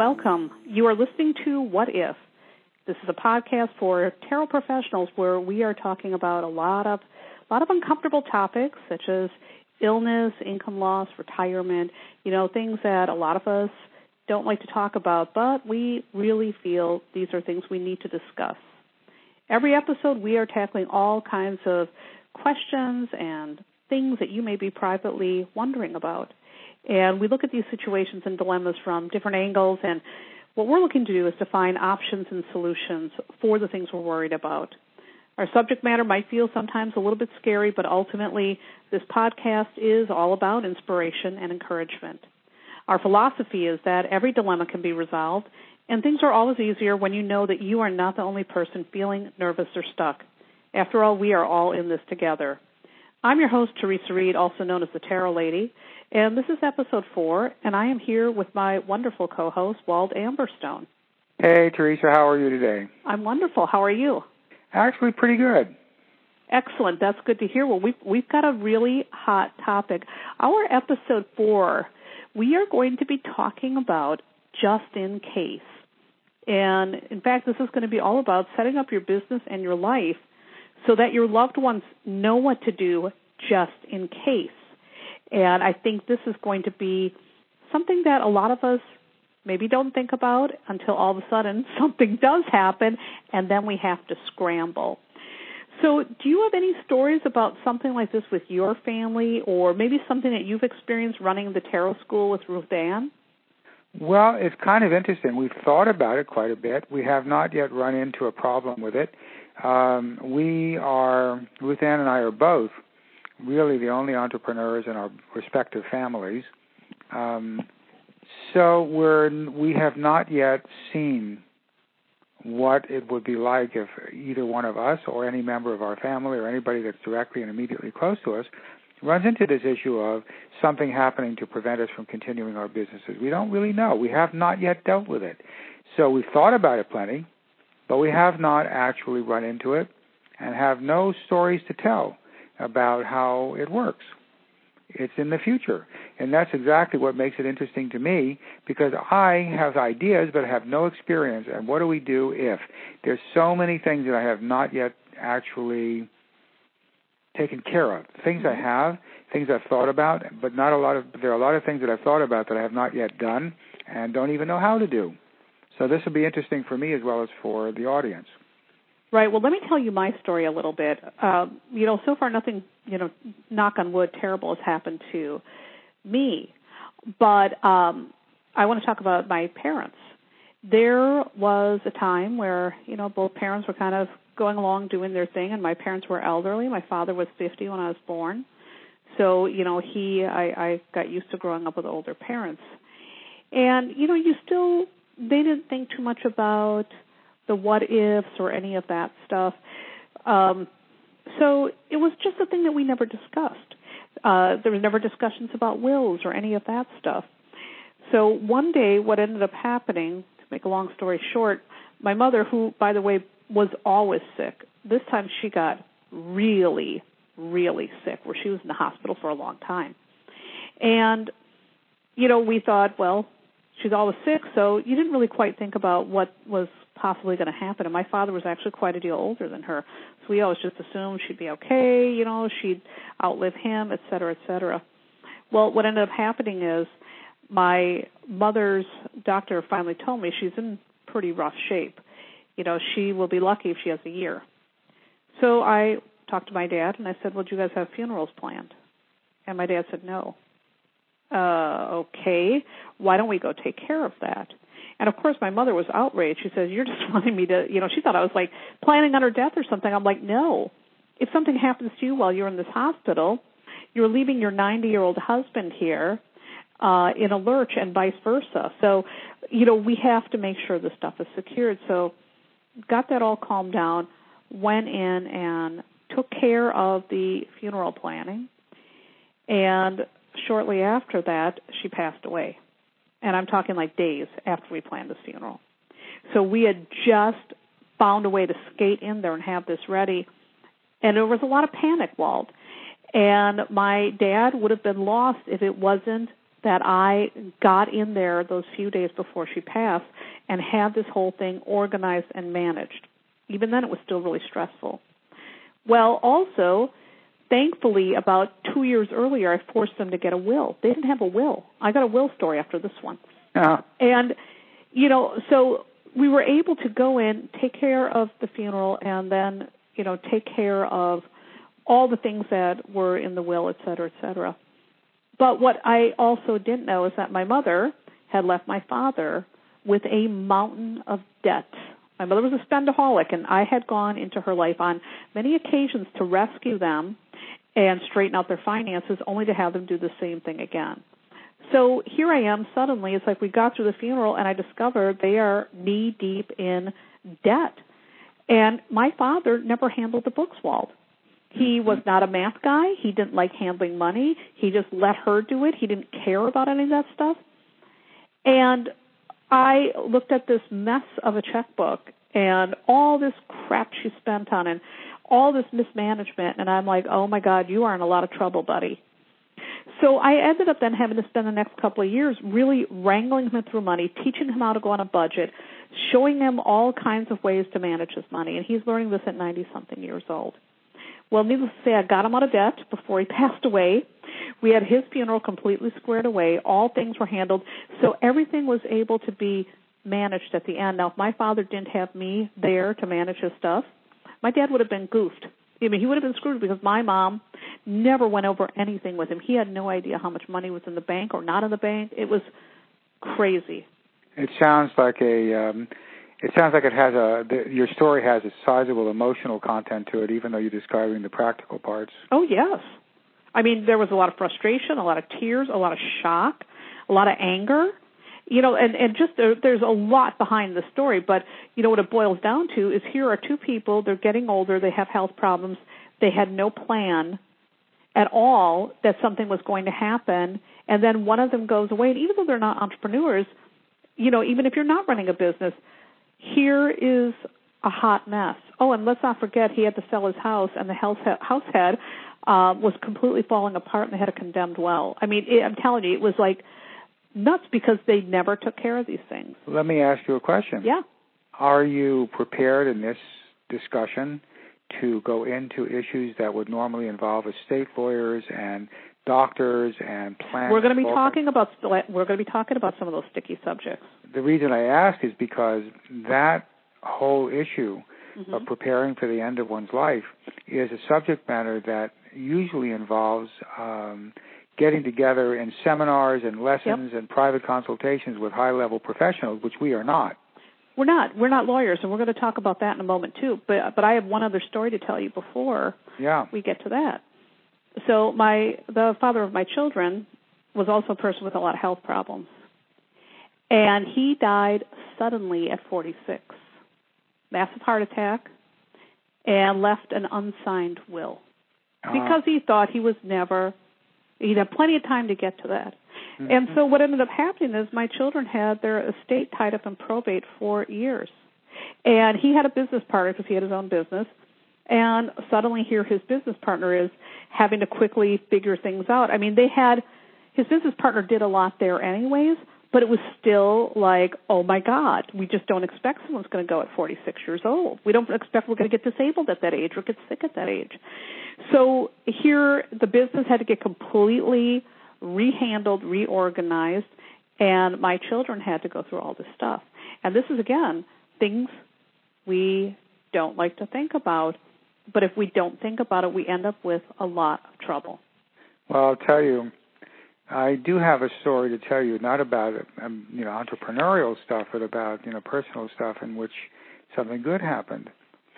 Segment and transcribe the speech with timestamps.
[0.00, 0.50] Welcome.
[0.66, 2.16] You are listening to What If.
[2.86, 7.00] This is a podcast for tarot professionals where we are talking about a lot of
[7.00, 9.28] a lot of uncomfortable topics such as
[9.82, 11.90] illness, income loss, retirement,
[12.24, 13.68] you know, things that a lot of us
[14.26, 18.08] don't like to talk about, but we really feel these are things we need to
[18.08, 18.56] discuss.
[19.50, 21.88] Every episode we are tackling all kinds of
[22.32, 26.32] questions and things that you may be privately wondering about.
[26.88, 30.00] And we look at these situations and dilemmas from different angles and
[30.54, 34.00] what we're looking to do is to find options and solutions for the things we're
[34.00, 34.74] worried about.
[35.38, 38.58] Our subject matter might feel sometimes a little bit scary, but ultimately
[38.90, 42.20] this podcast is all about inspiration and encouragement.
[42.88, 45.46] Our philosophy is that every dilemma can be resolved
[45.88, 48.86] and things are always easier when you know that you are not the only person
[48.92, 50.22] feeling nervous or stuck.
[50.72, 52.60] After all, we are all in this together.
[53.24, 55.74] I'm your host, Theresa Reed, also known as the Tarot Lady,
[56.12, 60.86] and this is episode four, and I am here with my wonderful co-host, Wald Amberstone.
[61.38, 62.88] Hey, Theresa, how are you today?
[63.06, 63.66] I'm wonderful.
[63.66, 64.22] How are you?
[64.72, 65.74] Actually, pretty good.
[66.50, 67.00] Excellent.
[67.00, 67.66] That's good to hear.
[67.66, 70.02] Well, we've we've got a really hot topic.
[70.40, 71.86] Our episode four,
[72.34, 74.20] we are going to be talking about
[74.60, 75.60] just in case.
[76.46, 79.62] And in fact, this is going to be all about setting up your business and
[79.62, 80.16] your life
[80.86, 83.10] so that your loved ones know what to do
[83.48, 84.50] just in case.
[85.30, 87.14] And I think this is going to be
[87.72, 88.80] something that a lot of us
[89.44, 92.96] maybe don't think about until all of a sudden something does happen
[93.32, 94.98] and then we have to scramble.
[95.82, 99.96] So, do you have any stories about something like this with your family or maybe
[100.06, 103.10] something that you've experienced running the tarot school with Ruth Ann?
[103.98, 105.36] Well, it's kind of interesting.
[105.36, 106.84] We've thought about it quite a bit.
[106.90, 109.14] We have not yet run into a problem with it.
[109.64, 112.70] Um, we are, Ruth Ann and I are both
[113.44, 116.44] really the only entrepreneurs in our respective families.
[117.12, 117.60] Um,
[118.54, 121.42] so we're we have not yet seen
[122.42, 125.96] what it would be like if either one of us or any member of our
[125.96, 128.46] family or anybody that's directly and immediately close to us
[129.02, 130.22] runs into this issue of
[130.60, 133.16] something happening to prevent us from continuing our businesses.
[133.20, 133.94] We don't really know.
[133.94, 135.38] We have not yet dealt with it.
[135.96, 137.26] So we've thought about it plenty,
[137.88, 139.88] but we have not actually run into it
[140.38, 142.16] and have no stories to tell
[142.60, 144.04] about how it works.
[144.88, 145.86] It's in the future.
[146.18, 150.66] And that's exactly what makes it interesting to me because I have ideas but have
[150.66, 151.46] no experience.
[151.52, 152.60] And what do we do if?
[153.04, 156.08] There's so many things that I have not yet actually
[157.36, 158.04] taken care of.
[158.24, 158.62] Things I mm-hmm.
[158.62, 158.98] have,
[159.32, 161.80] things I've thought about, but not a lot of there are a lot of things
[161.80, 163.54] that I've thought about that I have not yet done
[163.86, 165.14] and don't even know how to do.
[165.78, 168.26] So this will be interesting for me as well as for the audience.
[169.12, 169.30] Right.
[169.30, 170.98] Well, let me tell you my story a little bit.
[171.20, 173.10] Uh, you know, so far nothing, you know,
[173.50, 175.42] knock on wood, terrible has happened to
[176.04, 176.54] me.
[177.18, 178.12] But um,
[178.54, 179.96] I want to talk about my parents.
[180.62, 185.12] There was a time where, you know, both parents were kind of going along doing
[185.12, 186.68] their thing, and my parents were elderly.
[186.68, 188.44] My father was 50 when I was born.
[189.18, 192.62] So, you know, he, I, I got used to growing up with older parents.
[193.50, 194.84] And, you know, you still,
[195.18, 196.86] they didn't think too much about
[197.46, 199.54] the what ifs or any of that stuff.
[200.24, 200.68] Um,
[201.38, 203.74] so it was just a thing that we never discussed.
[204.24, 207.24] Uh, there was never discussions about wills or any of that stuff.
[208.12, 211.62] So one day, what ended up happening, to make a long story short,
[212.02, 217.02] my mother, who, by the way, was always sick, this time she got really,
[217.36, 219.94] really sick, where she was in the hospital for a long time.
[220.80, 221.30] And,
[222.16, 223.26] you know, we thought, well,
[223.82, 227.58] she's always sick, so you didn't really quite think about what was possibly going to
[227.58, 227.86] happen.
[227.86, 229.84] And my father was actually quite a deal older than her,
[230.20, 232.12] so we always just assumed she'd be okay.
[232.12, 232.82] You know, she'd
[233.22, 234.82] outlive him, et cetera, et cetera.
[235.52, 236.86] Well, what ended up happening is
[237.48, 238.86] my mother's
[239.24, 241.98] doctor finally told me she's in pretty rough shape.
[242.56, 244.42] You know, she will be lucky if she has a year.
[245.40, 245.96] So I
[246.30, 248.74] talked to my dad and I said, "Well, do you guys have funerals planned?"
[249.46, 250.36] And my dad said, "No."
[251.30, 252.64] Uh, okay.
[252.98, 254.48] Why don't we go take care of that?
[255.00, 256.40] And of course, my mother was outraged.
[256.42, 258.50] She says, "You're just wanting me to, you know." She thought I was like
[258.84, 259.92] planning on her death or something.
[259.92, 260.70] I'm like, "No.
[261.18, 263.42] If something happens to you while you're in this hospital,
[263.92, 266.18] you're leaving your 90-year-old husband here
[266.80, 268.72] uh, in a lurch, and vice versa.
[268.80, 269.04] So,
[269.50, 272.12] you know, we have to make sure the stuff is secured." So,
[272.88, 274.06] got that all calmed down.
[274.50, 275.82] Went in and
[276.14, 278.48] took care of the funeral planning,
[279.48, 280.00] and
[280.46, 282.58] shortly after that, she passed away
[283.22, 285.60] and I'm talking like days after we planned the funeral.
[286.32, 287.54] So we had just
[287.98, 290.26] found a way to skate in there and have this ready,
[291.02, 292.48] and there was a lot of panic, Wald.
[293.12, 296.30] And my dad would have been lost if it wasn't
[296.62, 297.30] that I
[297.60, 300.04] got in there those few days before she passed
[300.48, 303.08] and had this whole thing organized and managed.
[303.48, 305.00] Even then, it was still really stressful.
[305.86, 306.92] Well, also,
[307.50, 310.76] thankfully, about two years earlier, I forced them to get a will.
[310.82, 311.64] They didn't have a will.
[311.80, 313.18] I got a will story after this one.
[313.54, 313.82] Uh-huh.
[313.98, 314.34] And,
[314.92, 315.84] you know, so
[316.16, 320.16] we were able to go in, take care of the funeral, and then, you know,
[320.30, 321.22] take care of
[321.86, 324.56] all the things that were in the will, et cetera, et cetera.
[325.38, 327.92] But what I also didn't know is that my mother
[328.28, 329.44] had left my father
[329.84, 331.68] with a mountain of debt.
[332.20, 335.00] My mother was a spendaholic, and I had gone into her life on
[335.34, 337.16] many occasions to rescue them
[337.74, 341.02] and straighten out their finances, only to have them do the same thing again.
[341.72, 345.18] So here I am, suddenly, it's like we got through the funeral, and I discovered
[345.22, 346.92] they are knee deep in
[347.42, 347.72] debt.
[348.50, 350.90] And my father never handled the books, Wald.
[351.48, 351.86] He Mm-hmm.
[351.86, 352.92] was not a math guy.
[353.00, 354.36] He didn't like handling money.
[354.56, 355.74] He just let her do it.
[355.74, 357.38] He didn't care about any of that stuff.
[358.44, 358.90] And
[359.50, 362.00] I looked at this mess of a checkbook
[362.34, 364.80] and all this crap she spent on it,
[365.24, 368.30] all this mismanagement, and I'm like, oh my God, you are in a lot of
[368.30, 369.02] trouble, buddy.
[370.00, 373.50] So I ended up then having to spend the next couple of years really wrangling
[373.50, 375.50] him through money, teaching him how to go on a budget,
[376.12, 379.36] showing him all kinds of ways to manage his money, and he's learning this at
[379.36, 380.54] 90 something years old.
[381.30, 384.04] Well, needless to say, I got him out of debt before he passed away.
[384.62, 386.58] We had his funeral completely squared away.
[386.64, 387.62] All things were handled.
[388.02, 389.68] So everything was able to be
[390.04, 390.96] managed at the end.
[390.96, 393.84] Now, if my father didn't have me there to manage his stuff,
[394.42, 395.46] my dad would have been goofed.
[395.82, 397.40] I mean, he would have been screwed because my mom
[397.86, 399.40] never went over anything with him.
[399.40, 401.78] He had no idea how much money was in the bank or not in the
[401.78, 402.12] bank.
[402.16, 402.42] It was
[403.20, 403.86] crazy.
[404.36, 405.70] It sounds like a.
[405.70, 405.88] Um,
[406.42, 407.44] it sounds like it has a.
[407.48, 411.28] The, your story has a sizable emotional content to it, even though you're describing the
[411.28, 412.12] practical parts.
[412.32, 412.80] Oh yes,
[413.54, 415.98] I mean there was a lot of frustration, a lot of tears, a lot of
[416.22, 416.64] shock,
[417.08, 417.90] a lot of anger.
[418.46, 421.44] You know, and and just there, there's a lot behind the story, but
[421.74, 424.02] you know what it boils down to is here are two people.
[424.02, 424.80] They're getting older.
[424.80, 425.76] They have health problems.
[426.20, 427.38] They had no plan
[428.16, 432.10] at all that something was going to happen, and then one of them goes away.
[432.10, 433.46] And even though they're not entrepreneurs,
[434.16, 435.72] you know, even if you're not running a business,
[436.40, 437.34] here is
[437.82, 438.56] a hot mess.
[438.78, 441.62] Oh, and let's not forget he had to sell his house, and the house house
[441.72, 441.96] head
[442.46, 445.16] uh, was completely falling apart, and they had a condemned well.
[445.20, 446.62] I mean, it, I'm telling you, it was like
[447.34, 449.54] nuts because they never took care of these things.
[449.66, 450.82] Let me ask you a question.
[450.84, 451.02] Yeah.
[451.58, 453.18] Are you prepared in this
[453.68, 454.40] discussion
[455.00, 458.88] to go into issues that would normally involve estate lawyers and
[459.26, 460.72] doctors and plans?
[460.72, 463.24] We're going to be talking about we're going to be talking about some of those
[463.30, 464.04] sticky subjects.
[464.32, 465.82] The reason I ask is because
[466.28, 466.68] that
[467.02, 468.02] whole issue
[468.38, 468.54] mm-hmm.
[468.54, 470.24] of preparing for the end of one's life
[470.66, 474.32] is a subject matter that usually involves um,
[474.78, 477.18] getting together in seminars and lessons yep.
[477.20, 480.36] and private consultations with high level professionals, which we are not.
[480.96, 481.36] We're not.
[481.36, 483.60] We're not lawyers, and we're going to talk about that in a moment too.
[483.66, 486.46] But but I have one other story to tell you before yeah.
[486.52, 487.22] we get to that.
[488.06, 490.26] So my the father of my children
[490.74, 492.46] was also a person with a lot of health problems,
[493.70, 494.84] and he died
[495.18, 496.42] suddenly at 46,
[497.50, 498.48] massive heart attack,
[499.44, 501.40] and left an unsigned will
[502.04, 503.74] uh, because he thought he was never.
[504.38, 505.94] He'd have plenty of time to get to that.
[506.40, 506.50] Mm-hmm.
[506.50, 509.96] And so what ended up happening is my children had their estate tied up in
[509.96, 511.28] probate for years.
[512.04, 514.26] And he had a business partner because he had his own business.
[514.90, 517.10] And suddenly here his business partner is
[517.48, 519.30] having to quickly figure things out.
[519.30, 520.02] I mean, they had
[520.52, 522.56] his business partner did a lot there anyways,
[522.92, 526.68] but it was still like, oh my God, we just don't expect someone's going to
[526.68, 528.00] go at 46 years old.
[528.04, 530.56] We don't expect we're going to get disabled at that age or get sick at
[530.56, 530.92] that age.
[531.72, 534.84] So here the business had to get completely
[535.22, 537.06] rehandled, reorganized,
[537.60, 539.82] and my children had to go through all this stuff.
[540.24, 541.04] And this is again
[541.38, 541.68] things
[542.46, 542.96] we
[543.32, 544.56] don't like to think about,
[545.12, 548.20] but if we don't think about it, we end up with a lot of trouble.
[548.88, 549.70] Well, I'll tell you,
[550.50, 554.66] I do have a story to tell you, not about um, you know entrepreneurial stuff,
[554.72, 556.52] but about you know personal stuff in which
[557.16, 558.10] something good happened.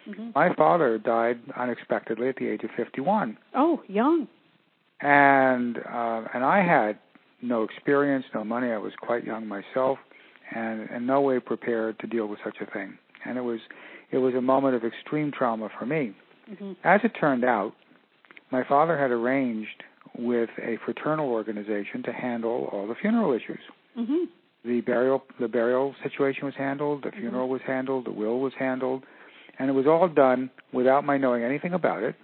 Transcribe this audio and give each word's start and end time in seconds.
Mm-hmm. 0.09 0.31
My 0.35 0.55
father 0.55 0.99
died 0.99 1.39
unexpectedly 1.57 2.29
at 2.29 2.37
the 2.37 2.49
age 2.49 2.65
of 2.65 2.71
51. 2.77 3.37
Oh, 3.55 3.83
young. 3.87 4.27
And 5.01 5.79
uh, 5.79 6.25
and 6.35 6.45
I 6.45 6.65
had 6.65 6.99
no 7.43 7.63
experience, 7.65 8.25
no 8.35 8.45
money. 8.45 8.71
I 8.71 8.79
was 8.79 8.93
quite 9.01 9.25
young 9.25 9.47
myself, 9.47 9.99
and 10.55 10.89
in 10.91 11.07
no 11.07 11.21
way 11.21 11.41
prepared 11.41 11.99
to 12.01 12.07
deal 12.07 12.27
with 12.27 12.39
such 12.45 12.57
a 12.61 12.71
thing. 12.71 12.97
And 13.27 13.37
it 13.37 13.43
was 13.43 13.61
it 14.11 14.19
was 14.19 14.35
a 14.35 14.41
moment 14.41 14.77
of 14.77 14.85
extreme 14.85 15.31
trauma 15.31 15.69
for 15.79 15.87
me. 15.87 16.15
Mm-hmm. 16.51 16.73
As 16.85 17.01
it 17.05 17.13
turned 17.19 17.45
out, 17.45 17.73
my 18.51 18.65
father 18.69 18.99
had 18.99 19.11
arranged 19.11 19.83
with 20.19 20.51
a 20.59 20.79
fraternal 20.85 21.31
organization 21.31 22.03
to 22.05 22.13
handle 22.13 22.69
all 22.73 22.87
the 22.87 22.95
funeral 23.01 23.33
issues. 23.33 23.61
Mm-hmm. 23.99 24.25
The 24.65 24.81
burial 24.83 25.25
the 25.41 25.49
burial 25.49 25.95
situation 26.03 26.45
was 26.45 26.55
handled, 26.57 27.03
the 27.05 27.11
funeral 27.11 27.49
was 27.49 27.61
handled, 27.67 28.07
the 28.07 28.13
will 28.13 28.41
was 28.41 28.53
handled, 28.59 29.03
and 29.59 29.69
it 29.69 29.73
was 29.73 29.87
all 29.87 30.09
done 30.09 30.51
without 30.73 31.05
my 31.05 31.17
knowing 31.17 31.43
anything 31.43 31.73
about 31.73 32.03
it. 32.03 32.15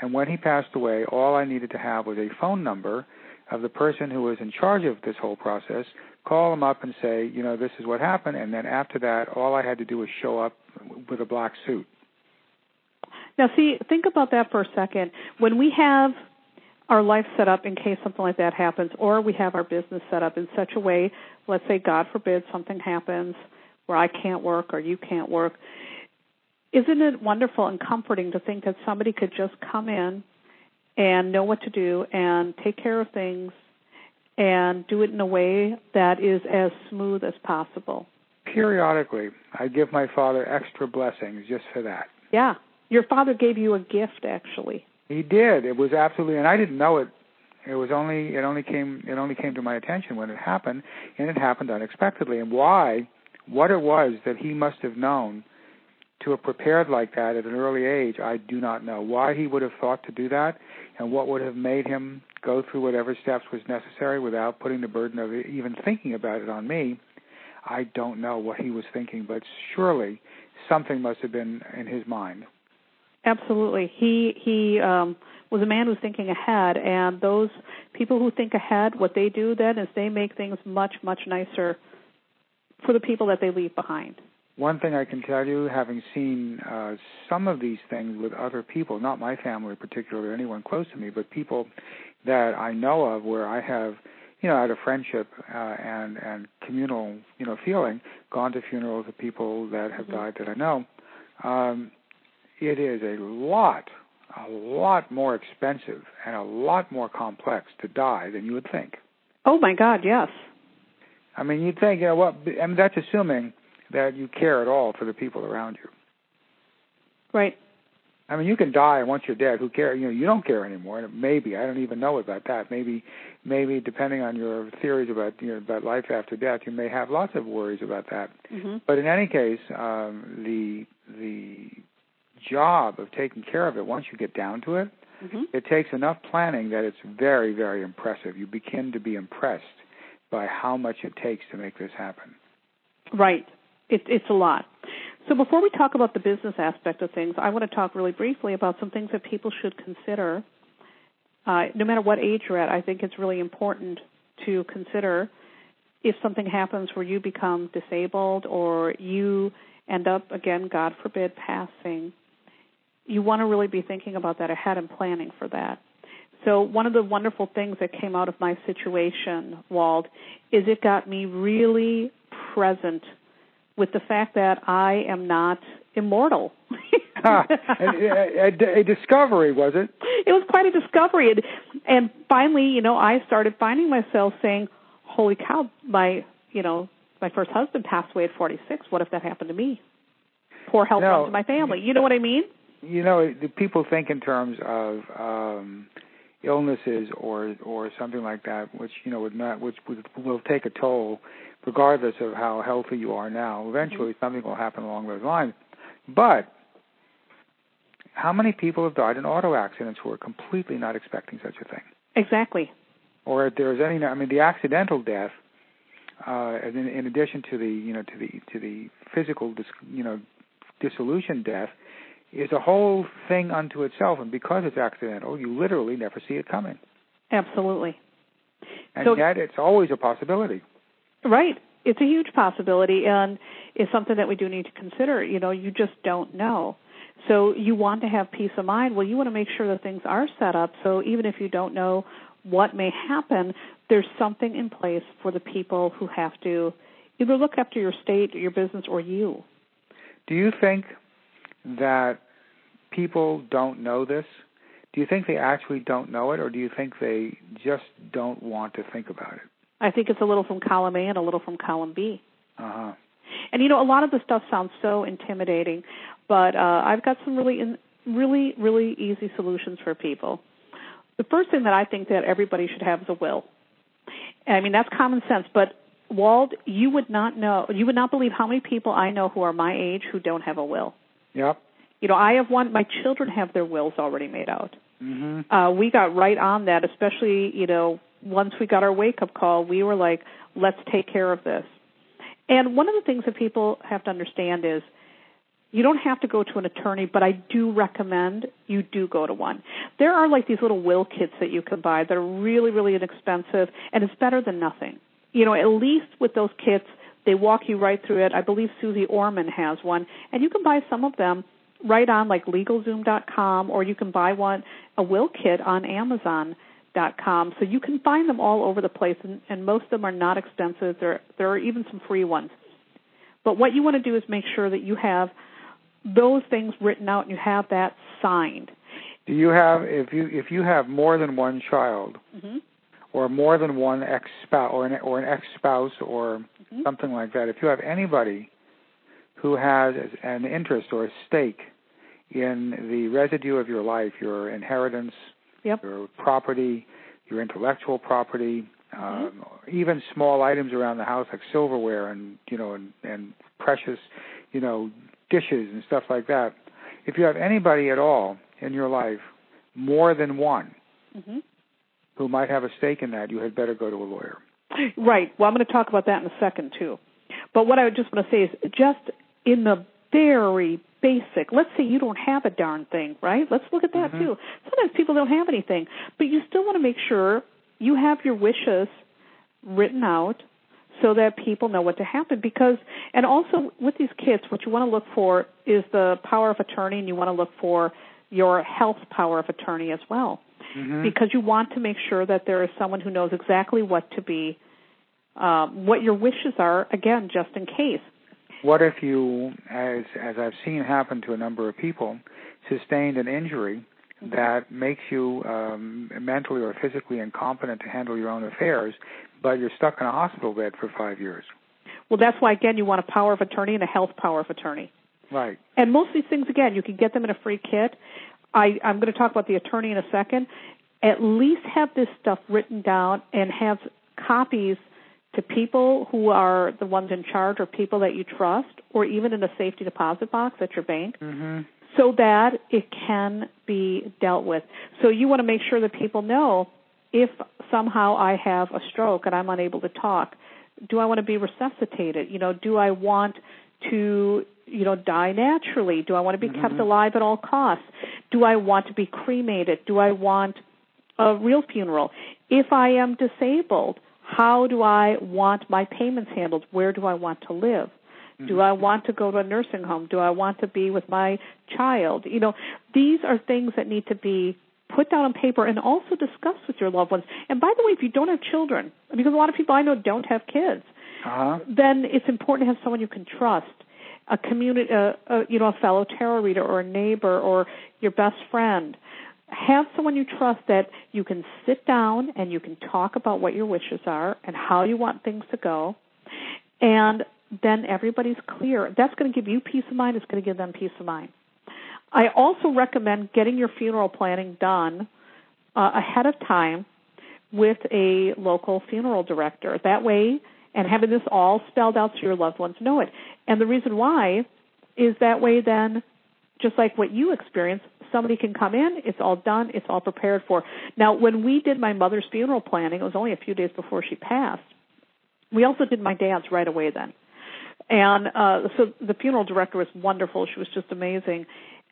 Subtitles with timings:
[0.00, 3.06] And when he passed away, all I needed to have was a phone number
[3.50, 5.84] of the person who was in charge of this whole process,
[6.24, 9.28] call them up and say, you know, this is what happened, and then after that,
[9.28, 10.54] all I had to do was show up
[11.08, 11.86] with a black suit.
[13.38, 15.10] Now, see, think about that for a second.
[15.38, 16.12] When we have
[16.88, 20.02] our life set up in case something like that happens, or we have our business
[20.10, 21.12] set up in such a way,
[21.48, 23.34] let's say, God forbid, something happens
[23.86, 25.54] where I can't work or you can't work,
[26.72, 30.22] isn't it wonderful and comforting to think that somebody could just come in
[30.96, 33.52] and know what to do and take care of things
[34.38, 38.06] and do it in a way that is as smooth as possible?
[38.44, 42.08] Periodically, I give my father extra blessings just for that.
[42.32, 42.54] Yeah.
[42.88, 44.84] Your father gave you a gift, actually.
[45.08, 45.64] He did.
[45.64, 47.08] It was absolutely, and I didn't know it.
[47.66, 50.82] It was only it only came it only came to my attention when it happened,
[51.18, 52.38] and it happened unexpectedly.
[52.38, 53.08] And why,
[53.48, 55.42] what it was that he must have known
[56.24, 59.00] to have prepared like that at an early age, I do not know.
[59.00, 60.58] Why he would have thought to do that,
[60.98, 64.88] and what would have made him go through whatever steps was necessary without putting the
[64.88, 67.00] burden of even thinking about it on me,
[67.64, 69.24] I don't know what he was thinking.
[69.26, 69.42] But
[69.74, 70.20] surely
[70.68, 72.44] something must have been in his mind.
[73.26, 73.92] Absolutely.
[73.96, 75.16] He he um
[75.50, 77.50] was a man who's thinking ahead and those
[77.92, 81.76] people who think ahead, what they do then is they make things much, much nicer
[82.84, 84.16] for the people that they leave behind.
[84.56, 86.96] One thing I can tell you, having seen uh,
[87.28, 90.96] some of these things with other people, not my family particularly, or anyone close to
[90.96, 91.66] me, but people
[92.24, 93.94] that I know of where I have,
[94.40, 99.06] you know, out of friendship uh, and and communal, you know, feeling, gone to funerals
[99.08, 100.16] of people that have mm-hmm.
[100.16, 100.84] died that I know.
[101.44, 101.92] Um,
[102.60, 103.84] it is a lot,
[104.36, 108.96] a lot more expensive and a lot more complex to die than you would think.
[109.44, 110.28] Oh my God, yes.
[111.36, 112.34] I mean, you'd think, you know, what?
[112.60, 113.52] I mean, that's assuming
[113.92, 115.90] that you care at all for the people around you.
[117.32, 117.56] Right.
[118.28, 119.60] I mean, you can die and once you're dead.
[119.60, 120.00] Who cares?
[120.00, 121.06] You know, you don't care anymore.
[121.12, 122.70] Maybe I don't even know about that.
[122.72, 123.04] Maybe,
[123.44, 127.08] maybe depending on your theories about you know about life after death, you may have
[127.08, 128.30] lots of worries about that.
[128.52, 128.78] Mm-hmm.
[128.86, 130.86] But in any case, um, the
[131.20, 131.68] the
[132.50, 134.88] job of taking care of it once you get down to it,
[135.22, 135.42] mm-hmm.
[135.52, 138.36] it takes enough planning that it's very very impressive.
[138.36, 139.64] You begin to be impressed
[140.30, 142.34] by how much it takes to make this happen.
[143.12, 143.46] Right.
[143.88, 144.66] It, it's a lot.
[145.28, 148.12] So before we talk about the business aspect of things, I want to talk really
[148.12, 150.42] briefly about some things that people should consider.
[151.46, 154.00] Uh, no matter what age you're at, I think it's really important
[154.44, 155.30] to consider
[156.02, 159.52] if something happens where you become disabled or you
[159.88, 162.12] end up, again, God forbid, passing.
[163.06, 165.80] You want to really be thinking about that ahead and planning for that.
[166.44, 170.06] So one of the wonderful things that came out of my situation, Wald,
[170.52, 172.12] is it got me really
[172.54, 173.02] present
[173.76, 175.58] with the fact that I am not
[175.94, 176.52] immortal.
[177.24, 179.88] Ah, uh, a, a, a, discovery, was it?
[180.26, 181.42] It was quite a discovery, and,
[181.86, 184.68] and finally, you know, I started finding myself saying,
[185.02, 185.70] "Holy cow!
[185.82, 186.90] My, you know,
[187.22, 188.86] my first husband passed away at 46.
[188.90, 189.80] What if that happened to me?
[190.68, 191.80] Poor health no, to my family.
[191.80, 192.42] You know what I mean?
[192.86, 195.88] You know, people think in terms of um
[196.42, 200.66] illnesses or or something like that, which you know would not, which would, will take
[200.66, 201.20] a toll
[201.66, 203.68] regardless of how healthy you are now.
[203.68, 204.24] Eventually, mm-hmm.
[204.24, 205.52] something will happen along those lines.
[206.08, 206.52] But
[208.14, 211.64] how many people have died in auto accidents who are completely not expecting such a
[211.64, 211.82] thing?
[212.14, 212.70] Exactly.
[213.26, 215.32] Or if there's any, I mean, the accidental death,
[216.26, 220.02] uh, in, in addition to the, you know, to the to the physical, dis, you
[220.04, 220.20] know,
[220.80, 221.68] dissolution death,
[222.36, 224.18] is a whole thing unto itself.
[224.20, 226.78] And because it's accidental, you literally never see it coming.
[227.30, 227.98] Absolutely.
[228.94, 230.62] And so, yet, it's always a possibility.
[231.24, 231.56] Right.
[231.84, 233.38] It's a huge possibility and
[233.74, 235.22] it's something that we do need to consider.
[235.22, 236.76] You know, you just don't know.
[237.28, 238.96] So you want to have peace of mind.
[238.96, 241.48] Well, you want to make sure that things are set up so even if you
[241.48, 242.04] don't know
[242.42, 243.54] what may happen,
[243.88, 246.72] there's something in place for the people who have to
[247.18, 249.42] either look after your state, your business, or you.
[250.26, 250.84] Do you think
[251.64, 252.18] that
[252.96, 254.24] people don't know this?
[254.92, 258.42] Do you think they actually don't know it, or do you think they just don't
[258.42, 259.42] want to think about it?
[259.80, 262.22] I think it's a little from column A and a little from column B.
[262.58, 262.92] Uh-huh.
[263.52, 265.82] And you know, a lot of the stuff sounds so intimidating,
[266.28, 267.76] but uh, I've got some really, in,
[268.06, 270.40] really, really easy solutions for people.
[271.18, 273.44] The first thing that I think that everybody should have is a will.
[274.46, 275.74] I mean, that's common sense, but
[276.08, 279.42] Wald, you would not know, you would not believe how many people I know who
[279.42, 280.94] are my age who don't have a will.
[281.34, 281.60] Yep.
[282.00, 282.72] You know, I have one.
[282.72, 284.76] My children have their wills already made out.
[285.02, 285.52] Mm-hmm.
[285.52, 289.34] Uh, we got right on that, especially you know once we got our wake up
[289.34, 290.22] call, we were like,
[290.54, 291.64] let's take care of this.
[292.48, 294.82] And one of the things that people have to understand is
[295.72, 299.26] You don't have to go to an attorney, but I do recommend you do go
[299.26, 299.62] to one.
[299.98, 302.94] There are like these little will kits that you can buy that are really, really
[302.94, 304.98] inexpensive, and it's better than nothing.
[305.32, 306.86] You know, at least with those kits,
[307.26, 308.32] they walk you right through it.
[308.32, 311.44] I believe Susie Orman has one, and you can buy some of them
[311.84, 314.62] right on like LegalZoom.com, or you can buy one
[314.96, 317.54] a will kit on Amazon.com.
[317.58, 320.12] So you can find them all over the place, and, and most of them are
[320.12, 320.96] not expensive.
[321.00, 322.50] There there are even some free ones.
[323.44, 325.28] But what you want to do is make sure that you have
[326.04, 328.70] those things written out and you have that signed.
[329.26, 332.58] Do you have if you if you have more than one child, mm-hmm.
[333.12, 336.82] or more than one ex spouse or an or an ex spouse or mm-hmm.
[336.84, 337.48] something like that?
[337.48, 338.50] If you have anybody
[339.46, 341.60] who has an interest or a stake
[342.32, 345.12] in the residue of your life, your inheritance,
[345.62, 345.80] yep.
[345.84, 346.84] your property,
[347.30, 349.40] your intellectual property, mm-hmm.
[349.40, 354.00] um, even small items around the house like silverware and you know and, and precious,
[354.50, 354.90] you know,
[355.30, 356.52] dishes and stuff like that.
[357.06, 359.20] If you have anybody at all in your life,
[359.76, 360.74] more than one,
[361.16, 361.38] mm-hmm.
[362.16, 364.38] who might have a stake in that, you had better go to a lawyer.
[364.96, 365.30] Right.
[365.38, 366.98] Well, I'm going to talk about that in a second too.
[367.54, 368.98] But what I just want to say is just
[369.46, 371.52] in the very basic.
[371.52, 373.46] Let's say you don't have a darn thing, right?
[373.50, 374.18] Let's look at that mm-hmm.
[374.18, 374.36] too.
[374.64, 375.86] Sometimes people don't have anything,
[376.18, 377.42] but you still want to make sure
[377.78, 378.88] you have your wishes
[379.64, 380.42] written out
[381.02, 382.76] so that people know what to happen because
[383.12, 386.58] and also with these kits what you want to look for is the power of
[386.58, 387.92] attorney and you want to look for
[388.30, 390.40] your health power of attorney as well
[390.76, 391.02] mm-hmm.
[391.02, 394.22] because you want to make sure that there is someone who knows exactly what to
[394.22, 394.56] be
[395.36, 398.00] um, what your wishes are again just in case
[398.66, 402.18] what if you as as i've seen happen to a number of people
[402.68, 403.84] sustained an injury
[404.22, 404.34] mm-hmm.
[404.34, 408.94] that makes you um, mentally or physically incompetent to handle your own affairs
[409.42, 411.44] but you're stuck in a hospital bed for five years.
[412.08, 414.50] Well, that's why again you want a power of attorney and a health power of
[414.50, 414.92] attorney.
[415.30, 415.58] Right.
[415.76, 417.96] And most of these things again you can get them in a free kit.
[418.54, 420.46] I, I'm going to talk about the attorney in a second.
[421.02, 423.78] At least have this stuff written down and have
[424.26, 424.78] copies
[425.36, 429.32] to people who are the ones in charge or people that you trust, or even
[429.32, 431.16] in a safety deposit box at your bank.
[431.20, 431.62] Mm-hmm
[431.96, 434.62] so that it can be dealt with.
[435.02, 436.68] So you want to make sure that people know
[437.12, 437.30] if
[437.70, 440.36] somehow I have a stroke and I'm unable to talk,
[440.88, 442.30] do I want to be resuscitated?
[442.30, 443.36] You know, do I want
[443.90, 446.02] to, you know, die naturally?
[446.02, 446.60] Do I want to be mm-hmm.
[446.60, 447.84] kept alive at all costs?
[448.30, 449.80] Do I want to be cremated?
[449.86, 450.56] Do I want
[451.18, 452.10] a real funeral?
[452.50, 453.98] If I am disabled,
[454.36, 456.66] how do I want my payments handled?
[456.70, 457.88] Where do I want to live?
[457.88, 458.48] Mm-hmm.
[458.48, 460.08] Do I want to go to a nursing home?
[460.10, 461.38] Do I want to be with my
[461.74, 462.26] child?
[462.26, 462.52] You know,
[462.92, 464.58] these are things that need to be
[464.94, 467.24] put down on paper and also discuss with your loved ones.
[467.48, 469.82] And by the way, if you don't have children, because a lot of people I
[469.82, 470.84] know don't have kids,
[471.24, 471.60] uh-huh.
[471.66, 473.66] then it's important to have someone you can trust,
[474.28, 477.66] a community, uh, uh, you know, a fellow tarot reader or a neighbor or
[478.00, 478.96] your best friend.
[479.48, 483.54] Have someone you trust that you can sit down and you can talk about what
[483.54, 485.96] your wishes are and how you want things to go.
[486.80, 487.24] And
[487.62, 488.92] then everybody's clear.
[488.96, 490.16] That's going to give you peace of mind.
[490.16, 491.28] It's going to give them peace of mind.
[492.12, 495.08] I also recommend getting your funeral planning done
[495.74, 496.86] uh, ahead of time
[497.52, 499.78] with a local funeral director.
[499.82, 500.40] That way,
[500.74, 503.10] and having this all spelled out so your loved ones know it.
[503.46, 504.46] And the reason why
[504.96, 506.02] is that way then,
[506.60, 510.42] just like what you experienced, somebody can come in, it's all done, it's all prepared
[510.48, 510.64] for.
[510.96, 514.02] Now, when we did my mother's funeral planning, it was only a few days before
[514.02, 514.62] she passed.
[515.52, 517.12] We also did my dad's right away then.
[517.88, 520.46] And uh, so the funeral director was wonderful.
[520.52, 521.46] She was just amazing.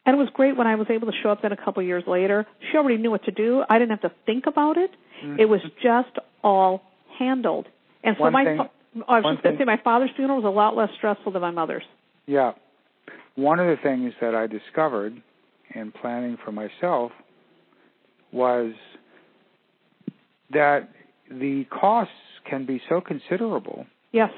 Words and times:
And 0.07 0.15
it 0.15 0.19
was 0.19 0.29
great 0.35 0.57
when 0.57 0.67
I 0.67 0.75
was 0.75 0.89
able 0.91 1.11
to 1.11 1.17
show 1.23 1.31
up 1.31 1.43
then 1.43 1.53
a 1.53 1.57
couple 1.57 1.81
of 1.81 1.87
years 1.87 2.05
later. 2.07 2.47
She 2.71 2.77
already 2.77 2.99
knew 2.99 3.11
what 3.11 3.25
to 3.25 3.31
do. 3.31 3.63
I 3.69 3.79
didn't 3.79 3.91
have 3.91 4.03
to 4.03 4.13
think 4.27 4.47
about 4.47 4.77
it. 4.77 4.91
Mm-hmm. 5.25 5.41
It 5.41 5.49
was 5.49 5.61
just 5.83 6.19
all 6.43 6.83
handled. 7.19 7.67
And 8.03 8.17
so 8.19 8.25
one 8.25 8.33
my 8.33 8.45
thing, 8.45 8.61
I 9.09 9.21
was 9.21 9.35
just 9.35 9.43
going 9.43 9.57
to 9.57 9.61
say 9.61 9.65
my 9.65 9.81
father's 9.83 10.11
funeral 10.17 10.43
was 10.43 10.47
a 10.47 10.55
lot 10.55 10.77
less 10.77 10.91
stressful 10.97 11.33
than 11.33 11.41
my 11.41 11.53
mother's. 11.53 11.85
Yeah. 12.27 12.53
One 13.37 13.59
of 13.59 13.67
the 13.67 13.83
things 13.83 14.13
that 14.21 14.35
I 14.35 14.47
discovered 14.47 15.21
in 15.75 15.93
planning 15.93 16.39
for 16.45 16.53
myself 16.53 17.13
was 18.33 18.73
that 20.53 20.89
the 21.31 21.65
costs 21.65 22.13
can 22.49 22.67
be 22.67 22.81
so 22.89 23.01
considerable. 23.01 23.87
Yes. 24.13 24.31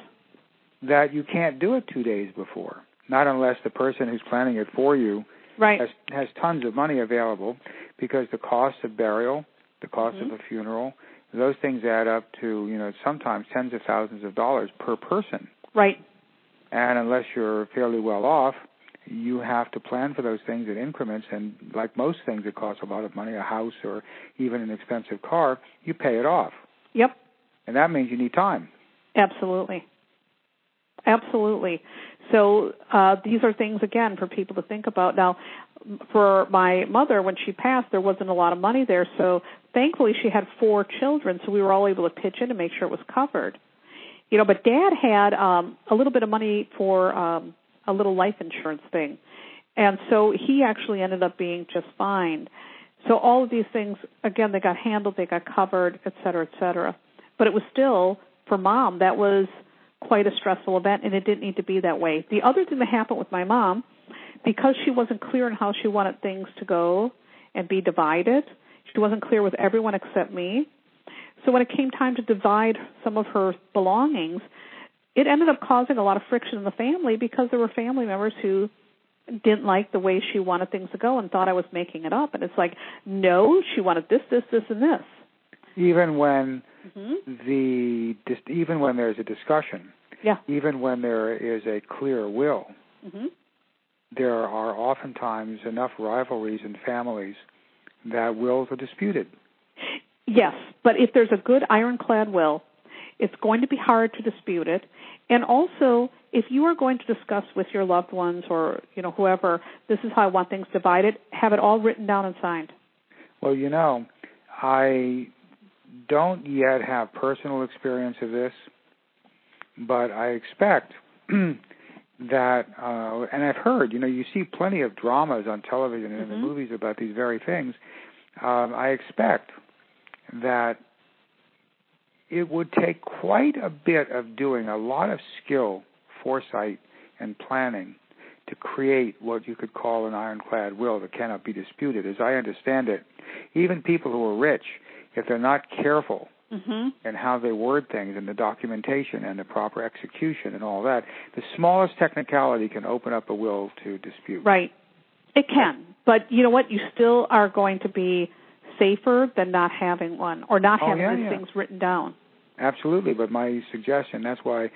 That 0.82 1.12
you 1.12 1.24
can't 1.24 1.58
do 1.58 1.74
it 1.74 1.84
2 1.92 2.02
days 2.02 2.32
before. 2.36 2.82
Not 3.08 3.26
unless 3.26 3.56
the 3.64 3.70
person 3.70 4.08
who's 4.08 4.22
planning 4.28 4.56
it 4.56 4.68
for 4.74 4.96
you 4.96 5.24
right. 5.58 5.80
has 5.80 5.88
has 6.10 6.28
tons 6.40 6.64
of 6.64 6.74
money 6.74 6.98
available 7.00 7.56
because 7.98 8.26
the 8.32 8.38
cost 8.38 8.76
of 8.84 8.96
burial, 8.96 9.44
the 9.80 9.88
cost 9.88 10.16
mm-hmm. 10.16 10.32
of 10.32 10.40
a 10.40 10.42
funeral, 10.48 10.92
those 11.32 11.54
things 11.62 11.84
add 11.84 12.08
up 12.08 12.24
to 12.40 12.66
you 12.68 12.78
know 12.78 12.92
sometimes 13.04 13.46
tens 13.52 13.72
of 13.72 13.80
thousands 13.86 14.24
of 14.24 14.34
dollars 14.34 14.70
per 14.78 14.96
person. 14.96 15.48
Right. 15.74 15.96
And 16.72 16.98
unless 16.98 17.24
you're 17.34 17.66
fairly 17.74 18.00
well 18.00 18.24
off, 18.24 18.54
you 19.06 19.38
have 19.38 19.70
to 19.70 19.80
plan 19.80 20.14
for 20.14 20.22
those 20.22 20.40
things 20.46 20.68
in 20.68 20.76
increments. 20.76 21.26
And 21.30 21.54
like 21.74 21.96
most 21.96 22.18
things 22.26 22.44
that 22.44 22.54
cost 22.54 22.80
a 22.82 22.86
lot 22.86 23.04
of 23.04 23.14
money, 23.14 23.34
a 23.34 23.42
house 23.42 23.72
or 23.84 24.02
even 24.38 24.60
an 24.60 24.70
expensive 24.70 25.22
car, 25.22 25.58
you 25.84 25.94
pay 25.94 26.18
it 26.18 26.26
off. 26.26 26.52
Yep. 26.94 27.16
And 27.66 27.76
that 27.76 27.90
means 27.90 28.10
you 28.10 28.18
need 28.18 28.32
time. 28.32 28.68
Absolutely. 29.14 29.84
Absolutely. 31.06 31.82
So 32.32 32.72
uh, 32.92 33.16
these 33.24 33.40
are 33.44 33.52
things 33.52 33.80
again 33.82 34.16
for 34.16 34.26
people 34.26 34.56
to 34.56 34.62
think 34.62 34.86
about. 34.86 35.14
Now, 35.14 35.36
for 36.10 36.48
my 36.50 36.84
mother, 36.86 37.22
when 37.22 37.36
she 37.44 37.52
passed, 37.52 37.88
there 37.92 38.00
wasn't 38.00 38.28
a 38.28 38.34
lot 38.34 38.52
of 38.52 38.58
money 38.58 38.84
there, 38.86 39.06
so 39.16 39.42
thankfully 39.72 40.12
she 40.20 40.28
had 40.28 40.48
four 40.58 40.84
children, 40.98 41.38
so 41.44 41.52
we 41.52 41.62
were 41.62 41.72
all 41.72 41.86
able 41.86 42.08
to 42.08 42.14
pitch 42.14 42.36
in 42.40 42.48
to 42.48 42.54
make 42.54 42.72
sure 42.76 42.88
it 42.88 42.90
was 42.90 43.00
covered. 43.12 43.58
You 44.30 44.38
know, 44.38 44.44
but 44.44 44.64
Dad 44.64 44.92
had 45.00 45.34
um, 45.34 45.76
a 45.90 45.94
little 45.94 46.12
bit 46.12 46.22
of 46.22 46.28
money 46.28 46.68
for 46.76 47.14
um, 47.14 47.54
a 47.86 47.92
little 47.92 48.16
life 48.16 48.34
insurance 48.40 48.82
thing. 48.90 49.18
And 49.76 49.98
so 50.10 50.32
he 50.32 50.62
actually 50.64 51.02
ended 51.02 51.22
up 51.22 51.38
being 51.38 51.66
just 51.72 51.86
fine. 51.96 52.48
So 53.06 53.18
all 53.18 53.44
of 53.44 53.50
these 53.50 53.66
things, 53.72 53.98
again, 54.24 54.50
they 54.50 54.58
got 54.58 54.76
handled, 54.76 55.14
they 55.16 55.26
got 55.26 55.44
covered, 55.44 56.00
et 56.04 56.14
cetera, 56.24 56.48
et 56.50 56.58
cetera. 56.58 56.96
But 57.38 57.46
it 57.46 57.52
was 57.52 57.62
still, 57.70 58.18
for 58.48 58.58
mom, 58.58 58.98
that 58.98 59.16
was 59.16 59.46
quite 60.00 60.26
a 60.26 60.30
stressful 60.38 60.76
event, 60.76 61.04
and 61.04 61.14
it 61.14 61.24
didn't 61.24 61.40
need 61.40 61.56
to 61.56 61.62
be 61.62 61.80
that 61.80 62.00
way. 62.00 62.26
The 62.30 62.42
other 62.42 62.64
thing 62.64 62.78
that 62.80 62.88
happened 62.88 63.18
with 63.18 63.30
my 63.30 63.44
mom, 63.44 63.84
because 64.44 64.74
she 64.84 64.90
wasn't 64.90 65.20
clear 65.20 65.46
on 65.46 65.52
how 65.52 65.72
she 65.80 65.88
wanted 65.88 66.20
things 66.20 66.48
to 66.58 66.64
go 66.64 67.12
and 67.54 67.68
be 67.68 67.80
divided, 67.80 68.44
she 68.92 69.00
wasn't 69.00 69.22
clear 69.22 69.42
with 69.42 69.54
everyone 69.54 69.94
except 69.94 70.32
me. 70.32 70.66
So 71.46 71.52
when 71.52 71.62
it 71.62 71.68
came 71.74 71.90
time 71.90 72.16
to 72.16 72.22
divide 72.22 72.76
some 73.04 73.16
of 73.16 73.26
her 73.26 73.54
belongings, 73.72 74.42
it 75.14 75.26
ended 75.26 75.48
up 75.48 75.60
causing 75.60 75.96
a 75.96 76.02
lot 76.02 76.16
of 76.16 76.24
friction 76.28 76.58
in 76.58 76.64
the 76.64 76.72
family 76.72 77.16
because 77.16 77.48
there 77.50 77.60
were 77.60 77.68
family 77.68 78.04
members 78.04 78.34
who 78.42 78.68
didn't 79.28 79.64
like 79.64 79.92
the 79.92 79.98
way 79.98 80.22
she 80.32 80.40
wanted 80.40 80.70
things 80.70 80.90
to 80.92 80.98
go 80.98 81.18
and 81.18 81.30
thought 81.30 81.48
I 81.48 81.52
was 81.52 81.64
making 81.72 82.04
it 82.04 82.12
up. 82.12 82.34
And 82.34 82.42
it's 82.42 82.56
like, 82.58 82.74
no, 83.06 83.62
she 83.74 83.80
wanted 83.80 84.08
this, 84.10 84.20
this, 84.30 84.42
this, 84.50 84.62
and 84.68 84.82
this. 84.82 85.02
Even 85.76 86.18
when 86.18 86.62
mm-hmm. 86.86 87.46
the 87.46 88.16
even 88.52 88.80
when 88.80 88.96
there's 88.96 89.18
a 89.18 89.24
discussion, 89.24 89.92
yeah. 90.22 90.38
Even 90.48 90.80
when 90.80 91.02
there 91.02 91.36
is 91.36 91.62
a 91.66 91.80
clear 91.98 92.28
will, 92.28 92.66
mm-hmm. 93.06 93.26
there 94.16 94.34
are 94.34 94.74
oftentimes 94.74 95.60
enough 95.66 95.90
rivalries 95.98 96.60
in 96.64 96.76
families 96.84 97.36
that 98.06 98.34
wills 98.36 98.68
are 98.70 98.76
disputed. 98.76 99.28
Yes, 100.26 100.54
but 100.82 100.94
if 100.98 101.10
there's 101.14 101.30
a 101.32 101.36
good 101.36 101.62
ironclad 101.70 102.28
will, 102.28 102.62
it's 103.18 103.34
going 103.40 103.60
to 103.60 103.66
be 103.66 103.76
hard 103.76 104.12
to 104.14 104.22
dispute 104.22 104.68
it. 104.68 104.82
And 105.30 105.44
also, 105.44 106.10
if 106.32 106.46
you 106.50 106.64
are 106.64 106.74
going 106.74 106.98
to 106.98 107.14
discuss 107.14 107.44
with 107.54 107.66
your 107.72 107.84
loved 107.84 108.12
ones 108.12 108.44
or 108.50 108.82
you 108.94 109.02
know 109.02 109.12
whoever, 109.12 109.60
this 109.88 109.98
is 110.04 110.10
how 110.14 110.22
I 110.22 110.26
want 110.26 110.50
things 110.50 110.66
divided, 110.72 111.14
have 111.30 111.52
it 111.52 111.58
all 111.58 111.80
written 111.80 112.06
down 112.06 112.26
and 112.26 112.34
signed. 112.42 112.72
Well, 113.40 113.54
you 113.54 113.68
know, 113.68 114.06
I 114.50 115.28
don't 116.08 116.46
yet 116.46 116.82
have 116.82 117.12
personal 117.12 117.62
experience 117.62 118.16
of 118.22 118.30
this, 118.30 118.52
but 119.78 120.10
I 120.10 120.30
expect 120.30 120.92
that, 121.28 122.66
uh, 122.80 123.26
and 123.32 123.44
I've 123.44 123.56
heard, 123.56 123.92
you 123.92 123.98
know, 123.98 124.06
you 124.06 124.24
see 124.32 124.44
plenty 124.44 124.82
of 124.82 124.96
dramas 124.96 125.46
on 125.48 125.62
television 125.62 126.12
and 126.12 126.14
mm-hmm. 126.14 126.22
in 126.22 126.28
the 126.28 126.34
mm-hmm. 126.34 126.46
movies 126.46 126.70
about 126.74 126.96
these 126.96 127.14
very 127.14 127.40
things. 127.44 127.74
Um, 128.42 128.74
I 128.74 128.88
expect 128.88 129.50
that 130.32 130.78
it 132.28 132.50
would 132.50 132.72
take 132.72 133.00
quite 133.02 133.56
a 133.56 133.70
bit 133.70 134.10
of 134.10 134.36
doing 134.36 134.68
a 134.68 134.76
lot 134.76 135.10
of 135.10 135.20
skill, 135.44 135.82
foresight, 136.22 136.80
and 137.20 137.36
planning 137.38 137.94
to 138.48 138.54
create 138.54 139.16
what 139.20 139.46
you 139.46 139.56
could 139.56 139.74
call 139.74 140.06
an 140.06 140.14
ironclad 140.14 140.78
will 140.78 141.00
that 141.00 141.12
cannot 141.12 141.44
be 141.44 141.52
disputed. 141.52 142.06
As 142.06 142.16
I 142.20 142.34
understand 142.34 142.88
it, 142.88 143.04
even 143.54 143.82
people 143.82 144.12
who 144.12 144.24
are 144.24 144.36
rich, 144.36 144.64
if 145.14 145.26
they're 145.26 145.38
not 145.38 145.62
careful 145.82 146.28
mm-hmm. 146.52 146.88
and 147.04 147.16
how 147.16 147.38
they 147.38 147.52
word 147.52 147.86
things 147.90 148.16
and 148.16 148.28
the 148.28 148.34
documentation 148.34 149.24
and 149.24 149.38
the 149.38 149.44
proper 149.44 149.82
execution 149.82 150.54
and 150.54 150.62
all 150.62 150.82
that, 150.84 151.04
the 151.34 151.42
smallest 151.56 151.94
technicality 151.98 152.68
can 152.68 152.84
open 152.84 153.12
up 153.12 153.30
a 153.30 153.34
will 153.34 153.70
to 153.82 153.98
dispute. 153.98 154.44
Right. 154.44 154.72
It 155.34 155.46
can. 155.48 155.84
But 156.04 156.30
you 156.30 156.42
know 156.42 156.50
what? 156.50 156.70
You 156.70 156.80
still 156.94 157.26
are 157.30 157.48
going 157.48 157.80
to 157.80 157.88
be 157.88 158.30
safer 158.78 159.30
than 159.36 159.50
not 159.50 159.70
having 159.70 160.18
one 160.18 160.44
or 160.48 160.60
not 160.60 160.80
oh, 160.82 160.88
having 160.88 161.02
yeah, 161.02 161.14
these 161.16 161.24
yeah. 161.24 161.30
things 161.30 161.48
written 161.54 161.78
down. 161.78 162.14
Absolutely, 162.58 163.12
but 163.14 163.30
my 163.30 163.60
suggestion, 163.70 164.22
that's 164.22 164.40
why 164.42 164.70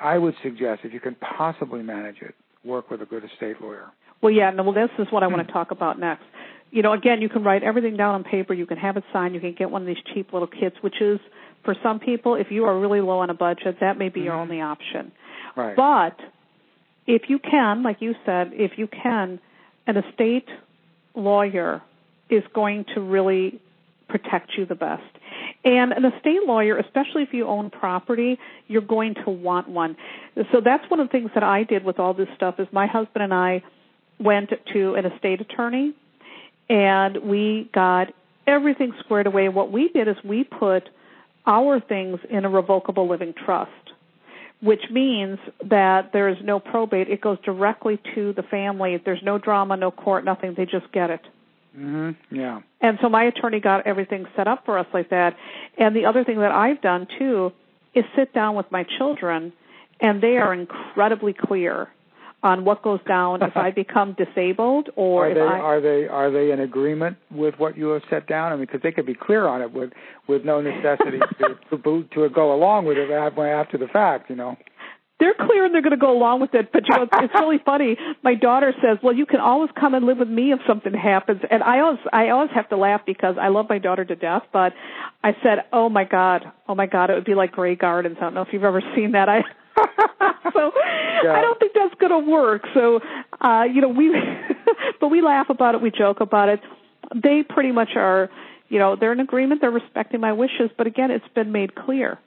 I 0.00 0.18
would 0.18 0.34
suggest 0.42 0.82
if 0.84 0.92
you 0.92 1.00
can 1.00 1.14
possibly 1.16 1.82
manage 1.82 2.16
it, 2.20 2.34
work 2.64 2.90
with 2.90 3.02
a 3.02 3.06
good 3.06 3.24
estate 3.24 3.60
lawyer. 3.60 3.86
Well, 4.20 4.32
yeah, 4.32 4.50
no, 4.50 4.62
well, 4.62 4.72
this 4.72 4.90
is 4.98 5.06
what 5.10 5.22
I 5.22 5.26
want 5.26 5.46
to 5.46 5.52
talk 5.52 5.70
about 5.70 5.98
next. 5.98 6.24
You 6.70 6.82
know, 6.82 6.92
again, 6.92 7.20
you 7.20 7.28
can 7.28 7.44
write 7.44 7.62
everything 7.62 7.96
down 7.96 8.14
on 8.14 8.24
paper. 8.24 8.54
You 8.54 8.66
can 8.66 8.78
have 8.78 8.96
it 8.96 9.04
signed. 9.12 9.34
You 9.34 9.40
can 9.40 9.54
get 9.58 9.70
one 9.70 9.82
of 9.82 9.86
these 9.86 10.02
cheap 10.14 10.32
little 10.32 10.48
kits, 10.48 10.76
which 10.80 11.00
is, 11.00 11.20
for 11.64 11.76
some 11.82 12.00
people, 12.00 12.34
if 12.34 12.50
you 12.50 12.64
are 12.64 12.78
really 12.78 13.00
low 13.00 13.18
on 13.18 13.30
a 13.30 13.34
budget, 13.34 13.76
that 13.80 13.98
may 13.98 14.08
be 14.08 14.20
mm-hmm. 14.20 14.26
your 14.26 14.34
only 14.34 14.60
option. 14.60 15.12
Right. 15.56 15.76
But 15.76 16.16
if 17.06 17.22
you 17.28 17.38
can, 17.38 17.82
like 17.82 17.98
you 18.00 18.14
said, 18.24 18.52
if 18.54 18.72
you 18.76 18.88
can, 18.88 19.38
an 19.86 19.96
estate 19.96 20.48
lawyer 21.14 21.82
is 22.32 22.42
going 22.54 22.86
to 22.94 23.00
really 23.00 23.60
protect 24.08 24.52
you 24.56 24.66
the 24.66 24.74
best. 24.74 25.02
And 25.64 25.92
an 25.92 26.04
estate 26.04 26.42
lawyer, 26.44 26.76
especially 26.78 27.22
if 27.22 27.32
you 27.32 27.46
own 27.46 27.70
property, 27.70 28.38
you're 28.66 28.82
going 28.82 29.14
to 29.24 29.30
want 29.30 29.68
one. 29.68 29.96
So 30.50 30.60
that's 30.62 30.88
one 30.90 31.00
of 31.00 31.08
the 31.08 31.12
things 31.12 31.30
that 31.34 31.42
I 31.44 31.62
did 31.62 31.84
with 31.84 31.98
all 31.98 32.14
this 32.14 32.28
stuff 32.34 32.58
is 32.58 32.66
my 32.72 32.86
husband 32.86 33.22
and 33.22 33.32
I 33.32 33.62
went 34.18 34.50
to 34.72 34.94
an 34.94 35.06
estate 35.06 35.40
attorney 35.40 35.94
and 36.68 37.18
we 37.18 37.70
got 37.72 38.08
everything 38.46 38.92
squared 39.00 39.26
away. 39.26 39.48
What 39.48 39.70
we 39.70 39.88
did 39.88 40.08
is 40.08 40.16
we 40.24 40.44
put 40.44 40.88
our 41.46 41.80
things 41.80 42.18
in 42.28 42.44
a 42.44 42.48
revocable 42.48 43.08
living 43.08 43.34
trust, 43.44 43.70
which 44.60 44.82
means 44.90 45.38
that 45.68 46.12
there 46.12 46.28
is 46.28 46.38
no 46.42 46.60
probate. 46.60 47.08
It 47.08 47.20
goes 47.20 47.38
directly 47.44 48.00
to 48.14 48.32
the 48.32 48.42
family. 48.42 49.00
There's 49.04 49.22
no 49.22 49.38
drama, 49.38 49.76
no 49.76 49.90
court, 49.90 50.24
nothing. 50.24 50.54
They 50.56 50.66
just 50.66 50.90
get 50.92 51.10
it. 51.10 51.20
Mm-hmm. 51.76 52.34
Yeah. 52.34 52.60
And 52.80 52.98
so 53.00 53.08
my 53.08 53.24
attorney 53.24 53.60
got 53.60 53.86
everything 53.86 54.26
set 54.36 54.46
up 54.46 54.64
for 54.64 54.78
us 54.78 54.86
like 54.92 55.10
that. 55.10 55.36
And 55.78 55.96
the 55.96 56.04
other 56.04 56.24
thing 56.24 56.38
that 56.40 56.52
I've 56.52 56.80
done 56.82 57.06
too 57.18 57.52
is 57.94 58.04
sit 58.16 58.32
down 58.32 58.56
with 58.56 58.66
my 58.70 58.84
children, 58.98 59.52
and 60.00 60.22
they 60.22 60.36
are 60.36 60.52
incredibly 60.52 61.34
clear 61.34 61.88
on 62.42 62.64
what 62.64 62.82
goes 62.82 63.00
down 63.06 63.42
if 63.42 63.56
I 63.56 63.70
become 63.74 64.16
disabled 64.18 64.88
or 64.96 65.30
are 65.30 65.34
they 65.34 65.40
I, 65.40 65.60
are 65.60 65.80
they 65.80 66.08
are 66.08 66.30
they 66.30 66.50
in 66.50 66.58
agreement 66.58 67.16
with 67.30 67.54
what 67.58 67.76
you 67.76 67.88
have 67.88 68.02
set 68.10 68.26
down? 68.26 68.52
I 68.52 68.56
mean, 68.56 68.66
because 68.66 68.80
they 68.82 68.90
could 68.90 69.06
be 69.06 69.14
clear 69.14 69.46
on 69.46 69.62
it 69.62 69.72
with 69.72 69.92
with 70.26 70.44
no 70.44 70.60
necessity 70.60 71.20
to 71.38 71.76
to, 71.82 72.04
to 72.14 72.28
go 72.30 72.52
along 72.54 72.86
with 72.86 72.98
it 72.98 73.10
after 73.10 73.78
the 73.78 73.86
fact, 73.86 74.28
you 74.28 74.36
know 74.36 74.56
they're 75.22 75.34
clear 75.34 75.64
and 75.64 75.72
they're 75.72 75.82
going 75.82 75.92
to 75.92 75.96
go 75.96 76.10
along 76.10 76.40
with 76.40 76.52
it. 76.52 76.72
But 76.72 76.82
you 76.88 76.96
know, 76.96 77.06
it's 77.12 77.34
really 77.34 77.58
funny. 77.64 77.96
My 78.24 78.34
daughter 78.34 78.74
says, 78.82 78.98
"Well, 79.02 79.14
you 79.14 79.24
can 79.24 79.38
always 79.38 79.70
come 79.78 79.94
and 79.94 80.04
live 80.04 80.18
with 80.18 80.28
me 80.28 80.52
if 80.52 80.58
something 80.66 80.92
happens." 80.92 81.42
And 81.48 81.62
I 81.62 81.78
always, 81.78 82.00
I 82.12 82.30
always 82.30 82.50
have 82.54 82.68
to 82.70 82.76
laugh 82.76 83.02
because 83.06 83.36
I 83.40 83.48
love 83.48 83.66
my 83.68 83.78
daughter 83.78 84.04
to 84.04 84.16
death. 84.16 84.42
But 84.52 84.72
I 85.22 85.36
said, 85.44 85.60
"Oh 85.72 85.88
my 85.88 86.02
God, 86.04 86.50
oh 86.68 86.74
my 86.74 86.86
God, 86.86 87.10
it 87.10 87.14
would 87.14 87.24
be 87.24 87.36
like 87.36 87.52
Grey 87.52 87.76
Gardens." 87.76 88.16
I 88.18 88.24
don't 88.24 88.34
know 88.34 88.42
if 88.42 88.48
you've 88.52 88.64
ever 88.64 88.82
seen 88.96 89.12
that. 89.12 89.28
I 89.28 89.42
so 90.52 90.72
yeah. 91.22 91.32
I 91.32 91.40
don't 91.40 91.58
think 91.60 91.72
that's 91.72 91.94
going 92.00 92.10
to 92.10 92.30
work. 92.30 92.62
So, 92.74 93.00
uh, 93.40 93.62
you 93.72 93.80
know, 93.80 93.88
we, 93.88 94.12
but 95.00 95.08
we 95.08 95.22
laugh 95.22 95.50
about 95.50 95.76
it, 95.76 95.80
we 95.80 95.92
joke 95.92 96.20
about 96.20 96.48
it. 96.48 96.60
They 97.14 97.42
pretty 97.48 97.70
much 97.70 97.90
are, 97.96 98.28
you 98.68 98.78
know, 98.78 98.96
they're 98.96 99.12
in 99.12 99.20
agreement. 99.20 99.60
They're 99.60 99.70
respecting 99.70 100.20
my 100.20 100.32
wishes. 100.32 100.70
But 100.76 100.86
again, 100.86 101.10
it's 101.10 101.28
been 101.34 101.52
made 101.52 101.74
clear. 101.74 102.18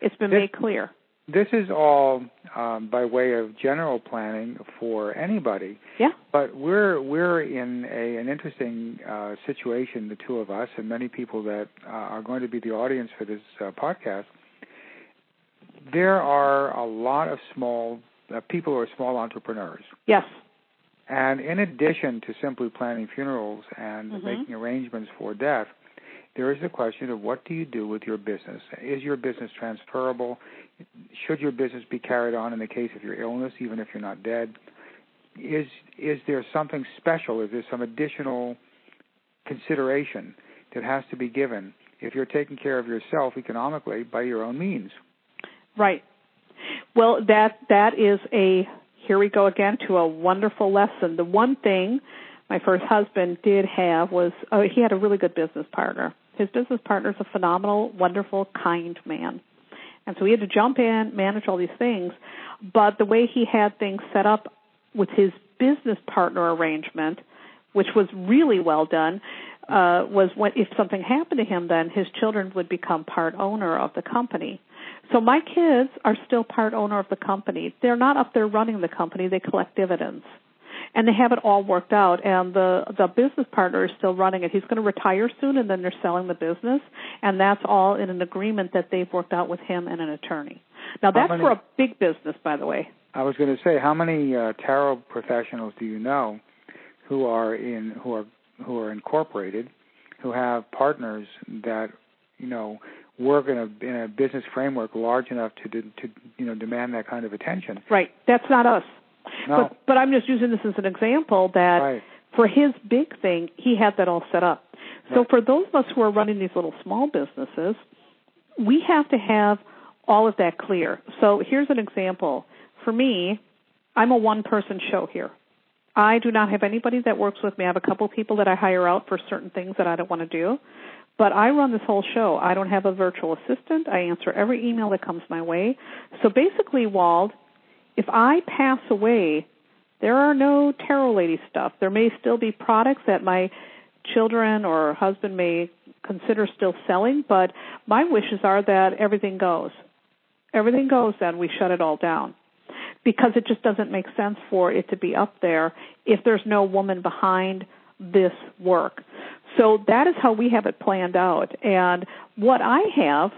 It's 0.00 0.16
been 0.16 0.30
made 0.30 0.52
clear 0.52 0.90
this 1.28 1.46
is 1.52 1.70
all 1.70 2.22
um, 2.56 2.88
by 2.90 3.04
way 3.04 3.34
of 3.34 3.56
general 3.56 4.00
planning 4.00 4.58
for 4.78 5.16
anybody. 5.16 5.78
Yeah. 5.98 6.10
But 6.32 6.56
we're 6.56 7.00
we're 7.00 7.42
in 7.42 7.84
a, 7.84 8.16
an 8.16 8.28
interesting 8.28 8.98
uh, 9.08 9.36
situation, 9.46 10.08
the 10.08 10.18
two 10.26 10.38
of 10.38 10.50
us, 10.50 10.68
and 10.76 10.88
many 10.88 11.08
people 11.08 11.42
that 11.44 11.68
uh, 11.86 11.90
are 11.90 12.22
going 12.22 12.42
to 12.42 12.48
be 12.48 12.58
the 12.60 12.72
audience 12.72 13.10
for 13.16 13.24
this 13.24 13.40
uh, 13.60 13.70
podcast. 13.70 14.24
There 15.92 16.20
are 16.20 16.76
a 16.76 16.84
lot 16.84 17.28
of 17.28 17.38
small 17.54 18.00
uh, 18.34 18.40
people 18.48 18.72
who 18.72 18.78
are 18.80 18.88
small 18.96 19.16
entrepreneurs. 19.16 19.84
Yes. 20.06 20.24
And 21.08 21.40
in 21.40 21.58
addition 21.58 22.20
to 22.22 22.34
simply 22.40 22.68
planning 22.70 23.08
funerals 23.14 23.64
and 23.76 24.12
mm-hmm. 24.12 24.24
making 24.24 24.54
arrangements 24.54 25.10
for 25.18 25.34
death, 25.34 25.66
there 26.36 26.50
is 26.52 26.60
the 26.62 26.68
question 26.68 27.10
of 27.10 27.20
what 27.20 27.44
do 27.44 27.54
you 27.54 27.66
do 27.66 27.86
with 27.86 28.04
your 28.04 28.16
business? 28.16 28.62
Is 28.80 29.02
your 29.02 29.16
business 29.16 29.50
transferable? 29.58 30.38
Should 31.26 31.40
your 31.40 31.52
business 31.52 31.84
be 31.90 31.98
carried 31.98 32.34
on 32.34 32.52
in 32.52 32.58
the 32.58 32.66
case 32.66 32.90
of 32.96 33.02
your 33.02 33.20
illness, 33.20 33.52
even 33.60 33.78
if 33.78 33.88
you're 33.92 34.02
not 34.02 34.22
dead? 34.22 34.54
Is 35.38 35.66
is 35.98 36.18
there 36.26 36.44
something 36.52 36.84
special? 36.98 37.40
Is 37.40 37.50
there 37.50 37.64
some 37.70 37.82
additional 37.82 38.56
consideration 39.46 40.34
that 40.74 40.84
has 40.84 41.04
to 41.10 41.16
be 41.16 41.28
given 41.28 41.74
if 42.00 42.14
you're 42.14 42.26
taking 42.26 42.56
care 42.56 42.78
of 42.78 42.86
yourself 42.86 43.34
economically 43.36 44.02
by 44.02 44.22
your 44.22 44.42
own 44.42 44.58
means? 44.58 44.90
Right. 45.76 46.02
Well, 46.94 47.24
that 47.26 47.58
that 47.68 47.98
is 47.98 48.20
a 48.32 48.68
here 49.06 49.18
we 49.18 49.28
go 49.28 49.46
again 49.46 49.78
to 49.88 49.96
a 49.96 50.06
wonderful 50.06 50.72
lesson. 50.72 51.16
The 51.16 51.24
one 51.24 51.56
thing 51.56 52.00
my 52.48 52.58
first 52.64 52.84
husband 52.84 53.38
did 53.42 53.64
have 53.64 54.12
was 54.12 54.32
oh, 54.50 54.62
he 54.62 54.82
had 54.82 54.92
a 54.92 54.96
really 54.96 55.16
good 55.16 55.34
business 55.34 55.66
partner. 55.72 56.14
His 56.36 56.48
business 56.48 56.80
partner 56.84 57.10
is 57.10 57.16
a 57.20 57.24
phenomenal, 57.32 57.90
wonderful, 57.92 58.48
kind 58.62 58.98
man. 59.04 59.40
And 60.06 60.16
so 60.18 60.24
he 60.24 60.30
had 60.30 60.40
to 60.40 60.46
jump 60.46 60.78
in, 60.78 61.12
manage 61.14 61.44
all 61.48 61.56
these 61.56 61.68
things. 61.78 62.12
But 62.72 62.98
the 62.98 63.04
way 63.04 63.26
he 63.32 63.44
had 63.44 63.78
things 63.78 64.00
set 64.12 64.26
up 64.26 64.52
with 64.94 65.08
his 65.10 65.30
business 65.58 65.98
partner 66.12 66.54
arrangement, 66.54 67.20
which 67.72 67.88
was 67.94 68.06
really 68.14 68.60
well 68.60 68.86
done, 68.86 69.20
uh, 69.68 70.04
was 70.10 70.30
when 70.36 70.52
if 70.56 70.68
something 70.76 71.02
happened 71.02 71.38
to 71.38 71.44
him, 71.44 71.68
then 71.68 71.88
his 71.88 72.06
children 72.18 72.52
would 72.54 72.68
become 72.68 73.04
part 73.04 73.34
owner 73.36 73.78
of 73.78 73.90
the 73.94 74.02
company. 74.02 74.60
So 75.12 75.20
my 75.20 75.40
kids 75.40 75.90
are 76.04 76.16
still 76.26 76.44
part 76.44 76.74
owner 76.74 76.98
of 76.98 77.06
the 77.10 77.16
company. 77.16 77.74
They're 77.80 77.96
not 77.96 78.16
up 78.16 78.34
there 78.34 78.46
running 78.46 78.80
the 78.80 78.88
company, 78.88 79.28
they 79.28 79.40
collect 79.40 79.76
dividends. 79.76 80.24
And 80.94 81.08
they 81.08 81.12
have 81.14 81.32
it 81.32 81.38
all 81.42 81.64
worked 81.64 81.92
out 81.92 82.24
and 82.24 82.52
the 82.52 82.84
the 82.98 83.06
business 83.06 83.46
partner 83.50 83.84
is 83.84 83.90
still 83.96 84.14
running 84.14 84.42
it. 84.42 84.50
He's 84.50 84.62
going 84.62 84.76
to 84.76 84.82
retire 84.82 85.30
soon 85.40 85.56
and 85.56 85.68
then 85.68 85.80
they're 85.80 85.94
selling 86.02 86.28
the 86.28 86.34
business 86.34 86.80
and 87.22 87.40
that's 87.40 87.62
all 87.64 87.94
in 87.94 88.10
an 88.10 88.20
agreement 88.20 88.72
that 88.74 88.88
they've 88.90 89.10
worked 89.12 89.32
out 89.32 89.48
with 89.48 89.60
him 89.60 89.88
and 89.88 90.00
an 90.00 90.10
attorney. 90.10 90.62
Now 91.02 91.10
that's 91.10 91.30
many, 91.30 91.42
for 91.42 91.52
a 91.52 91.62
big 91.78 91.98
business 91.98 92.36
by 92.44 92.56
the 92.56 92.66
way. 92.66 92.88
I 93.14 93.22
was 93.22 93.36
going 93.36 93.54
to 93.54 93.62
say 93.62 93.78
how 93.78 93.94
many 93.94 94.36
uh, 94.36 94.52
tarot 94.54 94.96
professionals 95.08 95.72
do 95.78 95.86
you 95.86 95.98
know 95.98 96.40
who 97.08 97.24
are 97.24 97.54
in 97.54 97.92
who 98.02 98.14
are 98.14 98.26
who 98.64 98.78
are 98.78 98.92
incorporated 98.92 99.70
who 100.22 100.32
have 100.32 100.70
partners 100.70 101.26
that 101.64 101.88
you 102.38 102.46
know 102.46 102.78
work 103.18 103.48
in 103.48 103.58
a 103.58 103.86
in 103.86 103.96
a 104.02 104.08
business 104.08 104.44
framework 104.54 104.94
large 104.94 105.28
enough 105.30 105.52
to 105.62 105.68
to 105.68 106.08
you 106.38 106.46
know 106.46 106.54
demand 106.54 106.94
that 106.94 107.06
kind 107.06 107.24
of 107.24 107.32
attention. 107.32 107.82
Right. 107.90 108.10
That's 108.26 108.44
not 108.48 108.66
us. 108.66 108.84
No. 109.48 109.56
But 109.56 109.76
but 109.86 109.98
I'm 109.98 110.12
just 110.12 110.28
using 110.28 110.50
this 110.50 110.60
as 110.64 110.74
an 110.76 110.86
example 110.86 111.50
that 111.54 111.78
right. 111.78 112.02
for 112.34 112.46
his 112.46 112.72
big 112.88 113.20
thing, 113.20 113.50
he 113.56 113.76
had 113.76 113.94
that 113.98 114.08
all 114.08 114.24
set 114.32 114.42
up. 114.42 114.64
So 115.10 115.20
Right. 115.20 115.30
for 115.30 115.40
those 115.40 115.66
of 115.68 115.84
us 115.84 115.92
who 115.94 116.02
are 116.02 116.10
running 116.10 116.38
these 116.38 116.54
little 116.54 116.74
small 116.82 117.08
businesses, 117.08 117.76
we 118.58 118.80
have 118.86 119.08
to 119.10 119.18
have 119.18 119.58
all 120.06 120.26
of 120.26 120.36
that 120.36 120.58
clear. 120.58 121.00
So 121.20 121.42
here's 121.44 121.70
an 121.70 121.78
example. 121.78 122.46
For 122.84 122.92
me, 122.92 123.40
I'm 123.94 124.10
a 124.10 124.16
one 124.16 124.42
person 124.42 124.80
show 124.90 125.08
here. 125.12 125.30
I 125.94 126.18
do 126.18 126.30
not 126.30 126.50
have 126.50 126.62
anybody 126.62 127.00
that 127.04 127.18
works 127.18 127.38
with 127.42 127.56
me. 127.58 127.64
I 127.64 127.68
have 127.68 127.76
a 127.76 127.80
couple 127.80 128.08
people 128.08 128.36
that 128.36 128.48
I 128.48 128.54
hire 128.54 128.88
out 128.88 129.08
for 129.08 129.18
certain 129.28 129.50
things 129.50 129.74
that 129.76 129.86
I 129.86 129.96
don't 129.96 130.08
want 130.08 130.22
to 130.22 130.26
do. 130.26 130.58
But 131.18 131.32
I 131.32 131.50
run 131.50 131.72
this 131.72 131.82
whole 131.86 132.02
show. 132.14 132.38
I 132.38 132.54
don't 132.54 132.70
have 132.70 132.86
a 132.86 132.92
virtual 132.92 133.34
assistant. 133.34 133.88
I 133.88 133.98
answer 134.00 134.32
every 134.32 134.66
email 134.68 134.88
that 134.90 135.02
comes 135.04 135.22
my 135.28 135.42
way. 135.42 135.76
So 136.22 136.30
basically, 136.30 136.86
Wald, 136.86 137.32
if 137.96 138.06
I 138.08 138.40
pass 138.46 138.78
away, 138.90 139.46
there 140.00 140.16
are 140.16 140.34
no 140.34 140.72
tarot 140.72 141.14
lady 141.14 141.40
stuff. 141.48 141.72
There 141.80 141.90
may 141.90 142.10
still 142.20 142.36
be 142.36 142.52
products 142.52 143.02
that 143.06 143.22
my 143.22 143.50
children 144.14 144.64
or 144.64 144.94
husband 144.94 145.36
may 145.36 145.70
consider 146.04 146.48
still 146.56 146.74
selling, 146.86 147.24
but 147.28 147.52
my 147.86 148.04
wishes 148.04 148.40
are 148.42 148.62
that 148.62 148.94
everything 148.98 149.38
goes. 149.38 149.70
Everything 150.52 150.88
goes, 150.88 151.14
then 151.20 151.38
we 151.38 151.48
shut 151.58 151.70
it 151.70 151.80
all 151.80 151.96
down. 151.96 152.34
Because 153.04 153.32
it 153.36 153.46
just 153.46 153.62
doesn't 153.62 153.90
make 153.90 154.06
sense 154.16 154.36
for 154.50 154.72
it 154.72 154.88
to 154.90 154.96
be 154.96 155.14
up 155.16 155.34
there 155.40 155.72
if 156.04 156.20
there's 156.24 156.42
no 156.44 156.64
woman 156.64 157.02
behind 157.02 157.64
this 157.98 158.32
work. 158.58 159.02
So 159.56 159.84
that 159.86 160.06
is 160.06 160.14
how 160.20 160.32
we 160.32 160.50
have 160.50 160.66
it 160.66 160.78
planned 160.78 161.16
out. 161.16 161.54
And 161.64 162.06
what 162.36 162.60
I 162.62 162.80
have, 162.96 163.30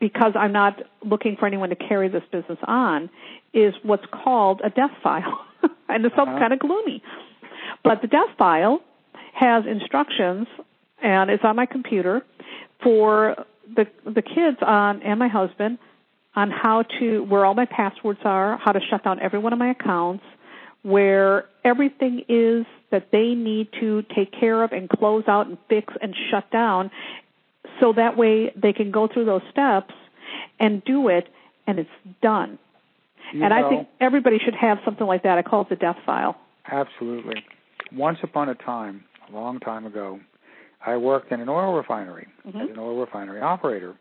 because 0.00 0.32
I'm 0.36 0.52
not 0.52 0.80
looking 1.04 1.36
for 1.38 1.46
anyone 1.46 1.70
to 1.70 1.76
carry 1.76 2.08
this 2.08 2.22
business 2.32 2.58
on, 2.66 3.10
is 3.52 3.74
what's 3.82 4.04
called 4.12 4.60
a 4.64 4.70
death 4.70 4.90
file. 5.02 5.40
and 5.88 6.04
it 6.04 6.12
sounds 6.16 6.28
Uh-huh. 6.30 6.38
kind 6.38 6.52
of 6.52 6.58
gloomy. 6.58 7.02
But 7.82 8.00
the 8.02 8.08
death 8.08 8.30
file 8.38 8.80
has 9.34 9.64
instructions 9.66 10.46
and 11.02 11.30
it's 11.30 11.44
on 11.44 11.56
my 11.56 11.66
computer 11.66 12.22
for 12.82 13.36
the 13.76 13.86
the 14.04 14.22
kids 14.22 14.58
on 14.62 15.02
and 15.02 15.18
my 15.18 15.28
husband 15.28 15.78
on 16.36 16.50
how 16.50 16.82
to 17.00 17.22
where 17.24 17.44
all 17.44 17.54
my 17.54 17.64
passwords 17.66 18.20
are, 18.24 18.58
how 18.64 18.72
to 18.72 18.80
shut 18.90 19.04
down 19.04 19.20
every 19.20 19.38
one 19.38 19.52
of 19.52 19.58
my 19.58 19.70
accounts, 19.70 20.24
where 20.82 21.46
everything 21.64 22.22
is 22.28 22.66
that 22.90 23.08
they 23.12 23.34
need 23.34 23.68
to 23.80 24.02
take 24.14 24.30
care 24.38 24.62
of 24.62 24.72
and 24.72 24.88
close 24.88 25.24
out 25.28 25.46
and 25.46 25.58
fix 25.68 25.92
and 26.02 26.14
shut 26.30 26.50
down 26.50 26.90
so 27.80 27.92
that 27.94 28.16
way 28.16 28.52
they 28.56 28.72
can 28.72 28.90
go 28.90 29.08
through 29.08 29.24
those 29.24 29.42
steps 29.50 29.94
and 30.60 30.84
do 30.84 31.08
it 31.08 31.28
and 31.66 31.78
it's 31.78 31.90
done. 32.22 32.58
You 33.32 33.42
and 33.44 33.54
I 33.54 33.68
think 33.68 33.88
everybody 34.00 34.38
should 34.38 34.54
have 34.54 34.78
something 34.84 35.06
like 35.06 35.22
that. 35.22 35.38
I 35.38 35.42
call 35.42 35.62
it 35.62 35.68
the 35.70 35.76
death 35.76 35.96
file. 36.04 36.36
Absolutely. 36.70 37.42
Once 37.92 38.18
upon 38.22 38.48
a 38.48 38.54
time, 38.54 39.04
a 39.30 39.34
long 39.34 39.60
time 39.60 39.86
ago, 39.86 40.20
I 40.84 40.96
worked 40.96 41.32
in 41.32 41.40
an 41.40 41.48
oil 41.48 41.74
refinery 41.74 42.26
Mhm. 42.46 42.62
as 42.62 42.70
an 42.70 42.78
oil 42.78 43.00
refinery 43.00 43.40
operator. 43.40 43.94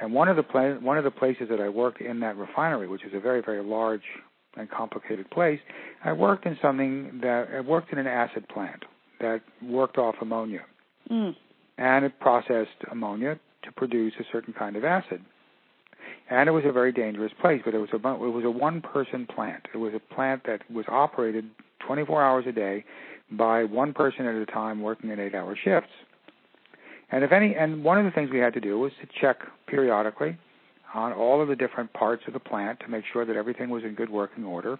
And 0.00 0.12
one 0.12 0.28
of 0.28 0.36
the 0.36 0.42
pla- 0.42 0.74
one 0.74 0.98
of 0.98 1.04
the 1.04 1.10
places 1.10 1.48
that 1.48 1.60
I 1.60 1.68
worked 1.68 2.00
in 2.00 2.20
that 2.20 2.36
refinery, 2.36 2.88
which 2.88 3.04
is 3.04 3.14
a 3.14 3.20
very 3.20 3.40
very 3.40 3.62
large 3.62 4.02
and 4.56 4.68
complicated 4.70 5.30
place, 5.30 5.60
I 6.04 6.12
worked 6.12 6.44
in 6.44 6.58
something 6.60 7.20
that 7.20 7.48
I 7.54 7.60
worked 7.60 7.92
in 7.92 7.98
an 7.98 8.06
acid 8.06 8.46
plant 8.48 8.84
that 9.20 9.40
worked 9.62 9.96
off 9.98 10.16
ammonia, 10.20 10.62
Mm. 11.10 11.34
And 11.78 12.04
it 12.04 12.18
processed 12.20 12.70
ammonia 12.90 13.38
to 13.64 13.72
produce 13.72 14.14
a 14.18 14.24
certain 14.32 14.52
kind 14.52 14.76
of 14.76 14.84
acid. 14.84 15.24
And 16.30 16.48
it 16.48 16.52
was 16.52 16.64
a 16.66 16.72
very 16.72 16.92
dangerous 16.92 17.32
place, 17.40 17.62
but 17.64 17.74
it 17.74 17.78
was 17.78 17.90
a 17.92 17.96
it 17.96 18.32
was 18.32 18.44
a 18.44 18.50
one 18.50 18.80
person 18.80 19.26
plant. 19.26 19.66
It 19.74 19.78
was 19.78 19.92
a 19.94 20.14
plant 20.14 20.44
that 20.46 20.68
was 20.70 20.84
operated 20.88 21.48
24 21.86 22.22
hours 22.22 22.44
a 22.46 22.52
day 22.52 22.84
by 23.30 23.64
one 23.64 23.92
person 23.92 24.26
at 24.26 24.34
a 24.34 24.46
time 24.46 24.80
working 24.80 25.10
in 25.10 25.18
8-hour 25.18 25.56
shifts. 25.62 25.90
And 27.10 27.24
if 27.24 27.32
any 27.32 27.54
and 27.54 27.84
one 27.84 27.98
of 27.98 28.04
the 28.04 28.10
things 28.10 28.30
we 28.30 28.38
had 28.38 28.54
to 28.54 28.60
do 28.60 28.78
was 28.78 28.92
to 29.00 29.08
check 29.20 29.38
periodically 29.66 30.38
on 30.94 31.12
all 31.12 31.42
of 31.42 31.48
the 31.48 31.56
different 31.56 31.92
parts 31.92 32.22
of 32.26 32.32
the 32.32 32.40
plant 32.40 32.80
to 32.80 32.88
make 32.88 33.04
sure 33.12 33.24
that 33.24 33.36
everything 33.36 33.70
was 33.70 33.82
in 33.84 33.94
good 33.94 34.10
working 34.10 34.44
order. 34.44 34.78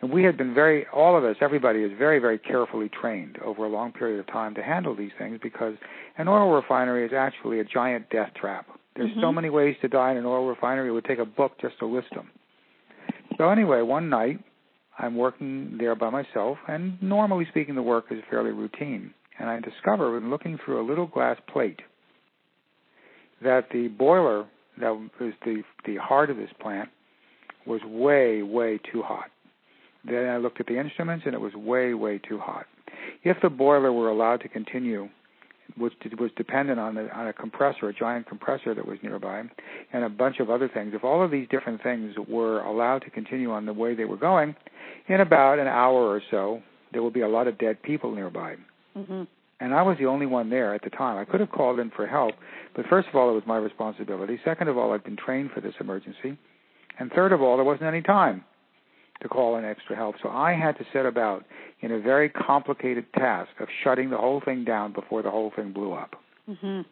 And 0.00 0.12
we 0.12 0.22
had 0.22 0.36
been 0.36 0.52
very, 0.54 0.86
all 0.92 1.16
of 1.16 1.24
us, 1.24 1.36
everybody 1.40 1.80
is 1.80 1.92
very, 1.98 2.18
very 2.18 2.38
carefully 2.38 2.88
trained 2.88 3.38
over 3.38 3.64
a 3.64 3.68
long 3.68 3.92
period 3.92 4.20
of 4.20 4.26
time 4.26 4.54
to 4.54 4.62
handle 4.62 4.94
these 4.94 5.12
things 5.18 5.38
because 5.42 5.74
an 6.18 6.28
oil 6.28 6.50
refinery 6.52 7.06
is 7.06 7.12
actually 7.12 7.60
a 7.60 7.64
giant 7.64 8.10
death 8.10 8.32
trap. 8.34 8.66
There's 8.96 9.14
so 9.14 9.30
Mhm. 9.30 9.34
many 9.34 9.50
ways 9.50 9.76
to 9.80 9.88
die 9.88 10.12
in 10.12 10.16
an 10.16 10.26
oil 10.26 10.46
refinery, 10.46 10.88
it 10.88 10.92
would 10.92 11.04
take 11.04 11.18
a 11.18 11.24
book 11.24 11.58
just 11.58 11.78
to 11.78 11.86
list 11.86 12.10
them. 12.10 12.30
So, 13.36 13.48
anyway, 13.50 13.82
one 13.82 14.08
night 14.08 14.38
I'm 14.98 15.16
working 15.16 15.76
there 15.78 15.96
by 15.96 16.10
myself, 16.10 16.58
and 16.68 17.02
normally 17.02 17.46
speaking, 17.46 17.74
the 17.74 17.82
work 17.82 18.12
is 18.12 18.22
fairly 18.30 18.52
routine. 18.52 19.12
And 19.38 19.50
I 19.50 19.58
discover, 19.58 20.12
when 20.12 20.30
looking 20.30 20.58
through 20.58 20.80
a 20.80 20.86
little 20.86 21.06
glass 21.06 21.38
plate, 21.48 21.82
that 23.40 23.70
the 23.70 23.88
boiler 23.88 24.46
that 24.78 24.94
was 25.20 25.34
the 25.44 25.62
the 25.84 25.96
heart 25.96 26.30
of 26.30 26.36
this 26.36 26.52
plant 26.60 26.88
was 27.66 27.82
way 27.84 28.42
way 28.42 28.78
too 28.78 29.02
hot. 29.02 29.30
Then 30.04 30.28
I 30.28 30.36
looked 30.36 30.60
at 30.60 30.66
the 30.66 30.78
instruments 30.78 31.24
and 31.26 31.34
it 31.34 31.40
was 31.40 31.54
way 31.54 31.94
way 31.94 32.18
too 32.18 32.38
hot. 32.38 32.66
If 33.22 33.36
the 33.42 33.50
boiler 33.50 33.92
were 33.92 34.08
allowed 34.08 34.40
to 34.42 34.48
continue, 34.48 35.08
which 35.76 35.94
was 36.18 36.30
dependent 36.36 36.78
on 36.78 36.96
a, 36.96 37.08
on 37.08 37.26
a 37.28 37.32
compressor, 37.32 37.88
a 37.88 37.92
giant 37.94 38.26
compressor 38.28 38.74
that 38.74 38.86
was 38.86 38.98
nearby, 39.02 39.42
and 39.92 40.04
a 40.04 40.08
bunch 40.08 40.38
of 40.40 40.50
other 40.50 40.68
things. 40.68 40.92
If 40.94 41.04
all 41.04 41.22
of 41.22 41.30
these 41.30 41.48
different 41.48 41.82
things 41.82 42.14
were 42.28 42.60
allowed 42.60 43.00
to 43.00 43.10
continue 43.10 43.50
on 43.50 43.66
the 43.66 43.72
way 43.72 43.94
they 43.94 44.04
were 44.04 44.16
going, 44.16 44.54
in 45.08 45.20
about 45.20 45.58
an 45.58 45.66
hour 45.66 45.94
or 45.94 46.22
so, 46.30 46.62
there 46.92 47.02
would 47.02 47.12
be 47.14 47.22
a 47.22 47.28
lot 47.28 47.48
of 47.48 47.58
dead 47.58 47.82
people 47.82 48.14
nearby 48.14 48.56
Mhm. 48.96 49.26
and 49.60 49.74
I 49.74 49.82
was 49.82 49.98
the 49.98 50.06
only 50.06 50.26
one 50.26 50.50
there 50.50 50.74
at 50.74 50.82
the 50.82 50.90
time. 50.90 51.16
I 51.16 51.24
could 51.24 51.40
have 51.40 51.50
called 51.50 51.80
in 51.80 51.90
for 51.90 52.06
help, 52.06 52.34
but 52.74 52.86
first 52.86 53.08
of 53.08 53.16
all, 53.16 53.30
it 53.30 53.34
was 53.34 53.46
my 53.46 53.56
responsibility. 53.56 54.38
Second 54.44 54.68
of 54.68 54.78
all, 54.78 54.92
I'd 54.92 55.02
been 55.02 55.16
trained 55.16 55.50
for 55.52 55.60
this 55.60 55.74
emergency, 55.80 56.36
and 56.98 57.10
third 57.12 57.32
of 57.32 57.42
all, 57.42 57.56
there 57.56 57.64
wasn't 57.64 57.88
any 57.88 58.02
time 58.02 58.44
to 59.20 59.28
call 59.28 59.56
in 59.56 59.64
extra 59.64 59.96
help. 59.96 60.16
So 60.22 60.28
I 60.28 60.52
had 60.52 60.76
to 60.78 60.84
set 60.92 61.06
about 61.06 61.44
in 61.80 61.92
a 61.92 61.98
very 61.98 62.28
complicated 62.28 63.06
task 63.14 63.50
of 63.60 63.68
shutting 63.82 64.10
the 64.10 64.16
whole 64.16 64.40
thing 64.44 64.64
down 64.64 64.92
before 64.92 65.22
the 65.22 65.30
whole 65.30 65.50
thing 65.54 65.72
blew 65.72 65.92
up. 65.92 66.16
Mhm. 66.48 66.84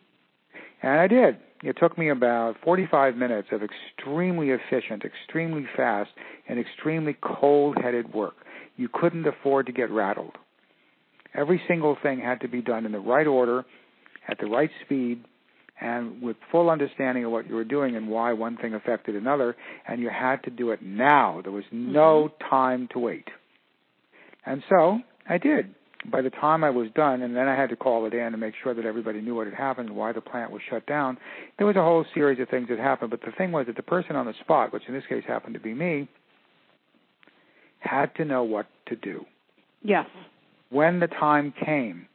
And 0.82 1.00
I 1.00 1.06
did. 1.06 1.38
It 1.62 1.76
took 1.76 1.96
me 1.96 2.08
about 2.08 2.58
45 2.58 3.16
minutes 3.16 3.52
of 3.52 3.62
extremely 3.62 4.50
efficient, 4.50 5.04
extremely 5.04 5.64
fast, 5.76 6.10
and 6.48 6.58
extremely 6.58 7.14
cold 7.20 7.78
headed 7.78 8.12
work. 8.12 8.34
You 8.76 8.88
couldn't 8.88 9.26
afford 9.26 9.66
to 9.66 9.72
get 9.72 9.90
rattled. 9.90 10.36
Every 11.34 11.62
single 11.68 11.94
thing 11.94 12.18
had 12.18 12.40
to 12.40 12.48
be 12.48 12.60
done 12.62 12.84
in 12.84 12.92
the 12.92 13.00
right 13.00 13.26
order, 13.26 13.64
at 14.28 14.38
the 14.38 14.46
right 14.46 14.70
speed, 14.84 15.24
and 15.82 16.22
with 16.22 16.36
full 16.50 16.70
understanding 16.70 17.24
of 17.24 17.32
what 17.32 17.48
you 17.48 17.54
were 17.54 17.64
doing 17.64 17.96
and 17.96 18.08
why 18.08 18.32
one 18.32 18.56
thing 18.56 18.72
affected 18.72 19.16
another, 19.16 19.56
and 19.88 20.00
you 20.00 20.08
had 20.08 20.42
to 20.44 20.50
do 20.50 20.70
it 20.70 20.80
now. 20.80 21.40
There 21.42 21.52
was 21.52 21.64
mm-hmm. 21.64 21.92
no 21.92 22.30
time 22.48 22.88
to 22.92 22.98
wait. 23.00 23.28
And 24.46 24.62
so 24.68 25.00
I 25.28 25.38
did. 25.38 25.74
By 26.10 26.22
the 26.22 26.30
time 26.30 26.64
I 26.64 26.70
was 26.70 26.88
done, 26.94 27.22
and 27.22 27.36
then 27.36 27.48
I 27.48 27.54
had 27.54 27.70
to 27.70 27.76
call 27.76 28.06
it 28.06 28.14
in 28.14 28.20
and 28.20 28.40
make 28.40 28.54
sure 28.62 28.74
that 28.74 28.84
everybody 28.84 29.20
knew 29.20 29.36
what 29.36 29.46
had 29.46 29.54
happened 29.54 29.88
and 29.88 29.96
why 29.96 30.12
the 30.12 30.20
plant 30.20 30.50
was 30.50 30.62
shut 30.68 30.86
down, 30.86 31.18
there 31.58 31.66
was 31.66 31.76
a 31.76 31.82
whole 31.82 32.04
series 32.14 32.40
of 32.40 32.48
things 32.48 32.68
that 32.68 32.78
happened. 32.78 33.10
But 33.10 33.20
the 33.20 33.32
thing 33.36 33.52
was 33.52 33.66
that 33.66 33.76
the 33.76 33.82
person 33.82 34.16
on 34.16 34.26
the 34.26 34.34
spot, 34.40 34.72
which 34.72 34.82
in 34.88 34.94
this 34.94 35.04
case 35.08 35.24
happened 35.26 35.54
to 35.54 35.60
be 35.60 35.74
me, 35.74 36.08
had 37.78 38.14
to 38.16 38.24
know 38.24 38.42
what 38.42 38.66
to 38.86 38.96
do. 38.96 39.24
Yes. 39.82 40.06
When 40.70 41.00
the 41.00 41.08
time 41.08 41.52
came, 41.64 42.06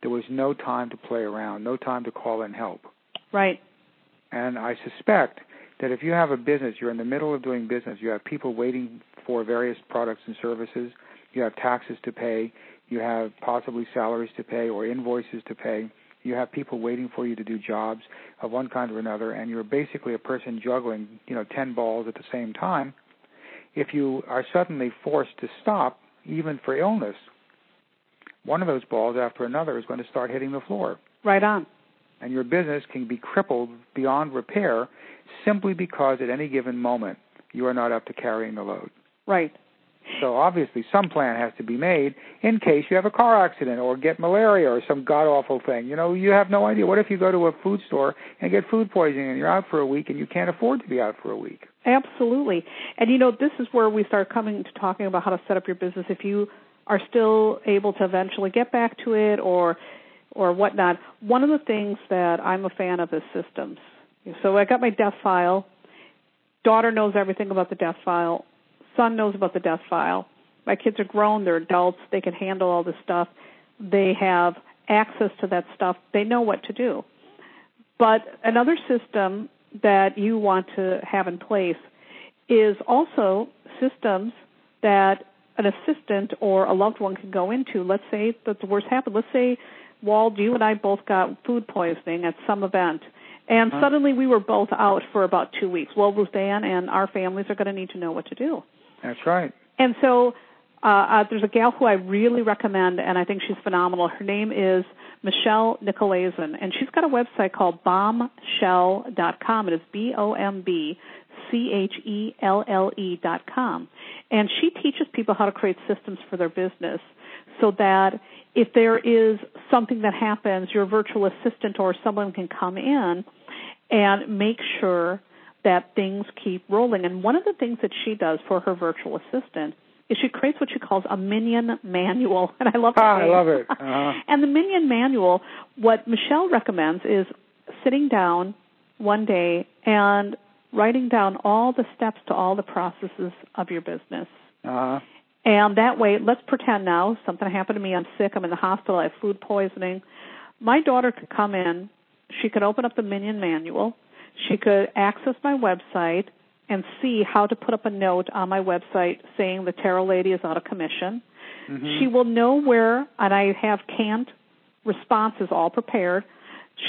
there 0.00 0.10
was 0.10 0.24
no 0.30 0.54
time 0.54 0.90
to 0.90 0.96
play 0.96 1.20
around, 1.20 1.62
no 1.62 1.76
time 1.76 2.04
to 2.04 2.10
call 2.10 2.42
in 2.42 2.52
help. 2.52 2.80
Right. 3.32 3.60
And 4.32 4.58
I 4.58 4.76
suspect 4.88 5.40
that 5.80 5.90
if 5.90 6.02
you 6.02 6.12
have 6.12 6.30
a 6.30 6.36
business, 6.36 6.74
you're 6.80 6.90
in 6.90 6.96
the 6.96 7.04
middle 7.04 7.34
of 7.34 7.42
doing 7.42 7.66
business, 7.66 7.98
you 8.00 8.08
have 8.10 8.24
people 8.24 8.54
waiting 8.54 9.00
for 9.26 9.44
various 9.44 9.78
products 9.88 10.20
and 10.26 10.36
services, 10.40 10.92
you 11.32 11.42
have 11.42 11.54
taxes 11.56 11.96
to 12.04 12.12
pay, 12.12 12.52
you 12.88 12.98
have 13.00 13.32
possibly 13.40 13.86
salaries 13.94 14.30
to 14.36 14.44
pay 14.44 14.68
or 14.68 14.86
invoices 14.86 15.42
to 15.46 15.54
pay, 15.54 15.90
You 16.22 16.34
have 16.34 16.52
people 16.52 16.80
waiting 16.80 17.10
for 17.14 17.26
you 17.26 17.34
to 17.36 17.44
do 17.44 17.58
jobs 17.58 18.02
of 18.42 18.50
one 18.50 18.68
kind 18.68 18.90
or 18.90 18.98
another, 18.98 19.32
and 19.32 19.48
you're 19.48 19.64
basically 19.64 20.14
a 20.14 20.18
person 20.18 20.60
juggling, 20.62 21.08
you 21.26 21.34
know, 21.34 21.44
10 21.44 21.74
balls 21.74 22.06
at 22.08 22.14
the 22.14 22.24
same 22.30 22.52
time. 22.52 22.92
If 23.74 23.94
you 23.94 24.22
are 24.28 24.44
suddenly 24.52 24.92
forced 25.02 25.38
to 25.40 25.48
stop, 25.62 25.98
even 26.26 26.60
for 26.64 26.76
illness, 26.76 27.16
one 28.44 28.60
of 28.60 28.68
those 28.68 28.84
balls 28.84 29.16
after 29.18 29.44
another 29.44 29.78
is 29.78 29.84
going 29.86 30.02
to 30.02 30.08
start 30.10 30.30
hitting 30.30 30.52
the 30.52 30.60
floor. 30.62 30.98
Right 31.24 31.42
on. 31.42 31.66
And 32.20 32.32
your 32.32 32.44
business 32.44 32.84
can 32.92 33.08
be 33.08 33.16
crippled 33.16 33.70
beyond 33.94 34.34
repair 34.34 34.88
simply 35.44 35.74
because 35.74 36.18
at 36.20 36.30
any 36.30 36.48
given 36.48 36.76
moment 36.76 37.18
you 37.52 37.66
are 37.66 37.74
not 37.74 37.92
up 37.92 38.04
to 38.06 38.12
carrying 38.12 38.54
the 38.54 38.62
load. 38.62 38.90
Right. 39.26 39.52
So 40.20 40.36
obviously 40.36 40.84
some 40.90 41.08
plan 41.08 41.36
has 41.36 41.52
to 41.58 41.62
be 41.62 41.76
made 41.76 42.14
in 42.42 42.58
case 42.58 42.84
you 42.90 42.96
have 42.96 43.04
a 43.04 43.10
car 43.10 43.44
accident 43.44 43.78
or 43.78 43.96
get 43.96 44.18
malaria 44.18 44.68
or 44.68 44.82
some 44.88 45.04
god 45.04 45.26
awful 45.26 45.60
thing. 45.64 45.86
You 45.86 45.94
know, 45.94 46.14
you 46.14 46.30
have 46.30 46.50
no 46.50 46.66
idea. 46.66 46.86
What 46.86 46.98
if 46.98 47.10
you 47.10 47.18
go 47.18 47.30
to 47.30 47.46
a 47.46 47.52
food 47.62 47.80
store 47.86 48.16
and 48.40 48.50
get 48.50 48.64
food 48.70 48.90
poisoning 48.90 49.28
and 49.28 49.38
you're 49.38 49.50
out 49.50 49.64
for 49.70 49.78
a 49.78 49.86
week 49.86 50.08
and 50.08 50.18
you 50.18 50.26
can't 50.26 50.50
afford 50.50 50.82
to 50.82 50.88
be 50.88 51.00
out 51.00 51.16
for 51.22 51.30
a 51.30 51.36
week? 51.36 51.66
Absolutely. 51.86 52.64
And 52.98 53.10
you 53.10 53.18
know, 53.18 53.30
this 53.30 53.52
is 53.58 53.68
where 53.72 53.88
we 53.88 54.04
start 54.04 54.30
coming 54.30 54.64
to 54.64 54.72
talking 54.72 55.06
about 55.06 55.22
how 55.22 55.30
to 55.30 55.40
set 55.46 55.56
up 55.56 55.66
your 55.66 55.76
business 55.76 56.06
if 56.08 56.24
you 56.24 56.48
are 56.86 57.00
still 57.08 57.60
able 57.66 57.92
to 57.92 58.04
eventually 58.04 58.50
get 58.50 58.72
back 58.72 58.96
to 59.04 59.14
it 59.14 59.38
or 59.38 59.76
or 60.32 60.52
whatnot. 60.52 60.98
One 61.20 61.42
of 61.42 61.50
the 61.50 61.64
things 61.64 61.98
that 62.08 62.40
I'm 62.40 62.64
a 62.64 62.70
fan 62.70 63.00
of 63.00 63.12
is 63.12 63.22
systems. 63.34 63.78
So 64.42 64.56
I 64.56 64.64
got 64.64 64.80
my 64.80 64.90
death 64.90 65.14
file. 65.22 65.66
Daughter 66.62 66.92
knows 66.92 67.14
everything 67.16 67.50
about 67.50 67.70
the 67.70 67.76
death 67.76 67.96
file 68.04 68.44
son 68.96 69.16
knows 69.16 69.34
about 69.34 69.54
the 69.54 69.60
death 69.60 69.80
file. 69.88 70.26
My 70.66 70.76
kids 70.76 71.00
are 71.00 71.04
grown, 71.04 71.44
they're 71.44 71.56
adults, 71.56 71.98
they 72.12 72.20
can 72.20 72.34
handle 72.34 72.68
all 72.68 72.84
this 72.84 72.94
stuff. 73.02 73.28
They 73.78 74.14
have 74.20 74.56
access 74.88 75.30
to 75.40 75.46
that 75.48 75.64
stuff. 75.74 75.96
They 76.12 76.24
know 76.24 76.42
what 76.42 76.62
to 76.64 76.72
do. 76.72 77.04
But 77.98 78.22
another 78.44 78.76
system 78.88 79.48
that 79.82 80.18
you 80.18 80.38
want 80.38 80.66
to 80.76 81.00
have 81.02 81.28
in 81.28 81.38
place 81.38 81.76
is 82.48 82.76
also 82.86 83.48
systems 83.80 84.32
that 84.82 85.24
an 85.56 85.66
assistant 85.66 86.32
or 86.40 86.64
a 86.64 86.74
loved 86.74 87.00
one 87.00 87.14
can 87.14 87.30
go 87.30 87.50
into. 87.50 87.82
Let's 87.82 88.02
say 88.10 88.36
that 88.46 88.60
the 88.60 88.66
worst 88.66 88.86
happened. 88.88 89.14
Let's 89.14 89.28
say, 89.32 89.56
Wald, 90.02 90.38
you 90.38 90.54
and 90.54 90.64
I 90.64 90.74
both 90.74 91.04
got 91.06 91.36
food 91.44 91.66
poisoning 91.68 92.24
at 92.24 92.34
some 92.46 92.64
event, 92.64 93.02
and 93.48 93.72
huh? 93.72 93.80
suddenly 93.80 94.12
we 94.12 94.26
were 94.26 94.40
both 94.40 94.68
out 94.72 95.02
for 95.12 95.24
about 95.24 95.50
two 95.58 95.68
weeks. 95.68 95.92
Well, 95.96 96.12
Ruth 96.12 96.34
Ann 96.34 96.64
and 96.64 96.88
our 96.88 97.06
families 97.06 97.46
are 97.48 97.54
going 97.54 97.66
to 97.66 97.72
need 97.72 97.90
to 97.90 97.98
know 97.98 98.12
what 98.12 98.26
to 98.26 98.34
do. 98.34 98.62
That's 99.02 99.18
right. 99.26 99.52
And 99.78 99.94
so 100.00 100.34
uh, 100.82 100.86
uh, 100.86 101.24
there's 101.28 101.42
a 101.42 101.48
gal 101.48 101.72
who 101.72 101.84
I 101.84 101.92
really 101.92 102.42
recommend, 102.42 103.00
and 103.00 103.18
I 103.18 103.24
think 103.24 103.42
she's 103.46 103.56
phenomenal. 103.62 104.08
Her 104.08 104.24
name 104.24 104.52
is 104.52 104.84
Michelle 105.22 105.78
Nickolaisen, 105.82 106.54
and 106.60 106.72
she's 106.78 106.88
got 106.90 107.04
a 107.04 107.08
website 107.08 107.52
called 107.52 107.84
bombchelle.com. 107.84 109.68
It 109.68 109.74
is 109.74 109.80
B 109.92 110.14
O 110.16 110.32
M 110.32 110.62
B 110.62 110.98
C 111.50 111.70
H 111.72 111.94
E 112.06 112.34
L 112.40 112.64
L 112.66 112.92
E 112.96 113.18
dot 113.22 113.42
com. 113.52 113.88
And 114.30 114.48
she 114.60 114.70
teaches 114.70 115.06
people 115.12 115.34
how 115.34 115.46
to 115.46 115.52
create 115.52 115.76
systems 115.86 116.18
for 116.30 116.36
their 116.36 116.48
business 116.48 117.00
so 117.60 117.72
that 117.78 118.20
if 118.54 118.72
there 118.74 118.98
is 118.98 119.38
something 119.70 120.02
that 120.02 120.14
happens, 120.14 120.68
your 120.72 120.86
virtual 120.86 121.26
assistant 121.26 121.78
or 121.78 121.94
someone 122.02 122.32
can 122.32 122.48
come 122.48 122.76
in 122.76 123.24
and 123.90 124.38
make 124.38 124.58
sure 124.80 125.20
that 125.64 125.94
things 125.94 126.24
keep 126.42 126.64
rolling. 126.68 127.04
And 127.04 127.22
one 127.22 127.36
of 127.36 127.44
the 127.44 127.52
things 127.52 127.78
that 127.82 127.90
she 128.04 128.14
does 128.14 128.38
for 128.48 128.60
her 128.60 128.74
virtual 128.74 129.18
assistant 129.18 129.74
is 130.08 130.18
she 130.20 130.28
creates 130.28 130.58
what 130.58 130.70
she 130.72 130.78
calls 130.78 131.04
a 131.08 131.16
minion 131.16 131.78
manual, 131.82 132.52
and 132.60 132.68
I 132.68 132.78
love 132.78 132.94
ah, 132.96 133.18
I 133.18 133.26
love 133.26 133.48
it. 133.48 133.66
Uh-huh. 133.70 134.12
and 134.28 134.42
the 134.42 134.46
minion 134.46 134.88
manual, 134.88 135.40
what 135.76 136.06
Michelle 136.08 136.48
recommends 136.50 137.02
is 137.04 137.26
sitting 137.84 138.08
down 138.08 138.54
one 138.98 139.24
day 139.24 139.66
and 139.86 140.36
writing 140.72 141.08
down 141.08 141.36
all 141.44 141.72
the 141.72 141.84
steps 141.96 142.18
to 142.26 142.34
all 142.34 142.56
the 142.56 142.62
processes 142.62 143.32
of 143.54 143.70
your 143.70 143.80
business. 143.80 144.26
Uh-huh. 144.64 145.00
And 145.44 145.78
that 145.78 145.98
way, 145.98 146.18
let's 146.20 146.40
pretend 146.46 146.84
now 146.84 147.16
something 147.24 147.50
happened 147.50 147.76
to 147.76 147.80
me. 147.80 147.94
I'm 147.94 148.06
sick. 148.18 148.32
I'm 148.36 148.44
in 148.44 148.50
the 148.50 148.56
hospital. 148.56 148.96
I 148.98 149.04
have 149.04 149.12
food 149.20 149.40
poisoning. 149.40 150.02
My 150.60 150.82
daughter 150.82 151.12
could 151.12 151.30
come 151.30 151.54
in. 151.54 151.88
She 152.42 152.48
could 152.50 152.62
open 152.62 152.84
up 152.84 152.94
the 152.94 153.02
Minion 153.02 153.40
manual 153.40 153.96
she 154.48 154.56
could 154.56 154.88
access 154.96 155.34
my 155.42 155.56
website 155.56 156.26
and 156.68 156.84
see 157.02 157.22
how 157.22 157.46
to 157.46 157.56
put 157.56 157.74
up 157.74 157.86
a 157.86 157.90
note 157.90 158.28
on 158.32 158.48
my 158.48 158.60
website 158.60 159.20
saying 159.36 159.64
the 159.64 159.72
tarot 159.72 160.06
lady 160.06 160.32
is 160.32 160.40
out 160.44 160.56
of 160.56 160.64
commission. 160.64 161.22
Mm-hmm. 161.68 161.98
She 161.98 162.06
will 162.06 162.24
know 162.24 162.60
where, 162.60 163.08
and 163.18 163.34
I 163.34 163.52
have 163.60 163.80
canned 163.96 164.30
responses 164.84 165.48
all 165.50 165.68
prepared. 165.70 166.24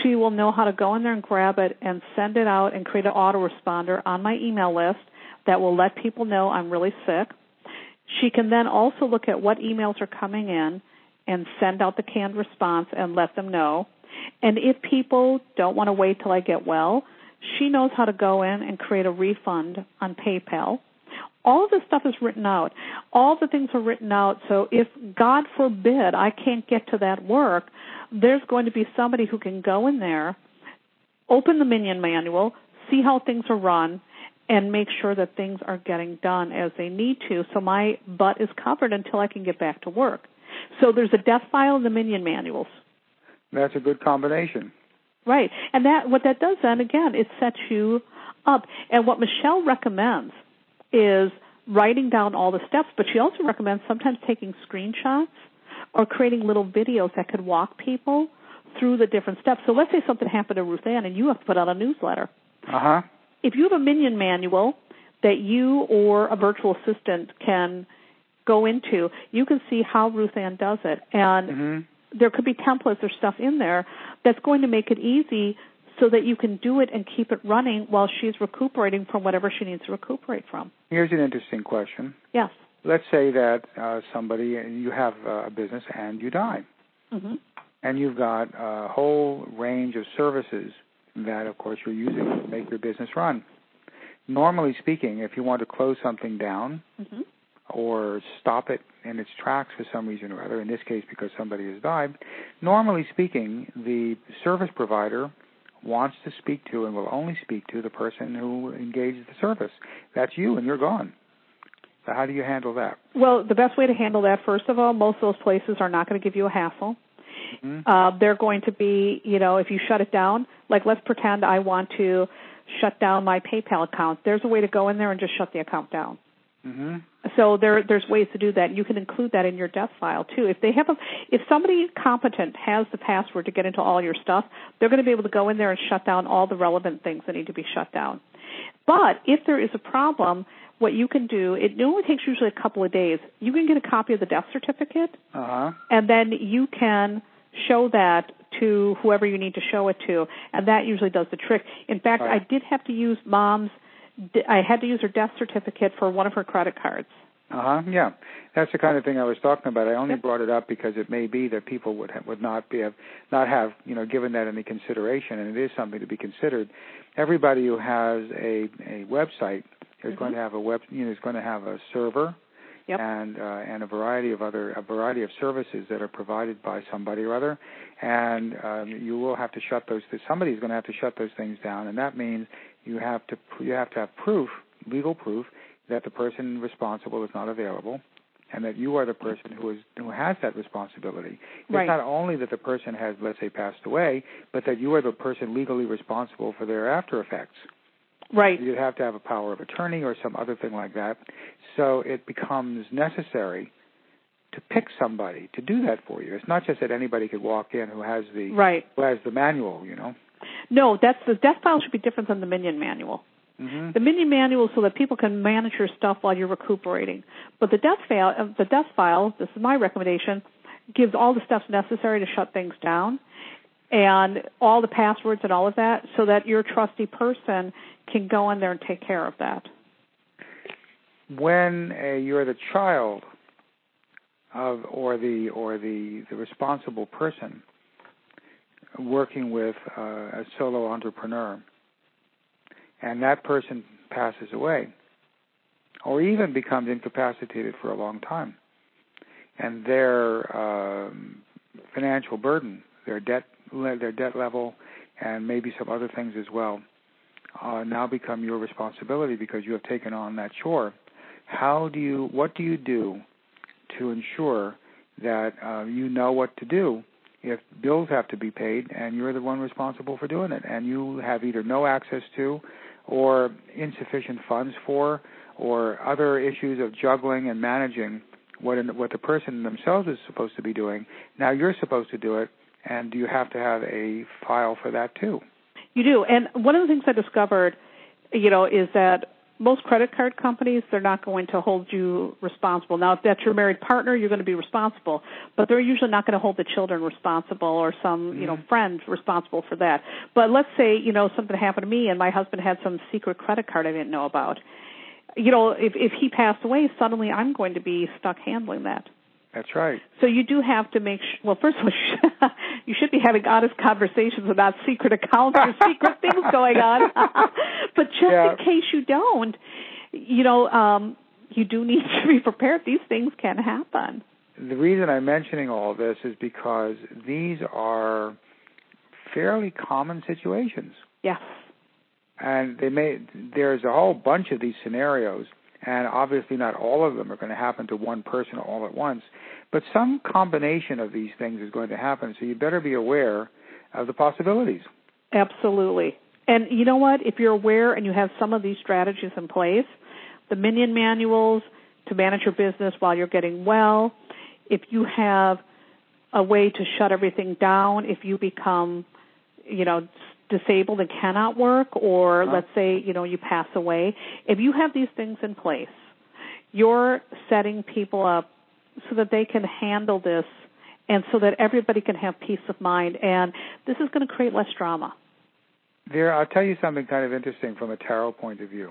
She 0.02 0.16
will 0.16 0.30
know 0.30 0.52
how 0.52 0.66
to 0.66 0.72
go 0.72 0.96
in 0.96 1.04
there 1.04 1.14
and 1.14 1.22
grab 1.22 1.58
it 1.58 1.78
and 1.82 2.02
send 2.16 2.38
it 2.38 2.48
out 2.48 2.74
and 2.74 2.86
create 2.86 3.06
an 3.06 3.14
autoresponder 3.14 4.02
on 4.06 4.22
my 4.22 4.36
email 4.36 4.74
list 4.74 5.00
that 5.48 5.60
will 5.60 5.76
let 5.76 5.96
people 5.96 6.26
know 6.26 6.50
I'm 6.50 6.70
really 6.70 6.94
sick. 7.06 7.30
She 8.20 8.30
can 8.30 8.50
then 8.50 8.68
also 8.68 9.06
look 9.06 9.28
at 9.28 9.42
what 9.42 9.60
emails 9.60 10.02
are 10.02 10.08
coming 10.08 10.50
in 10.50 10.82
and 11.28 11.46
send 11.60 11.82
out 11.82 11.98
the 11.98 12.04
canned 12.04 12.36
response 12.36 12.88
and 12.96 13.16
let 13.16 13.36
them 13.36 13.50
know. 13.50 13.88
And 14.42 14.58
if 14.58 14.82
people 14.82 15.40
don't 15.56 15.76
want 15.76 15.88
to 15.88 15.94
wait 15.94 16.20
till 16.22 16.32
I 16.32 16.42
get 16.42 16.66
well, 16.66 17.04
she 17.58 17.70
knows 17.70 17.92
how 17.96 18.06
to 18.06 18.14
go 18.14 18.44
in 18.44 18.62
and 18.62 18.78
create 18.78 19.06
a 19.06 19.12
refund 19.12 19.86
on 20.00 20.16
PayPal. 20.16 20.80
All 21.44 21.66
of 21.66 21.72
this 21.72 21.82
stuff 21.88 22.04
is 22.06 22.14
written 22.22 22.46
out. 22.46 22.72
All 23.14 23.38
the 23.40 23.48
things 23.48 23.70
are 23.74 23.82
written 23.82 24.12
out. 24.12 24.40
So 24.48 24.68
if 24.72 24.88
God 25.16 25.46
forbid 25.58 26.14
I 26.14 26.30
can't 26.32 26.68
get 26.68 26.88
to 26.90 26.98
that 27.00 27.24
work, 27.26 27.70
there's 28.12 28.42
going 28.48 28.66
to 28.66 28.72
be 28.72 28.86
somebody 28.96 29.26
who 29.26 29.40
can 29.40 29.62
go 29.62 29.88
in 29.88 30.00
there, 30.00 30.36
open 31.30 31.58
the 31.58 31.66
Minion 31.66 32.02
manual, 32.02 32.54
see 32.92 33.02
how 33.02 33.20
things 33.20 33.46
are 33.50 33.58
run, 33.58 34.02
and 34.52 34.70
make 34.70 34.90
sure 35.00 35.16
that 35.16 35.38
things 35.38 35.62
are 35.66 35.78
getting 35.78 36.18
done 36.22 36.52
as 36.52 36.74
they 36.78 36.90
need 36.90 37.18
to. 37.30 37.46
So 37.54 37.62
my 37.62 37.98
butt 38.06 38.42
is 38.42 38.50
covered 38.62 38.92
until 38.92 39.20
I 39.20 39.28
can 39.28 39.46
get 39.46 39.58
back 39.58 39.82
to 39.84 39.90
work. 39.90 40.28
So 40.82 40.92
there's 40.92 41.14
a 41.14 41.18
death 41.18 41.44
file 41.50 41.78
in 41.78 41.84
the 41.84 41.90
Minion 41.90 42.26
manuals. 42.26 42.68
That's 43.54 43.74
a 43.78 43.80
good 43.80 44.02
combination. 44.02 44.74
Right. 45.26 45.50
And 45.72 45.86
that 45.86 46.10
what 46.10 46.24
that 46.26 46.42
does 46.42 46.58
then 46.62 46.82
again, 46.82 47.16
it 47.16 47.28
sets 47.40 47.60
you 47.70 48.02
up. 48.46 48.66
And 48.90 49.08
what 49.08 49.22
Michelle 49.22 49.64
recommends 49.64 50.34
is 50.92 51.32
writing 51.66 52.10
down 52.10 52.36
all 52.36 52.52
the 52.52 52.60
steps, 52.68 52.90
but 52.98 53.06
she 53.14 53.20
also 53.20 53.44
recommends 53.46 53.84
sometimes 53.88 54.18
taking 54.28 54.54
screenshots 54.68 55.28
or 55.94 56.06
creating 56.06 56.42
little 56.42 56.66
videos 56.66 57.16
that 57.16 57.30
could 57.30 57.42
walk 57.42 57.78
people 57.78 58.28
through 58.78 58.98
the 58.98 59.08
different 59.08 59.40
steps. 59.40 59.62
So 59.66 59.72
let's 59.72 59.92
say 59.92 60.02
something 60.06 60.28
happened 60.28 60.58
to 60.58 60.64
Ruth 60.64 60.86
Ann 60.86 61.06
and 61.06 61.16
you 61.16 61.30
have 61.30 61.40
to 61.40 61.46
put 61.46 61.58
out 61.58 61.70
a 61.70 61.74
newsletter. 61.74 62.30
Uh-huh. 62.68 63.02
If 63.44 63.56
you 63.56 63.64
have 63.64 63.74
a 63.74 63.80
minion 63.80 64.18
manual 64.18 64.74
that 65.24 65.38
you 65.40 65.82
or 65.82 66.28
a 66.28 66.36
virtual 66.36 66.76
assistant 66.76 67.32
can 67.44 67.86
go 68.46 68.66
into, 68.66 69.10
you 69.32 69.46
can 69.46 69.62
see 69.70 69.82
how 69.84 70.10
Ruth 70.10 70.36
Ann 70.36 70.56
does 70.56 70.80
it. 70.84 71.00
And 71.14 71.50
mm-hmm 71.50 71.80
there 72.18 72.30
could 72.30 72.46
be 72.46 72.54
templates 72.54 73.02
or 73.04 73.10
stuff 73.18 73.36
in 73.40 73.58
there 73.58 73.86
that's 74.24 74.40
going 74.40 74.62
to 74.62 74.68
make 74.68 74.92
it 74.92 75.00
easy 75.00 75.58
so 76.00 76.10
that 76.10 76.26
you 76.26 76.36
can 76.36 76.58
do 76.58 76.80
it 76.80 76.90
and 76.94 77.08
keep 77.16 77.32
it 77.32 77.40
running 77.44 77.86
while 77.90 78.10
she's 78.20 78.34
recuperating 78.40 79.06
from 79.10 79.24
whatever 79.24 79.54
she 79.58 79.66
needs 79.66 79.86
to 79.86 79.92
recuperate 79.92 80.44
from. 80.50 80.72
Here's 80.90 81.12
an 81.12 81.20
interesting 81.20 81.64
question. 81.64 82.16
Yes. 82.34 82.50
Let's 82.84 83.04
say 83.12 83.32
that 83.32 83.62
uh, 83.80 84.02
somebody 84.12 84.46
you 84.46 84.92
have 84.92 85.14
a 85.26 85.52
business 85.52 85.84
and 85.96 86.20
you 86.20 86.32
die, 86.32 86.64
mm-hmm. 87.14 87.36
and 87.84 88.00
you've 88.00 88.18
got 88.18 88.50
a 88.58 88.88
whole 88.88 89.46
range 89.56 89.96
of 89.96 90.04
services 90.18 90.72
that, 91.16 91.48
of 91.48 91.58
course, 91.58 91.80
you're 91.86 91.96
using 91.96 92.26
to 92.26 92.48
make 92.48 92.70
your 92.70 92.80
business 92.80 93.10
run. 93.16 93.44
Normally 94.28 94.76
speaking, 94.80 95.20
if 95.20 95.32
you 95.36 95.44
want 95.44 95.60
to 95.60 95.66
close 95.66 95.98
something 96.02 96.38
down, 96.38 96.84
mm-hmm 97.00 97.22
or 97.74 98.22
stop 98.40 98.70
it 98.70 98.82
in 99.06 99.20
its 99.20 99.30
tracks 99.42 99.70
for 99.78 99.86
some 99.92 100.08
reason 100.08 100.32
or 100.32 100.44
other, 100.44 100.62
in 100.62 100.68
this 100.68 100.80
case 100.88 101.04
because 101.10 101.30
somebody 101.38 101.72
has 101.72 101.82
died, 101.82 102.18
normally 102.62 103.06
speaking, 103.12 103.72
the 103.76 104.16
service 104.44 104.70
provider 104.76 105.32
wants 105.84 106.16
to 106.24 106.32
speak 106.40 106.64
to 106.72 106.86
and 106.86 106.96
will 106.96 107.10
only 107.12 107.38
speak 107.42 107.66
to 107.68 107.82
the 107.82 107.90
person 107.90 108.36
who 108.36 108.72
engaged 108.74 109.28
the 109.28 109.34
service. 109.40 109.72
That's 110.14 110.38
you 110.38 110.58
and 110.58 110.66
you're 110.66 110.78
gone. 110.78 111.14
So 112.06 112.14
how 112.14 112.26
do 112.26 112.34
you 112.34 112.44
handle 112.44 112.74
that? 112.76 112.98
Well, 113.16 113.44
the 113.44 113.56
best 113.56 113.78
way 113.78 113.88
to 113.88 113.94
handle 113.94 114.24
that, 114.24 114.40
first 114.46 114.66
of 114.68 114.80
all, 114.80 114.94
most 114.94 115.16
of 115.16 115.34
those 115.34 115.44
places 115.44 115.78
are 115.80 115.90
not 115.90 116.10
going 116.10 116.20
to 116.20 116.24
give 116.24 116.36
you 116.36 116.48
a 116.48 116.50
hassle. 116.50 116.96
Mm-hmm. 117.64 117.82
Uh, 117.86 118.18
they're 118.20 118.36
going 118.36 118.62
to 118.62 118.72
be, 118.72 119.22
you 119.24 119.40
know, 119.40 119.58
if 119.58 119.70
you 119.70 119.80
shut 119.88 120.02
it 120.02 120.12
down, 120.12 120.48
like 120.70 120.86
let's 120.86 121.02
pretend 121.06 121.44
I 121.46 121.60
want 121.60 121.90
to 121.98 122.28
shut 122.80 123.00
down 123.00 123.24
my 123.24 123.40
PayPal 123.40 123.84
account. 123.84 124.20
There's 124.24 124.42
a 124.44 124.48
way 124.48 124.62
to 124.62 124.68
go 124.68 124.90
in 124.90 124.98
there 124.98 125.12
and 125.12 125.20
just 125.20 125.38
shut 125.38 125.52
the 125.54 125.60
account 125.60 125.92
down. 125.92 126.18
Mm-hmm. 126.66 126.98
So 127.36 127.58
there, 127.58 127.84
there's 127.84 128.08
ways 128.08 128.28
to 128.34 128.38
do 128.38 128.52
that. 128.54 128.76
You 128.76 128.84
can 128.84 128.98
include 128.98 129.32
that 129.32 129.46
in 129.46 129.58
your 129.58 129.68
death 129.68 129.90
file 130.00 130.24
too. 130.24 130.46
If 130.46 130.62
they 130.62 130.72
have 130.72 130.90
a, 130.90 130.96
if 131.30 131.42
somebody 131.50 131.88
competent 132.02 132.56
has 132.56 132.86
the 132.92 132.98
password 132.98 133.46
to 133.46 133.52
get 133.52 133.66
into 133.66 133.82
all 133.82 134.02
your 134.02 134.16
stuff, 134.22 134.46
they're 134.80 134.90
going 134.90 135.00
to 135.00 135.04
be 135.04 135.12
able 135.12 135.24
to 135.24 135.30
go 135.30 135.50
in 135.50 135.58
there 135.58 135.72
and 135.72 135.80
shut 135.90 136.06
down 136.06 136.28
all 136.28 136.48
the 136.48 136.56
relevant 136.56 137.04
things 137.04 137.24
that 137.26 137.36
need 137.36 137.48
to 137.48 137.54
be 137.54 137.66
shut 137.74 137.92
down. 137.92 138.20
But 138.86 139.22
if 139.26 139.46
there 139.46 139.60
is 139.60 139.70
a 139.74 139.80
problem, 139.80 140.46
what 140.80 140.94
you 140.94 141.08
can 141.08 141.28
do, 141.28 141.54
it 141.54 141.80
only 141.80 142.04
takes 142.04 142.24
usually 142.26 142.50
a 142.50 142.62
couple 142.62 142.84
of 142.84 142.92
days. 142.92 143.20
You 143.40 143.54
can 143.54 143.68
get 143.68 143.78
a 143.78 143.82
copy 143.82 144.14
of 144.14 144.20
the 144.20 144.26
death 144.26 144.46
certificate, 144.52 145.16
uh-huh. 145.34 145.72
and 145.90 146.10
then 146.10 146.32
you 146.32 146.68
can 146.68 147.22
show 147.68 147.90
that 147.90 148.32
to 148.60 148.96
whoever 149.02 149.26
you 149.26 149.38
need 149.38 149.54
to 149.56 149.62
show 149.72 149.88
it 149.88 149.98
to, 150.08 150.26
and 150.54 150.68
that 150.68 150.86
usually 150.86 151.10
does 151.10 151.28
the 151.32 151.38
trick. 151.38 151.64
In 151.88 152.00
fact, 152.00 152.22
right. 152.24 152.42
I 152.42 152.46
did 152.50 152.64
have 152.64 152.84
to 152.86 152.94
use 152.94 153.18
mom's. 153.26 153.70
I 154.48 154.62
had 154.62 154.82
to 154.82 154.88
use 154.88 155.02
her 155.02 155.08
death 155.08 155.32
certificate 155.40 155.94
for 155.98 156.10
one 156.10 156.28
of 156.28 156.34
her 156.34 156.44
credit 156.44 156.76
cards. 156.82 157.08
Uh 157.50 157.62
huh. 157.62 157.82
Yeah, 157.90 158.12
that's 158.56 158.72
the 158.72 158.78
kind 158.78 158.98
of 158.98 159.04
thing 159.04 159.18
I 159.18 159.24
was 159.24 159.38
talking 159.42 159.68
about. 159.68 159.88
I 159.88 159.96
only 159.96 160.14
Yep. 160.14 160.22
brought 160.22 160.42
it 160.42 160.50
up 160.50 160.68
because 160.68 160.94
it 160.96 161.10
may 161.10 161.28
be 161.28 161.48
that 161.50 161.66
people 161.66 161.96
would 161.96 162.12
ha- 162.12 162.22
would 162.26 162.42
not 162.42 162.70
be 162.70 162.80
have 162.80 162.94
not 163.32 163.48
have 163.48 163.74
you 163.86 163.96
know 163.96 164.06
given 164.06 164.32
that 164.34 164.48
any 164.48 164.64
consideration, 164.64 165.40
and 165.40 165.58
it 165.58 165.62
is 165.62 165.72
something 165.76 166.00
to 166.00 166.08
be 166.08 166.18
considered. 166.18 166.70
Everybody 167.18 167.66
who 167.66 167.78
has 167.78 168.24
a 168.32 168.70
a 168.86 169.06
website 169.10 169.64
is 170.04 170.14
Mhm. 170.14 170.18
going 170.18 170.32
to 170.34 170.38
have 170.38 170.54
a 170.54 170.60
web 170.60 170.82
you 170.90 171.06
know 171.06 171.12
is 171.12 171.20
going 171.20 171.36
to 171.36 171.42
have 171.42 171.68
a 171.68 171.80
server 171.94 172.34
Yep. 172.92 173.00
and 173.00 173.40
uh, 173.40 173.44
and 173.44 173.84
a 173.84 173.86
variety 173.86 174.32
of 174.32 174.42
other 174.42 174.72
a 174.72 174.82
variety 174.82 175.24
of 175.24 175.30
services 175.40 175.86
that 175.90 176.02
are 176.02 176.10
provided 176.10 176.62
by 176.62 176.82
somebody 176.92 177.22
or 177.22 177.34
other, 177.34 177.58
and 178.02 178.54
um, 178.64 178.90
you 179.02 179.18
will 179.18 179.36
have 179.36 179.52
to 179.54 179.62
shut 179.70 179.84
those. 179.88 180.02
Somebody's 180.28 180.60
going 180.60 180.70
to 180.70 180.76
have 180.76 180.86
to 180.86 180.94
shut 181.00 181.14
those 181.18 181.30
things 181.38 181.58
down, 181.64 181.88
and 181.88 181.98
that 181.98 182.18
means 182.18 182.48
you 182.84 183.00
have 183.00 183.26
to 183.28 183.38
you 183.62 183.72
have 183.72 183.90
to 183.92 184.00
have 184.00 184.16
proof, 184.18 184.50
legal 184.88 185.16
proof, 185.16 185.46
that 185.90 186.04
the 186.04 186.10
person 186.10 186.60
responsible 186.60 187.24
is 187.24 187.30
not 187.34 187.48
available, 187.48 188.02
and 188.52 188.66
that 188.66 188.78
you 188.78 188.98
are 188.98 189.06
the 189.06 189.14
person 189.14 189.52
who 189.54 189.70
is 189.70 189.78
who 189.98 190.12
has 190.12 190.36
that 190.42 190.56
responsibility. 190.58 191.40
Right. 191.70 191.84
It's 191.84 191.88
not 191.88 192.02
only 192.02 192.36
that 192.38 192.50
the 192.50 192.58
person 192.58 192.94
has, 192.94 193.16
let's 193.22 193.40
say, 193.40 193.50
passed 193.50 193.86
away, 193.86 194.24
but 194.52 194.66
that 194.66 194.82
you 194.82 194.94
are 194.96 195.02
the 195.02 195.14
person 195.14 195.56
legally 195.56 195.86
responsible 195.86 196.54
for 196.58 196.66
their 196.66 196.92
after 196.92 197.22
effects. 197.22 197.56
Right. 198.34 198.60
You'd 198.62 198.78
have 198.78 198.96
to 198.98 199.04
have 199.04 199.16
a 199.16 199.20
power 199.20 199.54
of 199.54 199.60
attorney 199.60 200.04
or 200.04 200.16
some 200.24 200.36
other 200.36 200.56
thing 200.56 200.74
like 200.74 200.94
that. 200.94 201.18
So 201.76 202.02
it 202.02 202.26
becomes 202.26 202.86
necessary 202.92 203.72
to 204.54 204.62
pick 204.70 204.86
somebody 205.00 205.50
to 205.54 205.62
do 205.62 205.86
that 205.86 206.00
for 206.08 206.22
you. 206.22 206.36
It's 206.36 206.48
not 206.48 206.66
just 206.66 206.82
that 206.82 206.92
anybody 206.92 207.28
could 207.28 207.42
walk 207.42 207.74
in 207.74 207.88
who 207.90 208.02
has 208.02 208.26
the 208.36 208.52
Right. 208.52 208.86
who 208.96 209.02
has 209.04 209.18
the 209.24 209.32
manual, 209.32 209.86
you 209.86 209.96
know. 209.96 210.14
No, 210.70 210.98
that's 211.02 211.20
the 211.26 211.36
death 211.36 211.58
file 211.64 211.80
should 211.82 211.92
be 211.92 211.98
different 212.00 212.28
than 212.28 212.40
the 212.40 212.48
Minion 212.48 212.80
manual. 212.80 213.24
Mm-hmm. 213.60 213.92
The 213.92 214.00
Minion 214.00 214.30
manual 214.30 214.66
is 214.66 214.72
so 214.76 214.82
that 214.82 214.96
people 214.96 215.16
can 215.16 215.42
manage 215.44 215.74
your 215.78 215.88
stuff 215.98 216.18
while 216.22 216.36
you're 216.36 216.48
recuperating. 216.48 217.24
But 217.60 217.70
the 217.70 217.78
death 217.78 218.00
file, 218.10 218.34
uh, 218.38 218.46
the 218.58 218.66
death 218.66 218.88
file, 218.96 219.36
this 219.40 219.50
is 219.56 219.62
my 219.62 219.76
recommendation, 219.76 220.42
gives 220.96 221.14
all 221.14 221.34
the 221.34 221.42
steps 221.46 221.66
necessary 221.70 222.20
to 222.20 222.26
shut 222.36 222.54
things 222.54 222.74
down 222.82 223.20
and 223.92 224.44
all 224.62 224.82
the 224.82 224.88
passwords 224.88 225.42
and 225.44 225.52
all 225.52 225.68
of 225.68 225.76
that 225.76 226.06
so 226.16 226.26
that 226.26 226.48
your 226.48 226.64
trusty 226.64 227.06
person 227.06 227.74
can 228.12 228.28
go 228.28 228.50
in 228.52 228.60
there 228.60 228.72
and 228.72 228.82
take 228.88 229.06
care 229.06 229.26
of 229.26 229.34
that. 229.40 229.64
When 231.38 231.92
uh, 231.92 232.14
you're 232.14 232.46
the 232.46 232.56
child 232.74 233.24
of 234.54 234.82
or 234.90 235.18
the 235.18 235.50
or 235.50 235.78
the 235.78 236.24
the 236.30 236.36
responsible 236.36 237.06
person 237.06 237.64
working 239.00 239.52
with 239.52 239.76
uh, 239.98 240.02
a 240.02 240.46
solo 240.58 240.88
entrepreneur, 240.88 241.62
and 243.02 243.24
that 243.24 243.44
person 243.46 243.84
passes 244.10 244.50
away, 244.52 244.90
or 246.04 246.22
even 246.22 246.52
becomes 246.52 246.90
incapacitated 246.90 247.76
for 247.82 247.92
a 247.92 247.96
long 247.96 248.20
time, 248.20 248.56
and 249.58 249.86
their 249.86 250.56
um, 250.56 251.42
financial 251.96 252.36
burden, 252.36 252.84
their 253.06 253.22
debt, 253.22 253.46
their 253.72 254.12
debt 254.12 254.36
level, 254.36 254.76
and 255.20 255.48
maybe 255.48 255.74
some 255.78 255.90
other 255.90 256.10
things 256.16 256.34
as 256.38 256.46
well, 256.54 256.82
uh, 257.62 257.84
now 257.84 258.08
become 258.08 258.44
your 258.44 258.58
responsibility 258.58 259.36
because 259.36 259.64
you 259.66 259.74
have 259.74 259.84
taken 259.84 260.14
on 260.14 260.36
that 260.38 260.52
chore. 260.62 260.94
How 261.46 261.90
do 261.90 262.00
you? 262.00 262.30
What 262.32 262.56
do 262.56 262.64
you 262.64 262.78
do 262.78 263.20
to 264.00 264.12
ensure 264.12 264.76
that 265.22 265.54
uh, 265.64 265.84
you 265.84 266.10
know 266.10 266.32
what 266.32 266.56
to 266.58 266.66
do 266.66 267.04
if 267.44 267.60
bills 267.82 268.08
have 268.10 268.28
to 268.30 268.38
be 268.38 268.52
paid 268.52 268.88
and 268.96 269.16
you're 269.16 269.34
the 269.34 269.42
one 269.42 269.60
responsible 269.60 270.18
for 270.18 270.28
doing 270.28 270.52
it, 270.52 270.64
and 270.68 270.86
you 270.86 271.18
have 271.18 271.44
either 271.44 271.64
no 271.64 271.86
access 271.86 272.22
to, 272.36 272.60
or 273.08 273.52
insufficient 273.76 274.40
funds 274.48 274.74
for, 274.86 275.22
or 275.58 276.02
other 276.02 276.40
issues 276.40 276.80
of 276.80 276.96
juggling 276.96 277.50
and 277.50 277.60
managing 277.60 278.22
what 278.60 278.78
in, 278.78 278.96
what 278.96 279.12
the 279.12 279.18
person 279.18 279.64
themselves 279.64 280.08
is 280.08 280.18
supposed 280.28 280.56
to 280.56 280.62
be 280.62 280.74
doing. 280.74 281.06
Now 281.40 281.52
you're 281.52 281.76
supposed 281.80 282.12
to 282.12 282.18
do 282.18 282.38
it, 282.38 282.50
and 282.86 283.14
you 283.14 283.28
have 283.28 283.50
to 283.52 283.58
have 283.58 283.84
a 283.84 284.26
file 284.46 284.78
for 284.82 284.92
that 284.92 285.16
too. 285.16 285.42
You 285.94 286.04
do. 286.04 286.24
And 286.24 286.48
one 286.54 286.76
of 286.76 286.82
the 286.82 286.88
things 286.88 287.04
I 287.06 287.12
discovered, 287.12 287.76
you 288.32 288.50
know, 288.50 288.66
is 288.66 288.88
that 288.94 289.26
most 289.60 289.84
credit 289.84 290.16
card 290.16 290.38
companies 290.38 290.82
they're 290.90 291.00
not 291.00 291.24
going 291.24 291.46
to 291.48 291.62
hold 291.62 291.86
you 291.92 292.36
responsible. 292.42 292.98
Now, 292.98 293.14
if 293.14 293.20
that's 293.24 293.42
your 293.42 293.54
married 293.54 293.80
partner, 293.80 294.16
you're 294.16 294.30
going 294.30 294.40
to 294.40 294.46
be 294.46 294.56
responsible, 294.56 295.22
but 295.56 295.68
they're 295.70 295.80
usually 295.80 296.10
not 296.10 296.26
going 296.26 296.34
to 296.34 296.40
hold 296.40 296.58
the 296.58 296.64
children 296.64 297.04
responsible 297.04 297.68
or 297.68 297.94
some, 298.02 298.40
you 298.40 298.48
know, 298.48 298.58
Mhm. 298.58 298.68
friend 298.68 299.02
responsible 299.08 299.62
for 299.62 299.76
that. 299.76 300.02
But 300.34 300.50
let's 300.50 300.70
say, 300.78 300.96
you 300.96 301.12
know, 301.12 301.30
something 301.36 301.56
happened 301.56 301.84
to 301.84 301.90
me 301.90 302.10
and 302.10 302.18
my 302.18 302.32
husband 302.32 302.62
had 302.64 302.80
some 302.82 303.00
secret 303.12 303.38
credit 303.38 303.68
card 303.68 303.86
I 303.86 303.92
didn't 303.92 304.10
know 304.10 304.26
about. 304.26 304.60
You 305.38 305.52
know, 305.52 305.70
if 305.70 305.96
if 305.96 306.12
he 306.14 306.30
passed 306.30 306.64
away, 306.64 306.90
suddenly 306.98 307.32
I'm 307.32 307.54
going 307.54 307.76
to 307.76 307.80
be 307.82 308.10
stuck 308.18 308.40
handling 308.40 308.84
that. 308.84 309.08
That's 309.54 309.76
right. 309.76 310.00
So 310.22 310.28
you 310.28 310.44
do 310.44 310.62
have 310.62 310.90
to 310.92 311.00
make 311.00 311.20
sure. 311.20 311.40
Well, 311.44 311.58
first 311.62 311.78
of 311.78 311.86
all, 311.86 311.92
you 311.92 312.20
should, 312.40 312.52
you 312.86 312.96
should 313.00 313.12
be 313.12 313.20
having 313.24 313.46
honest 313.46 313.76
conversations 313.78 314.50
about 314.50 314.76
secret 314.88 315.12
accounts 315.14 315.58
or 315.60 315.74
secret 315.88 316.18
things 316.22 316.44
going 316.52 316.78
on. 316.78 317.12
but 317.96 318.06
just 318.12 318.22
Yeah. 318.32 318.52
in 318.52 318.58
case 318.58 318.84
you 318.94 319.04
don't, 319.06 319.56
you 320.14 320.44
know, 320.44 320.68
um, 320.70 321.18
you 321.50 321.66
do 321.66 321.84
need 321.84 322.00
to 322.22 322.28
be 322.28 322.40
prepared. 322.40 322.82
These 322.86 323.02
things 323.10 323.34
can 323.42 323.58
happen. 323.58 324.24
The 324.58 324.76
reason 324.78 325.10
I'm 325.10 325.26
mentioning 325.26 325.70
all 325.70 325.96
this 325.96 326.18
is 326.24 326.36
because 326.40 326.96
these 327.28 327.58
are 327.74 328.38
fairly 329.34 329.72
common 329.72 330.24
situations. 330.28 330.94
Yes. 331.24 331.40
And 332.40 332.78
they 332.80 332.90
may 332.90 333.20
there's 333.56 333.84
a 333.84 333.92
whole 333.92 334.14
bunch 334.14 334.52
of 334.52 334.60
these 334.62 334.74
scenarios 334.84 335.46
and 335.86 336.08
obviously 336.08 336.58
not 336.58 336.76
all 336.76 337.08
of 337.08 337.16
them 337.16 337.32
are 337.32 337.36
going 337.36 337.50
to 337.50 337.56
happen 337.56 337.88
to 337.88 337.96
one 337.96 338.24
person 338.24 338.60
all 338.60 338.86
at 338.86 338.94
once, 338.94 339.24
but 339.72 339.84
some 339.94 340.22
combination 340.26 341.00
of 341.00 341.12
these 341.12 341.32
things 341.40 341.62
is 341.62 341.72
going 341.72 341.90
to 341.90 341.98
happen, 341.98 342.36
so 342.40 342.46
you 342.46 342.56
better 342.56 342.80
be 342.80 342.94
aware 342.94 343.50
of 343.94 344.08
the 344.08 344.14
possibilities. 344.14 344.82
Absolutely. 345.34 346.18
And 346.48 346.68
you 346.70 346.86
know 346.86 346.98
what? 346.98 347.26
If 347.26 347.36
you're 347.40 347.54
aware 347.54 347.94
and 347.94 348.06
you 348.06 348.14
have 348.14 348.30
some 348.40 348.54
of 348.54 348.62
these 348.62 348.78
strategies 348.82 349.32
in 349.38 349.48
place, 349.48 349.86
the 350.50 350.56
Minion 350.56 350.94
manuals 350.94 351.64
to 352.08 352.16
manage 352.16 352.42
your 352.44 352.54
business 352.54 352.94
while 353.00 353.16
you're 353.16 353.28
getting 353.28 353.64
well, 353.64 354.14
if 354.70 354.82
you 354.90 355.06
have 355.06 355.60
a 356.34 356.44
way 356.44 356.70
to 356.70 356.84
shut 356.98 357.12
everything 357.12 357.56
down, 357.60 358.06
if 358.06 358.20
you 358.24 358.38
become, 358.38 359.06
you 359.66 359.86
know, 359.86 360.08
disabled 360.58 361.00
and 361.00 361.10
cannot 361.22 361.58
work, 361.58 361.88
or 361.96 362.44
Uh-huh. 362.44 362.54
let's 362.56 362.68
say, 362.76 362.98
you 363.08 363.14
know, 363.14 363.24
you 363.24 363.38
pass 363.38 363.68
away, 363.76 364.16
if 364.46 364.58
you 364.60 364.72
have 364.74 364.92
these 364.94 365.10
things 365.16 365.38
in 365.42 365.56
place, 365.56 365.96
you're 366.72 367.22
setting 367.50 367.84
people 367.84 368.26
up 368.26 368.46
so 369.10 369.16
that 369.16 369.30
they 369.32 369.46
can 369.46 369.64
handle 369.64 370.20
this 370.20 370.46
and 371.10 371.24
so 371.32 371.40
that 371.40 371.54
everybody 371.60 372.02
can 372.02 372.16
have 372.16 372.34
peace 372.40 372.66
of 372.70 372.80
mind. 372.80 373.18
And 373.22 373.52
this 373.88 373.98
is 374.04 374.08
going 374.14 374.26
to 374.28 374.34
create 374.34 374.54
less 374.54 374.72
drama. 374.78 375.14
There, 376.12 376.34
I'll 376.34 376.46
tell 376.46 376.64
you 376.64 376.78
something 376.82 377.06
kind 377.08 377.26
of 377.26 377.34
interesting 377.34 377.76
from 377.76 377.90
a 377.92 377.98
tarot 377.98 378.34
point 378.34 378.60
of 378.62 378.70
view. 378.70 378.90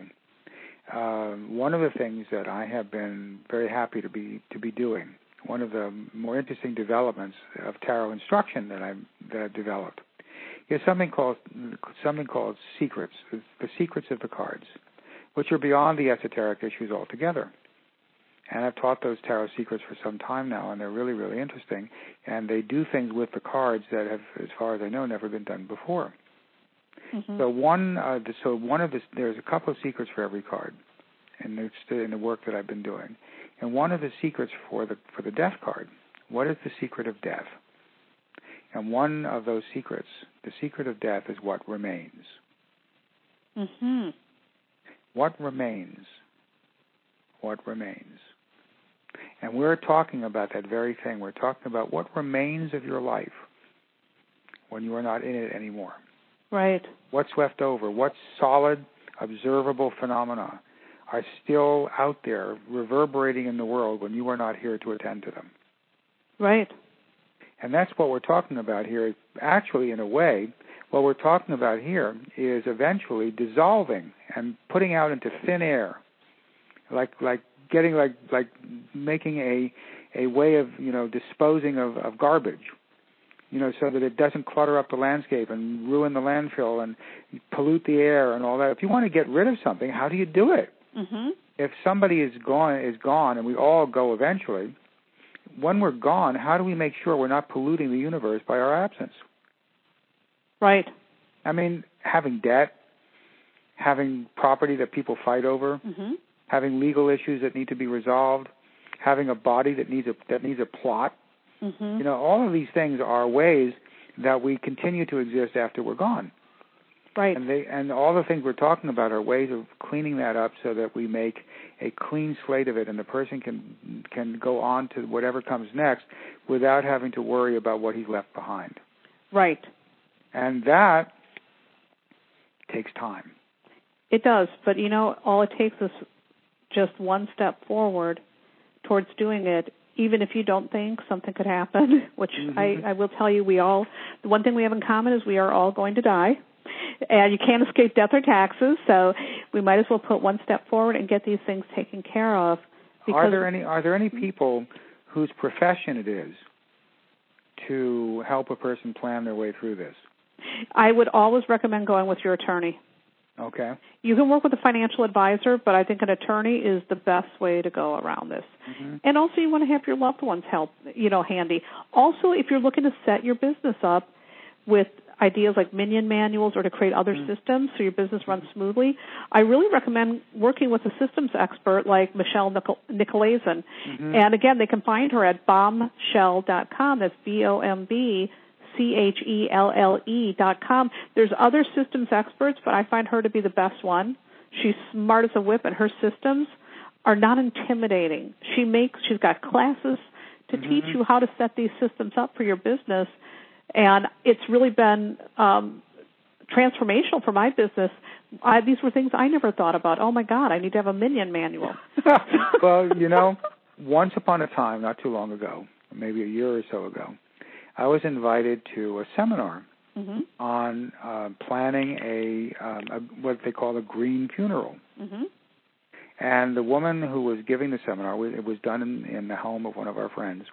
Um, 0.93 1.57
one 1.57 1.73
of 1.73 1.81
the 1.81 1.91
things 1.97 2.27
that 2.33 2.49
I 2.49 2.67
have 2.67 2.91
been 2.91 3.39
very 3.51 3.69
happy 3.69 4.01
to 4.01 4.09
be 4.09 4.41
to 4.53 4.59
be 4.59 4.73
doing, 4.73 5.09
one 5.47 5.63
of 5.63 5.71
the 5.71 5.93
more 6.13 6.37
interesting 6.39 6.75
developments 6.75 7.37
of 7.65 7.75
tarot 7.81 8.11
instruction 8.13 8.69
that 8.71 8.83
I 8.83 8.95
that 9.33 9.43
I've 9.43 9.53
developed, 9.53 10.01
is 10.71 10.81
something 10.87 11.11
called 11.11 11.37
something 12.03 12.27
called 12.27 12.57
secrets, 12.79 13.13
the, 13.33 13.69
secrets 13.77 14.07
of 14.11 14.21
the 14.21 14.29
cards, 14.29 14.65
which 15.35 15.53
are 15.53 15.59
beyond 15.59 15.99
the 15.99 16.11
esoteric 16.11 16.61
issues 16.63 16.91
altogether. 16.91 17.53
And 18.53 18.65
I've 18.65 18.75
taught 18.77 19.03
those 19.03 19.19
tarot 19.27 19.49
secrets 19.57 19.85
for 19.89 19.97
some 20.03 20.19
time 20.19 20.49
now, 20.49 20.73
and 20.73 20.81
they're 20.81 20.91
really, 20.91 21.13
really 21.13 21.41
interesting. 21.41 21.89
And 22.27 22.49
they 22.49 22.63
do 22.63 22.85
things 22.91 23.13
with 23.13 23.31
the 23.33 23.41
cards 23.41 23.85
that 23.93 24.11
have, 24.11 24.21
as 24.43 24.49
far 24.59 24.75
as 24.75 24.83
I 24.83 24.89
know, 24.89 25.07
never 25.07 25.29
been 25.29 25.45
done 25.45 25.67
before. 25.69 26.13
Mm-hmm. 27.15 27.39
So 27.39 27.49
one, 27.49 27.97
uh, 27.97 28.19
the, 28.25 28.35
so 28.43 28.57
one 28.57 28.81
of 28.81 28.91
the 28.91 29.01
there's 29.15 29.39
a 29.39 29.51
couple 29.51 29.73
of 29.73 29.77
secrets 29.83 30.11
for 30.15 30.23
every 30.23 30.43
card, 30.43 30.75
in 31.45 31.57
the 31.57 31.97
in 31.97 32.11
the 32.11 32.19
work 32.19 32.41
that 32.47 32.55
I've 32.55 32.67
been 32.67 32.83
doing, 32.83 33.17
and 33.61 33.73
one 33.73 33.93
of 33.93 34.01
the 34.01 34.11
secrets 34.23 34.53
for 34.69 34.87
the 34.87 34.97
for 35.15 35.23
the 35.23 35.31
death 35.31 35.55
card, 35.65 35.89
what 36.29 36.47
is 36.47 36.57
the 36.65 36.71
secret 36.81 37.09
of 37.09 37.21
death? 37.21 37.47
And 38.81 38.91
one 38.91 39.27
of 39.27 39.45
those 39.45 39.63
secrets, 39.75 40.09
the 40.43 40.53
secret 40.59 40.87
of 40.87 40.99
death, 41.01 41.25
is 41.29 41.37
what 41.43 41.69
remains. 41.69 42.25
hmm 43.55 44.09
What 45.13 45.39
remains? 45.39 46.07
What 47.43 47.67
remains? 47.67 48.19
And 49.43 49.53
we're 49.53 49.77
talking 49.77 50.25
about 50.25 50.55
that 50.55 50.67
very 50.67 50.97
thing. 51.05 51.21
We're 51.21 51.31
talking 51.31 51.67
about 51.67 51.93
what 51.93 52.07
remains 52.17 52.73
of 52.73 52.83
your 52.83 53.03
life 53.03 53.29
when 54.71 54.83
you 54.83 54.95
are 54.95 55.03
not 55.03 55.25
in 55.25 55.35
it 55.35 55.53
anymore. 55.53 55.93
Right. 56.51 56.83
what's 57.11 57.31
left 57.37 57.61
over, 57.61 57.91
what 57.91 58.15
solid, 58.41 58.85
observable 59.21 59.93
phenomena 60.01 60.59
are 61.13 61.23
still 61.45 61.91
out 61.99 62.17
there 62.25 62.57
reverberating 62.69 63.45
in 63.47 63.59
the 63.59 63.65
world 63.65 64.01
when 64.01 64.15
you 64.15 64.27
are 64.31 64.39
not 64.39 64.57
here 64.57 64.79
to 64.79 64.93
attend 64.93 65.23
to 65.25 65.31
them. 65.33 65.51
Right. 66.39 66.69
And 67.63 67.75
that's 67.75 67.93
what 67.97 68.09
we're 68.09 68.21
talking 68.21 68.57
about 68.57 68.87
here. 68.87 69.15
Actually, 69.41 69.91
in 69.91 70.01
a 70.01 70.07
way, 70.07 70.53
what 70.91 71.03
we're 71.03 71.15
talking 71.15 71.55
about 71.55 71.81
here 71.81 72.17
is 72.37 72.65
eventually 72.67 73.31
dissolving 73.31 74.13
and 74.35 74.57
putting 74.69 74.95
out 74.95 75.13
into 75.13 75.31
thin 75.45 75.63
air, 75.63 75.97
like 76.91 77.11
like 77.21 77.43
getting 77.71 77.95
like 77.95 78.15
like 78.33 78.49
making 78.95 79.39
a 79.39 79.73
a 80.19 80.27
way 80.27 80.57
of 80.57 80.69
you 80.79 80.91
know 80.91 81.09
disposing 81.09 81.79
of, 81.79 81.97
of 81.99 82.19
garbage, 82.19 82.73
you 83.51 83.61
know, 83.61 83.73
so 83.79 83.91
that 83.91 84.03
it 84.03 84.17
doesn't 84.17 84.47
clutter 84.47 84.79
up 84.79 84.91
the 84.91 84.97
landscape 84.97 85.51
and 85.51 85.89
ruin 85.91 86.15
the 86.15 86.21
landfill 86.21 86.83
and 86.83 86.97
pollute 87.53 87.85
the 87.87 87.97
air 87.99 88.33
and 88.35 88.45
all 88.45 88.59
that. 88.59 88.71
If 88.71 88.83
you 88.83 88.89
want 88.89 89.05
to 89.05 89.11
get 89.11 89.29
rid 89.29 89.47
of 89.47 89.55
something, 89.63 89.91
how 89.91 90.09
do 90.09 90.17
you 90.17 90.27
do 90.27 90.53
it? 90.53 90.73
Mm-hmm. 90.97 91.31
If 91.59 91.71
somebody 91.85 92.21
is 92.21 92.33
gone 92.45 92.81
is 92.81 92.97
gone, 93.03 93.39
and 93.39 93.47
we 93.47 93.55
all 93.55 93.87
go 93.87 94.15
eventually, 94.15 94.75
when 95.59 95.81
we're 95.81 95.91
gone, 95.91 96.35
how 96.35 96.59
do 96.59 96.65
we 96.65 96.75
make 96.75 96.93
sure 97.03 97.17
we're 97.17 97.29
not 97.29 97.49
polluting 97.49 97.91
the 97.91 97.99
universe 97.99 98.43
by 98.47 98.59
our 98.59 98.85
absence? 98.85 99.13
Right. 100.61 100.87
I 101.45 101.53
mean, 101.53 101.85
having 102.01 102.41
debt, 102.41 102.73
having 103.77 104.27
property 104.37 104.77
that 104.77 104.93
people 104.93 105.17
fight 105.25 105.45
over, 105.45 105.81
mm-hmm. 105.85 106.13
having 106.49 106.81
legal 106.81 107.09
issues 107.09 107.43
that 107.43 107.55
need 107.55 107.69
to 107.69 107.77
be 107.77 107.87
resolved, 107.87 108.49
having 109.03 109.29
a 109.31 109.35
body 109.35 109.75
that 109.75 109.89
needs 109.89 110.07
a 110.07 110.15
that 110.29 110.45
needs 110.45 110.61
a 110.61 110.67
plot. 110.67 111.15
Mm-hmm. 111.63 111.99
You 111.99 112.05
know, 112.05 112.15
all 112.15 112.47
of 112.47 112.53
these 112.53 112.69
things 112.75 113.01
are 113.05 113.27
ways 113.27 113.73
that 114.19 114.43
we 114.43 114.59
continue 114.59 115.07
to 115.07 115.19
exist 115.19 115.57
after 115.57 115.83
we're 115.83 115.95
gone. 115.95 116.31
Right. 117.17 117.37
And 117.37 117.49
they 117.49 117.67
and 117.69 117.91
all 117.91 118.15
the 118.15 118.23
things 118.23 118.45
we're 118.45 118.53
talking 118.53 118.89
about 118.89 119.11
are 119.11 119.21
ways 119.21 119.51
of 119.53 119.67
cleaning 119.81 120.19
that 120.19 120.37
up 120.37 120.53
so 120.63 120.75
that 120.75 120.95
we 120.95 121.09
make 121.09 121.41
a 121.81 121.91
clean 121.91 122.37
slate 122.47 122.69
of 122.69 122.77
it 122.77 122.89
and 122.89 122.99
the 122.99 123.05
person 123.05 123.41
can 123.41 124.05
can 124.13 124.39
go 124.39 124.61
on 124.61 124.89
to 124.95 125.03
whatever 125.03 125.43
comes 125.43 125.69
next 125.75 126.05
without 126.49 126.85
having 126.85 127.11
to 127.13 127.23
worry 127.23 127.57
about 127.57 127.81
what 127.81 127.97
he's 127.97 128.07
left 128.09 128.33
behind. 128.33 128.79
Right. 129.33 129.59
And 130.33 130.63
that 130.65 131.13
takes 132.73 132.93
time. 132.93 133.33
It 134.11 134.23
does, 134.23 134.49
but 134.65 134.79
you 134.79 134.89
know, 134.89 135.17
all 135.25 135.43
it 135.43 135.51
takes 135.59 135.77
is 135.81 135.91
just 136.73 136.99
one 136.99 137.29
step 137.35 137.65
forward 137.67 138.21
towards 138.85 139.09
doing 139.19 139.47
it. 139.47 139.73
Even 139.97 140.23
if 140.23 140.31
you 140.35 140.45
don't 140.45 140.71
think 140.71 141.01
something 141.09 141.35
could 141.35 141.47
happen, 141.47 142.09
which 142.17 142.31
mm-hmm. 142.41 142.59
I, 142.59 142.91
I 142.91 142.93
will 142.93 143.09
tell 143.09 143.29
you, 143.29 143.43
we 143.43 143.59
all 143.59 143.87
the 144.23 144.29
one 144.29 144.45
thing 144.45 144.55
we 144.55 144.63
have 144.63 144.73
in 144.73 144.81
common 144.81 145.13
is 145.13 145.23
we 145.27 145.39
are 145.39 145.53
all 145.53 145.73
going 145.73 145.97
to 145.97 146.03
die, 146.03 146.39
and 147.09 147.33
you 147.33 147.39
can't 147.39 147.67
escape 147.67 147.95
death 147.95 148.11
or 148.13 148.21
taxes. 148.21 148.77
So 148.87 149.15
we 149.53 149.61
might 149.61 149.79
as 149.79 149.87
well 149.89 149.99
put 149.99 150.23
one 150.23 150.39
step 150.45 150.69
forward 150.69 150.97
and 150.97 151.09
get 151.09 151.25
these 151.25 151.39
things 151.47 151.65
taken 151.75 152.03
care 152.03 152.37
of. 152.37 152.59
Are 153.13 153.31
there 153.31 153.47
any 153.47 153.63
Are 153.63 153.83
there 153.83 153.95
any 153.95 154.09
people 154.09 154.67
whose 155.07 155.31
profession 155.39 155.97
it 155.97 156.07
is 156.07 156.33
to 157.69 158.23
help 158.27 158.51
a 158.51 158.57
person 158.57 158.95
plan 158.95 159.25
their 159.25 159.35
way 159.35 159.53
through 159.59 159.77
this? 159.77 159.95
I 160.73 160.93
would 160.93 161.09
always 161.09 161.45
recommend 161.49 161.87
going 161.87 162.07
with 162.07 162.19
your 162.25 162.35
attorney. 162.35 162.79
Okay. 163.39 163.73
You 164.03 164.17
can 164.17 164.29
work 164.29 164.45
with 164.45 164.53
a 164.53 164.59
financial 164.63 165.05
advisor, 165.05 165.59
but 165.59 165.75
I 165.75 165.85
think 165.85 166.03
an 166.03 166.11
attorney 166.11 166.57
is 166.57 166.83
the 166.89 166.97
best 166.97 167.29
way 167.41 167.63
to 167.63 167.71
go 167.71 167.97
around 167.97 168.31
this. 168.31 168.45
Mm-hmm. 168.69 168.97
And 169.05 169.17
also, 169.17 169.41
you 169.41 169.51
want 169.51 169.63
to 169.63 169.73
have 169.73 169.83
your 169.87 169.97
loved 169.97 170.23
ones 170.23 170.45
help, 170.51 170.71
you 170.95 171.11
know, 171.11 171.23
handy. 171.23 171.63
Also, 171.93 172.33
if 172.33 172.47
you're 172.51 172.61
looking 172.61 172.85
to 172.85 172.91
set 173.07 173.25
your 173.25 173.35
business 173.35 173.77
up 173.83 174.09
with 174.67 174.89
ideas 175.21 175.55
like 175.57 175.73
minion 175.73 176.09
manuals 176.09 176.55
or 176.57 176.63
to 176.63 176.71
create 176.71 176.93
other 176.93 177.15
mm-hmm. 177.15 177.33
systems 177.33 177.71
so 177.77 177.83
your 177.83 177.93
business 177.93 178.23
runs 178.27 178.45
smoothly, 178.53 178.97
I 179.31 179.41
really 179.41 179.73
recommend 179.73 180.23
working 180.35 180.71
with 180.71 180.83
a 180.87 180.91
systems 180.99 181.31
expert 181.39 181.87
like 181.87 182.15
Michelle 182.15 182.51
Nicol- 182.51 182.79
Nickolaisen. 182.91 183.65
Mm-hmm. 183.89 184.15
And 184.15 184.35
again, 184.35 184.59
they 184.59 184.67
can 184.67 184.83
find 184.83 185.13
her 185.13 185.25
at 185.25 185.47
bombchelle.com. 185.47 186.99
That's 186.99 187.15
B 187.25 187.45
O 187.45 187.61
M 187.61 187.87
B 187.89 188.31
C 188.77 188.95
H 188.97 189.19
E 189.27 189.49
L 189.51 189.73
L 189.75 190.01
E 190.07 190.35
dot 190.37 190.61
com. 190.67 190.91
There's 191.15 191.31
other 191.39 191.65
systems 191.75 192.09
experts, 192.11 192.59
but 192.65 192.75
I 192.75 192.85
find 192.85 193.09
her 193.09 193.21
to 193.23 193.31
be 193.31 193.41
the 193.41 193.51
best 193.51 193.85
one. 193.85 194.17
She's 194.63 194.75
smart 194.93 195.25
as 195.25 195.31
a 195.35 195.41
whip, 195.41 195.65
and 195.65 195.75
her 195.75 195.91
systems 196.01 196.49
are 197.05 197.17
not 197.17 197.39
intimidating. 197.39 198.35
She 198.57 198.65
makes 198.65 198.99
she's 199.09 199.19
got 199.19 199.43
classes 199.43 199.99
to 200.51 200.57
mm-hmm. 200.57 200.69
teach 200.69 200.85
you 200.95 201.05
how 201.05 201.19
to 201.19 201.29
set 201.39 201.57
these 201.57 201.71
systems 201.81 202.13
up 202.17 202.37
for 202.37 202.43
your 202.43 202.57
business, 202.57 203.09
and 203.75 204.07
it's 204.25 204.41
really 204.49 204.71
been 204.71 205.17
um, 205.39 205.83
transformational 206.55 207.25
for 207.25 207.33
my 207.33 207.51
business. 207.51 207.91
I, 208.43 208.61
these 208.61 208.77
were 208.83 208.91
things 208.91 209.11
I 209.15 209.29
never 209.29 209.53
thought 209.53 209.75
about. 209.75 210.01
Oh 210.01 210.13
my 210.13 210.23
God, 210.23 210.53
I 210.53 210.59
need 210.59 210.73
to 210.73 210.79
have 210.79 210.87
a 210.87 210.93
minion 210.93 211.33
manual. 211.33 211.75
well, 212.63 212.89
you 212.97 213.09
know, 213.09 213.37
once 213.79 214.13
upon 214.17 214.43
a 214.43 214.47
time, 214.49 214.83
not 214.83 214.99
too 215.03 215.11
long 215.11 215.33
ago, 215.33 215.67
maybe 215.95 216.23
a 216.23 216.27
year 216.27 216.57
or 216.57 216.63
so 216.71 216.87
ago, 216.87 217.15
I 217.77 217.87
was 217.87 218.01
invited 218.05 218.63
to 218.75 219.01
a 219.01 219.05
seminar 219.17 219.65
mm-hmm. 219.97 220.21
on 220.39 220.93
uh, 221.03 221.31
planning 221.47 221.99
a, 222.03 222.65
um, 222.65 222.85
a, 222.91 222.99
what 223.23 223.39
they 223.45 223.53
call 223.53 223.77
a 223.77 223.83
green 223.83 224.29
funeral. 224.35 224.77
Mm-hmm. 225.01 225.23
And 226.21 226.57
the 226.57 226.63
woman 226.63 227.03
who 227.03 227.23
was 227.23 227.39
giving 227.47 227.71
the 227.71 227.79
seminar, 227.87 228.15
it 228.27 228.45
was 228.45 228.59
done 228.63 228.83
in, 228.83 229.05
in 229.07 229.29
the 229.29 229.37
home 229.37 229.65
of 229.65 229.75
one 229.75 229.89
of 229.89 229.97
our 229.97 230.11
friends, 230.11 230.45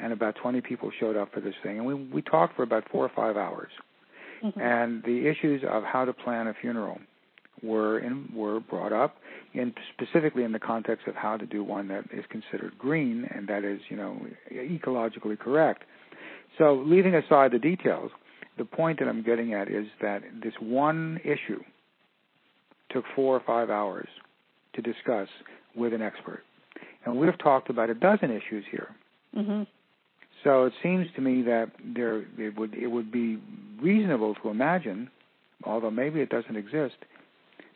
and 0.00 0.12
about 0.12 0.34
20 0.42 0.60
people 0.60 0.90
showed 0.98 1.16
up 1.16 1.32
for 1.32 1.40
this 1.40 1.54
thing, 1.62 1.78
and 1.78 1.86
we 1.86 1.94
we 1.94 2.22
talked 2.22 2.56
for 2.56 2.62
about 2.62 2.84
four 2.90 3.04
or 3.04 3.12
five 3.14 3.36
hours. 3.36 3.70
Mm-hmm. 4.42 4.60
And 4.60 5.02
the 5.04 5.26
issues 5.28 5.62
of 5.68 5.84
how 5.84 6.04
to 6.04 6.12
plan 6.12 6.48
a 6.48 6.54
funeral 6.60 6.98
were 7.62 7.98
in, 7.98 8.28
were 8.34 8.60
brought 8.60 8.92
up, 8.92 9.16
and 9.54 9.72
specifically 9.94 10.44
in 10.44 10.52
the 10.52 10.58
context 10.58 11.06
of 11.06 11.14
how 11.14 11.36
to 11.36 11.46
do 11.46 11.64
one 11.64 11.88
that 11.88 12.04
is 12.12 12.24
considered 12.28 12.76
green 12.78 13.26
and 13.34 13.48
that 13.48 13.64
is, 13.64 13.80
you 13.88 13.96
know, 13.96 14.20
ecologically 14.52 15.38
correct. 15.38 15.84
So, 16.58 16.74
leaving 16.86 17.14
aside 17.14 17.52
the 17.52 17.58
details, 17.58 18.10
the 18.58 18.64
point 18.64 18.98
that 18.98 19.08
I'm 19.08 19.22
getting 19.22 19.54
at 19.54 19.68
is 19.68 19.86
that 20.02 20.22
this 20.42 20.54
one 20.60 21.20
issue 21.24 21.62
took 22.90 23.04
four 23.16 23.34
or 23.34 23.42
five 23.44 23.70
hours 23.70 24.08
to 24.74 24.82
discuss 24.82 25.28
with 25.74 25.92
an 25.92 26.02
expert. 26.02 26.42
And 27.04 27.16
we've 27.16 27.36
talked 27.38 27.70
about 27.70 27.90
a 27.90 27.94
dozen 27.94 28.30
issues 28.30 28.64
here. 28.70 28.88
Mm-hmm. 29.36 29.62
So 30.44 30.66
it 30.66 30.74
seems 30.82 31.06
to 31.16 31.22
me 31.22 31.42
that 31.42 31.70
there 31.82 32.18
it 32.38 32.56
would 32.56 32.74
it 32.74 32.88
would 32.88 33.10
be 33.10 33.38
reasonable 33.80 34.34
to 34.42 34.50
imagine, 34.50 35.10
although 35.64 35.90
maybe 35.90 36.20
it 36.20 36.28
doesn't 36.28 36.56
exist, 36.56 36.96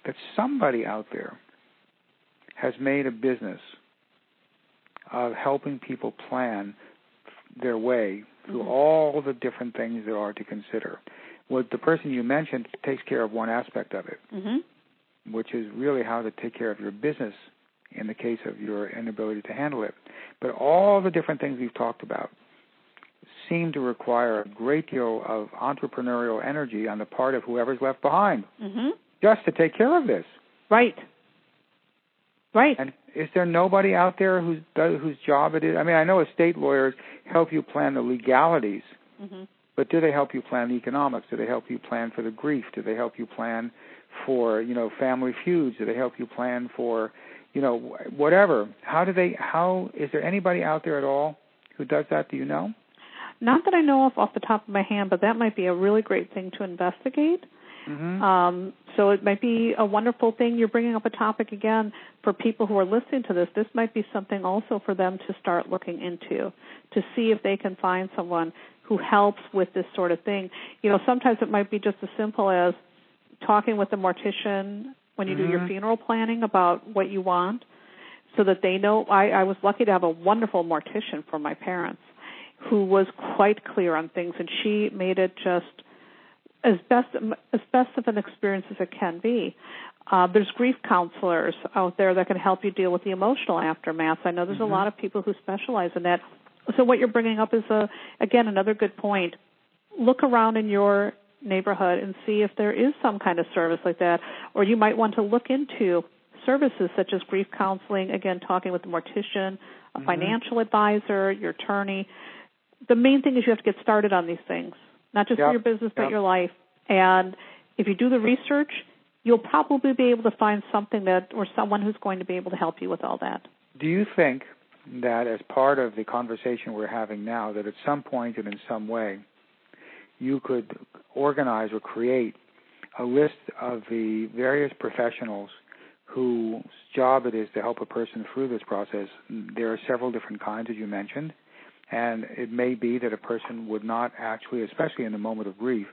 that 0.05 0.14
somebody 0.37 0.85
out 0.85 1.07
there 1.11 1.39
has 2.55 2.75
made 2.79 3.07
a 3.07 3.11
business 3.11 3.61
of 5.11 5.33
helping 5.33 5.79
people 5.79 6.12
plan 6.29 6.75
their 7.61 7.79
way 7.79 8.23
through 8.45 8.61
mm-hmm. 8.61 8.69
all 8.69 9.23
the 9.23 9.33
different 9.33 9.75
things 9.75 10.03
there 10.05 10.19
are 10.19 10.35
to 10.35 10.45
consider. 10.45 10.99
What 11.49 11.71
the 11.71 11.79
person 11.79 12.11
you 12.11 12.23
mentioned 12.23 12.69
takes 12.85 13.03
care 13.05 13.23
of 13.23 13.33
one 13.33 13.49
aspect 13.49 13.95
of 13.95 14.07
it, 14.07 14.19
mm-hmm. 14.35 15.33
which 15.33 15.55
is 15.55 15.66
really 15.75 16.03
how 16.03 16.21
to 16.21 16.31
take 16.31 16.55
care 16.55 16.71
of 16.71 16.79
your 16.79 16.91
business 16.91 17.33
in 17.93 18.07
the 18.07 18.14
case 18.14 18.39
of 18.45 18.61
your 18.61 18.91
inability 18.91 19.41
to 19.43 19.53
handle 19.55 19.83
it. 19.83 19.95
But 20.43 20.51
all 20.51 21.01
the 21.01 21.11
different 21.11 21.41
things 21.41 21.59
we've 21.59 21.73
talked 21.73 22.03
about 22.03 22.31
seem 23.49 23.72
to 23.72 23.80
require 23.80 24.42
a 24.42 24.49
great 24.49 24.90
deal 24.90 25.22
of 25.26 25.49
entrepreneurial 25.51 26.44
energy 26.44 26.88
on 26.88 26.99
the 26.99 27.05
part 27.05 27.34
of 27.34 27.42
whoever's 27.44 27.78
left 27.80 28.03
behind 28.03 28.44
mm-hmm. 28.62 28.90
just 29.22 29.44
to 29.44 29.53
take 29.53 29.76
care 29.76 30.01
of 30.01 30.07
this. 30.07 30.24
Right. 30.70 30.94
Right. 32.55 32.76
And 32.78 32.92
is 33.14 33.28
there 33.34 33.46
nobody 33.46 33.94
out 33.94 34.16
there 34.18 34.40
whose 34.40 34.61
whose 34.74 35.16
job 35.26 35.55
it 35.55 35.64
is? 35.64 35.76
I 35.76 35.82
mean, 35.82 35.96
I 35.96 36.05
know 36.05 36.20
estate 36.20 36.57
lawyers 36.57 36.94
help 37.30 37.53
you 37.53 37.62
plan 37.62 37.94
the 37.94 38.01
legalities, 38.01 38.82
mm-hmm. 39.20 39.44
but 39.76 39.90
do 39.90 40.01
they 40.01 40.11
help 40.11 40.34
you 40.34 40.42
plan 40.42 40.68
the 40.68 40.74
economics? 40.74 41.26
Do 41.30 41.36
they 41.36 41.46
help 41.46 41.64
you 41.68 41.78
plan 41.78 42.11
for 42.14 42.22
the 42.22 42.30
grief? 42.30 42.64
Do 42.74 42.82
they 42.82 42.94
help 42.94 43.18
you 43.18 43.26
plan 43.26 43.70
for 44.24 44.62
you 44.62 44.74
know 44.74 44.90
family 44.99 45.34
feuds? 45.44 45.76
Do 45.78 45.84
they 45.84 45.94
help 45.94 46.14
you 46.18 46.26
plan 46.26 46.70
for 46.74 47.12
you 47.53 47.61
know 47.61 47.96
whatever? 48.16 48.68
How 48.82 49.05
do 49.05 49.12
they? 49.12 49.36
How 49.38 49.90
is 49.94 50.11
there 50.12 50.22
anybody 50.22 50.62
out 50.62 50.84
there 50.84 50.96
at 50.96 51.05
all 51.05 51.38
who 51.78 51.84
does 51.84 52.05
that? 52.11 52.28
Do 52.28 52.36
you 52.36 52.44
know? 52.44 52.74
Not 53.41 53.64
that 53.64 53.74
I 53.74 53.80
know 53.80 54.07
of 54.07 54.18
off 54.18 54.34
the 54.34 54.41
top 54.41 54.66
of 54.66 54.72
my 54.72 54.82
hand, 54.82 55.11
but 55.11 55.20
that 55.20 55.36
might 55.36 55.55
be 55.55 55.66
a 55.66 55.74
really 55.74 56.03
great 56.03 56.32
thing 56.34 56.51
to 56.59 56.64
investigate. 56.64 57.45
Mm-hmm. 57.89 58.22
Um, 58.22 58.72
so 58.97 59.11
it 59.11 59.22
might 59.22 59.41
be 59.41 59.74
a 59.78 59.84
wonderful 59.84 60.32
thing. 60.32 60.57
You're 60.57 60.68
bringing 60.68 60.95
up 60.95 61.07
a 61.07 61.11
topic 61.11 61.53
again 61.53 61.93
for 62.22 62.32
people 62.32 62.66
who 62.66 62.76
are 62.78 62.84
listening 62.84 63.22
to 63.28 63.34
this. 63.34 63.49
This 63.55 63.66
might 63.72 63.95
be 63.95 64.05
something 64.12 64.45
also 64.45 64.82
for 64.84 64.95
them 64.95 65.18
to 65.26 65.34
start 65.41 65.70
looking 65.70 66.03
into 66.03 66.53
to 66.93 67.03
see 67.14 67.30
if 67.30 67.43
they 67.43 67.57
can 67.57 67.76
find 67.76 68.11
someone 68.16 68.53
who 68.82 68.99
helps 68.99 69.41
with 69.53 69.72
this 69.74 69.84
sort 69.95 70.11
of 70.11 70.20
thing. 70.22 70.51
You 70.82 70.91
know, 70.91 70.99
sometimes 71.07 71.39
it 71.41 71.51
might 71.51 71.70
be 71.70 71.78
just 71.78 71.97
as 72.03 72.09
simple 72.16 72.51
as 72.51 72.74
talking 73.47 73.76
with 73.76 73.91
the 73.91 73.97
mortician 73.97 74.95
when 75.16 75.28
you 75.28 75.34
mm-hmm. 75.34 75.45
do 75.45 75.51
your 75.51 75.66
funeral 75.66 75.97
planning 75.97 76.43
about 76.43 76.86
what 76.89 77.09
you 77.09 77.20
want 77.20 77.64
so 78.36 78.45
that 78.45 78.62
they 78.62 78.78
know 78.78 79.05
I, 79.05 79.30
I 79.30 79.45
was 79.45 79.57
lucky 79.62 79.84
to 79.84 79.93
have 79.93 80.03
a 80.03 80.11
wonderful 80.11 80.64
mortician 80.64 81.24
for 81.30 81.39
my 81.39 81.55
parents 81.55 82.03
who 82.59 82.85
was 82.85 83.07
quite 83.37 83.65
clear 83.65 83.95
on 83.95 84.09
things 84.09 84.35
and 84.39 84.51
she 84.63 84.91
made 84.91 85.19
it 85.19 85.35
just 85.37 85.67
as 86.65 86.75
best 86.89 87.09
as 87.53 87.61
best 87.73 87.91
of 87.97 88.07
an 88.09 88.19
experience 88.19 88.67
as 88.71 88.77
it 88.81 88.93
can 88.99 89.21
be. 89.21 89.57
Uh, 90.11 90.27
there's 90.27 90.51
grief 90.57 90.77
counselors 90.89 91.55
out 91.75 91.99
there 91.99 92.15
that 92.15 92.27
can 92.27 92.37
help 92.37 92.65
you 92.65 92.71
deal 92.71 92.91
with 92.91 93.05
the 93.05 93.11
emotional 93.11 93.61
aftermath. 93.61 94.19
I 94.25 94.31
know 94.31 94.47
there's 94.47 94.59
mm-hmm. 94.59 94.65
a 94.65 94.75
lot 94.75 94.87
of 94.87 94.97
people 94.97 95.23
who 95.23 95.35
specialize 95.43 95.91
in 95.95 96.05
that. 96.05 96.21
so 96.77 96.85
what 96.85 96.99
you're 96.99 97.09
bringing 97.09 97.39
up 97.39 97.53
is 97.53 97.63
a 97.71 97.89
again 98.21 98.49
another 98.49 98.75
good 98.75 98.97
point. 98.97 99.35
Look 99.99 100.23
around 100.23 100.57
in 100.57 100.69
your 100.69 101.13
neighborhood 101.43 102.03
and 102.03 102.15
see 102.27 102.43
if 102.43 102.51
there 102.57 102.73
is 102.73 102.95
some 103.03 103.19
kind 103.19 103.39
of 103.39 103.47
service 103.55 103.81
like 103.85 103.99
that, 104.01 104.21
or 104.55 104.65
you 104.65 104.77
might 104.77 104.97
want 104.97 105.15
to 105.17 105.23
look 105.23 105.51
into 105.51 106.03
services 106.47 106.91
such 106.97 107.13
as 107.13 107.21
grief 107.29 107.47
counseling. 107.57 108.11
Again, 108.11 108.41
talking 108.41 108.73
with 108.73 108.85
a 108.85 108.89
mortician, 108.89 109.59
a 109.95 109.99
mm-hmm. 109.99 110.07
financial 110.07 110.59
advisor, 110.59 111.31
your 111.31 111.51
attorney. 111.51 112.09
The 112.87 112.95
main 112.95 113.22
thing 113.22 113.37
is 113.37 113.45
you 113.47 113.53
have 113.53 113.64
to 113.64 113.72
get 113.72 113.81
started 113.83 114.12
on 114.12 114.26
these 114.26 114.39
things, 114.47 114.74
not 115.12 115.26
just 115.26 115.39
yep. 115.39 115.49
for 115.49 115.53
your 115.53 115.61
business 115.61 115.93
but 115.97 116.03
yep. 116.03 116.11
your 116.11 116.20
life. 116.20 116.51
And 116.89 117.37
if 117.76 117.87
you 117.87 117.95
do 117.95 118.09
the 118.09 118.20
research, 118.20 118.70
you'll 119.24 119.39
probably 119.39 119.93
be 119.93 120.11
able 120.11 120.22
to 120.31 120.37
find 120.37 120.62
something 120.72 121.05
that 121.05 121.31
or 121.35 121.47
someone 121.57 121.83
who's 121.83 121.97
going 122.01 122.18
to 122.18 122.24
be 122.24 122.35
able 122.35 122.51
to 122.51 122.57
help 122.57 122.76
you 122.81 122.89
with 122.89 123.03
all 123.05 123.18
that. 123.20 123.47
Do 123.79 123.87
you 123.87 124.07
think 124.16 124.43
that 125.03 125.26
as 125.26 125.41
part 125.49 125.79
of 125.79 125.95
the 125.97 126.05
conversation 126.05 126.72
we're 126.72 126.87
having 126.87 127.24
now, 127.24 127.53
that 127.53 127.66
at 127.66 127.74
some 127.85 128.03
point 128.03 128.39
and 128.39 128.47
in 128.47 128.59
some 128.68 128.89
way, 128.89 129.18
you 130.18 130.41
could 130.41 130.76
organize 131.14 131.70
or 131.72 131.81
create 131.81 132.35
a 132.99 133.05
list 133.05 133.35
of 133.61 133.83
the 133.91 134.29
various 134.35 134.72
professionals 134.81 135.51
whose 136.07 136.64
job 136.97 137.26
it 137.26 137.35
is 137.35 137.49
to 137.55 137.61
help 137.61 137.81
a 137.81 137.87
person 137.87 138.24
through 138.33 138.49
this 138.49 138.62
process. 138.66 139.09
There 139.29 139.72
are 139.72 139.79
several 139.87 140.11
different 140.11 140.43
kinds, 140.43 140.68
as 140.70 140.76
you 140.76 140.87
mentioned, 140.87 141.33
and 141.91 142.24
it 142.36 142.51
may 142.53 142.74
be 142.74 142.99
that 142.99 143.12
a 143.12 143.16
person 143.16 143.68
would 143.68 143.84
not 143.84 144.12
actually, 144.18 144.62
especially 144.62 145.05
in 145.05 145.12
the 145.12 145.18
moment 145.18 145.49
of 145.49 145.59
grief, 145.59 145.86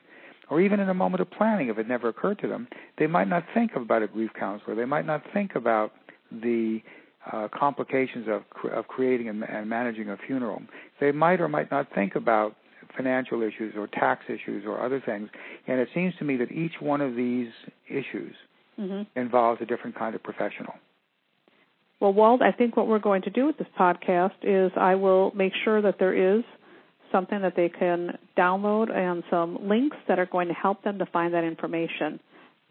or 0.49 0.61
even 0.61 0.79
in 0.79 0.89
a 0.89 0.93
moment 0.93 1.21
of 1.21 1.31
planning, 1.31 1.69
if 1.69 1.77
it 1.77 1.87
never 1.87 2.09
occurred 2.09 2.39
to 2.39 2.47
them, 2.47 2.67
they 2.99 3.07
might 3.07 3.27
not 3.27 3.43
think 3.53 3.71
about 3.75 4.03
a 4.03 4.07
grief 4.07 4.31
counselor. 4.37 4.75
They 4.75 4.85
might 4.85 5.05
not 5.05 5.23
think 5.33 5.55
about 5.55 5.91
the 6.31 6.81
uh, 7.31 7.47
complications 7.57 8.27
of 8.27 8.43
of 8.71 8.87
creating 8.87 9.29
and, 9.29 9.43
and 9.43 9.67
managing 9.69 10.09
a 10.09 10.17
funeral. 10.27 10.61
They 10.99 11.11
might 11.11 11.41
or 11.41 11.47
might 11.47 11.71
not 11.71 11.87
think 11.95 12.15
about 12.15 12.55
financial 12.95 13.41
issues 13.41 13.73
or 13.75 13.87
tax 13.87 14.25
issues 14.27 14.63
or 14.65 14.83
other 14.83 15.01
things. 15.03 15.29
And 15.67 15.79
it 15.79 15.89
seems 15.93 16.13
to 16.19 16.25
me 16.25 16.37
that 16.37 16.51
each 16.51 16.73
one 16.79 17.01
of 17.01 17.15
these 17.15 17.49
issues 17.89 18.35
mm-hmm. 18.79 19.19
involves 19.19 19.61
a 19.61 19.65
different 19.65 19.97
kind 19.97 20.15
of 20.15 20.23
professional. 20.23 20.73
Well, 21.99 22.13
Wald, 22.13 22.41
I 22.41 22.51
think 22.51 22.75
what 22.75 22.87
we're 22.87 22.99
going 22.99 23.21
to 23.23 23.29
do 23.29 23.45
with 23.45 23.57
this 23.57 23.67
podcast 23.79 24.33
is 24.43 24.71
I 24.75 24.95
will 24.95 25.31
make 25.33 25.53
sure 25.63 25.81
that 25.81 25.95
there 25.97 26.37
is 26.37 26.43
something 27.11 27.41
that 27.41 27.55
they 27.55 27.69
can 27.69 28.17
download 28.37 28.91
and 28.91 29.23
some 29.29 29.69
links 29.69 29.97
that 30.07 30.19
are 30.19 30.25
going 30.25 30.49
to 30.49 30.53
help 30.53 30.83
them 30.83 30.99
to 30.99 31.05
find 31.05 31.33
that 31.33 31.43
information. 31.43 32.19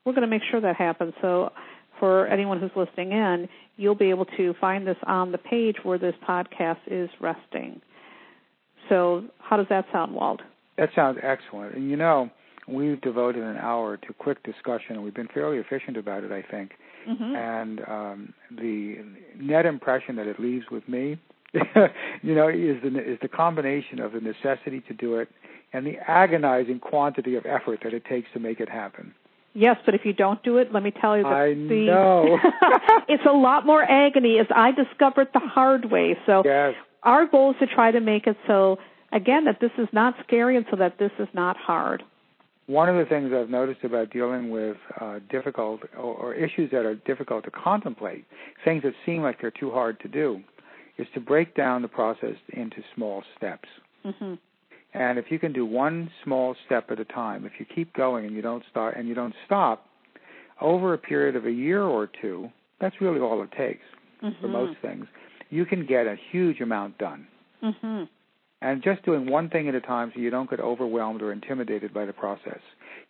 We're 0.04 0.12
going 0.12 0.22
to 0.22 0.28
make 0.28 0.42
sure 0.50 0.60
that 0.60 0.76
happens. 0.76 1.14
So 1.22 1.50
for 1.98 2.26
anyone 2.26 2.60
who's 2.60 2.70
listening 2.76 3.12
in, 3.12 3.48
you'll 3.76 3.94
be 3.94 4.10
able 4.10 4.26
to 4.36 4.54
find 4.60 4.86
this 4.86 4.96
on 5.06 5.32
the 5.32 5.38
page 5.38 5.76
where 5.82 5.98
this 5.98 6.14
podcast 6.28 6.80
is 6.86 7.08
resting. 7.20 7.80
So, 8.88 9.24
how 9.38 9.56
does 9.56 9.66
that 9.70 9.86
sound, 9.92 10.14
Wald? 10.14 10.42
That 10.76 10.90
sounds 10.94 11.18
excellent. 11.22 11.74
And 11.74 11.88
you 11.88 11.96
know, 11.96 12.28
we've 12.66 13.00
devoted 13.00 13.42
an 13.42 13.56
hour 13.56 13.96
to 13.96 14.12
quick 14.14 14.42
discussion, 14.42 14.96
and 14.96 15.04
we've 15.04 15.14
been 15.14 15.28
fairly 15.28 15.58
efficient 15.58 15.96
about 15.96 16.24
it, 16.24 16.32
I 16.32 16.42
think. 16.42 16.72
Mm-hmm. 17.08 17.36
And 17.36 17.80
um, 17.86 18.34
the 18.50 18.98
net 19.38 19.66
impression 19.66 20.16
that 20.16 20.26
it 20.26 20.40
leaves 20.40 20.66
with 20.70 20.88
me, 20.88 21.18
you 22.22 22.34
know, 22.34 22.48
is 22.48 22.82
the 22.82 22.98
is 22.98 23.18
the 23.20 23.28
combination 23.28 24.00
of 24.00 24.12
the 24.12 24.20
necessity 24.20 24.80
to 24.88 24.94
do 24.94 25.16
it 25.16 25.28
and 25.72 25.86
the 25.86 25.96
agonizing 26.06 26.78
quantity 26.78 27.34
of 27.34 27.44
effort 27.44 27.80
that 27.82 27.92
it 27.92 28.04
takes 28.06 28.28
to 28.32 28.40
make 28.40 28.60
it 28.60 28.68
happen. 28.68 29.12
Yes, 29.54 29.76
but 29.84 29.94
if 29.94 30.04
you 30.04 30.12
don't 30.12 30.42
do 30.42 30.58
it, 30.58 30.72
let 30.72 30.82
me 30.82 30.90
tell 30.90 31.16
you 31.16 31.22
that 31.22 31.32
I 31.32 31.54
the 31.54 31.86
know. 31.86 32.38
it's 33.08 33.24
a 33.24 33.32
lot 33.32 33.66
more 33.66 33.82
agony 33.82 34.38
as 34.38 34.46
I 34.54 34.72
discovered 34.72 35.28
the 35.32 35.40
hard 35.40 35.90
way. 35.90 36.16
So 36.26 36.42
yes. 36.44 36.74
our 37.02 37.26
goal 37.26 37.52
is 37.52 37.56
to 37.60 37.66
try 37.66 37.92
to 37.92 38.00
make 38.00 38.26
it 38.26 38.36
so 38.46 38.78
again 39.12 39.44
that 39.44 39.60
this 39.60 39.70
is 39.78 39.88
not 39.92 40.14
scary 40.26 40.56
and 40.56 40.66
so 40.70 40.76
that 40.76 40.98
this 40.98 41.12
is 41.18 41.28
not 41.34 41.56
hard. 41.56 42.02
One 42.66 42.88
of 42.88 42.96
the 42.96 43.04
things 43.04 43.30
I've 43.34 43.50
noticed 43.50 43.84
about 43.84 44.10
dealing 44.10 44.50
with 44.50 44.76
uh, 45.00 45.18
difficult 45.30 45.80
or, 45.96 46.14
or 46.14 46.34
issues 46.34 46.70
that 46.70 46.86
are 46.86 46.94
difficult 46.94 47.44
to 47.44 47.50
contemplate, 47.50 48.24
things 48.64 48.82
that 48.84 48.94
seem 49.04 49.22
like 49.22 49.40
they're 49.40 49.50
too 49.50 49.70
hard 49.70 50.00
to 50.00 50.08
do, 50.08 50.40
is 50.96 51.06
to 51.14 51.20
break 51.20 51.54
down 51.54 51.82
the 51.82 51.88
process 51.88 52.36
into 52.54 52.76
small 52.94 53.22
steps. 53.36 53.68
Mm-hmm. 54.04 54.34
And 54.94 55.18
if 55.18 55.26
you 55.30 55.38
can 55.38 55.52
do 55.52 55.66
one 55.66 56.10
small 56.22 56.54
step 56.64 56.90
at 56.90 57.00
a 57.00 57.04
time, 57.04 57.44
if 57.44 57.52
you 57.58 57.66
keep 57.74 57.92
going 57.94 58.24
and 58.26 58.34
you 58.34 58.42
don't 58.42 58.62
start 58.70 58.96
and 58.96 59.08
you 59.08 59.14
don't 59.14 59.34
stop, 59.44 59.86
over 60.60 60.94
a 60.94 60.98
period 60.98 61.36
of 61.36 61.46
a 61.46 61.50
year 61.50 61.82
or 61.82 62.08
two, 62.22 62.48
that's 62.80 63.00
really 63.00 63.20
all 63.20 63.42
it 63.42 63.50
takes 63.52 63.82
mm-hmm. 64.22 64.40
for 64.40 64.48
most 64.48 64.80
things. 64.80 65.06
You 65.50 65.66
can 65.66 65.84
get 65.84 66.06
a 66.06 66.16
huge 66.30 66.60
amount 66.60 66.96
done. 66.98 67.26
Mm-hmm. 67.62 68.04
And 68.64 68.82
just 68.82 69.04
doing 69.04 69.30
one 69.30 69.50
thing 69.50 69.68
at 69.68 69.74
a 69.74 69.80
time 69.82 70.10
so 70.14 70.22
you 70.22 70.30
don't 70.30 70.48
get 70.48 70.58
overwhelmed 70.58 71.20
or 71.20 71.32
intimidated 71.32 71.92
by 71.92 72.06
the 72.06 72.14
process. 72.14 72.60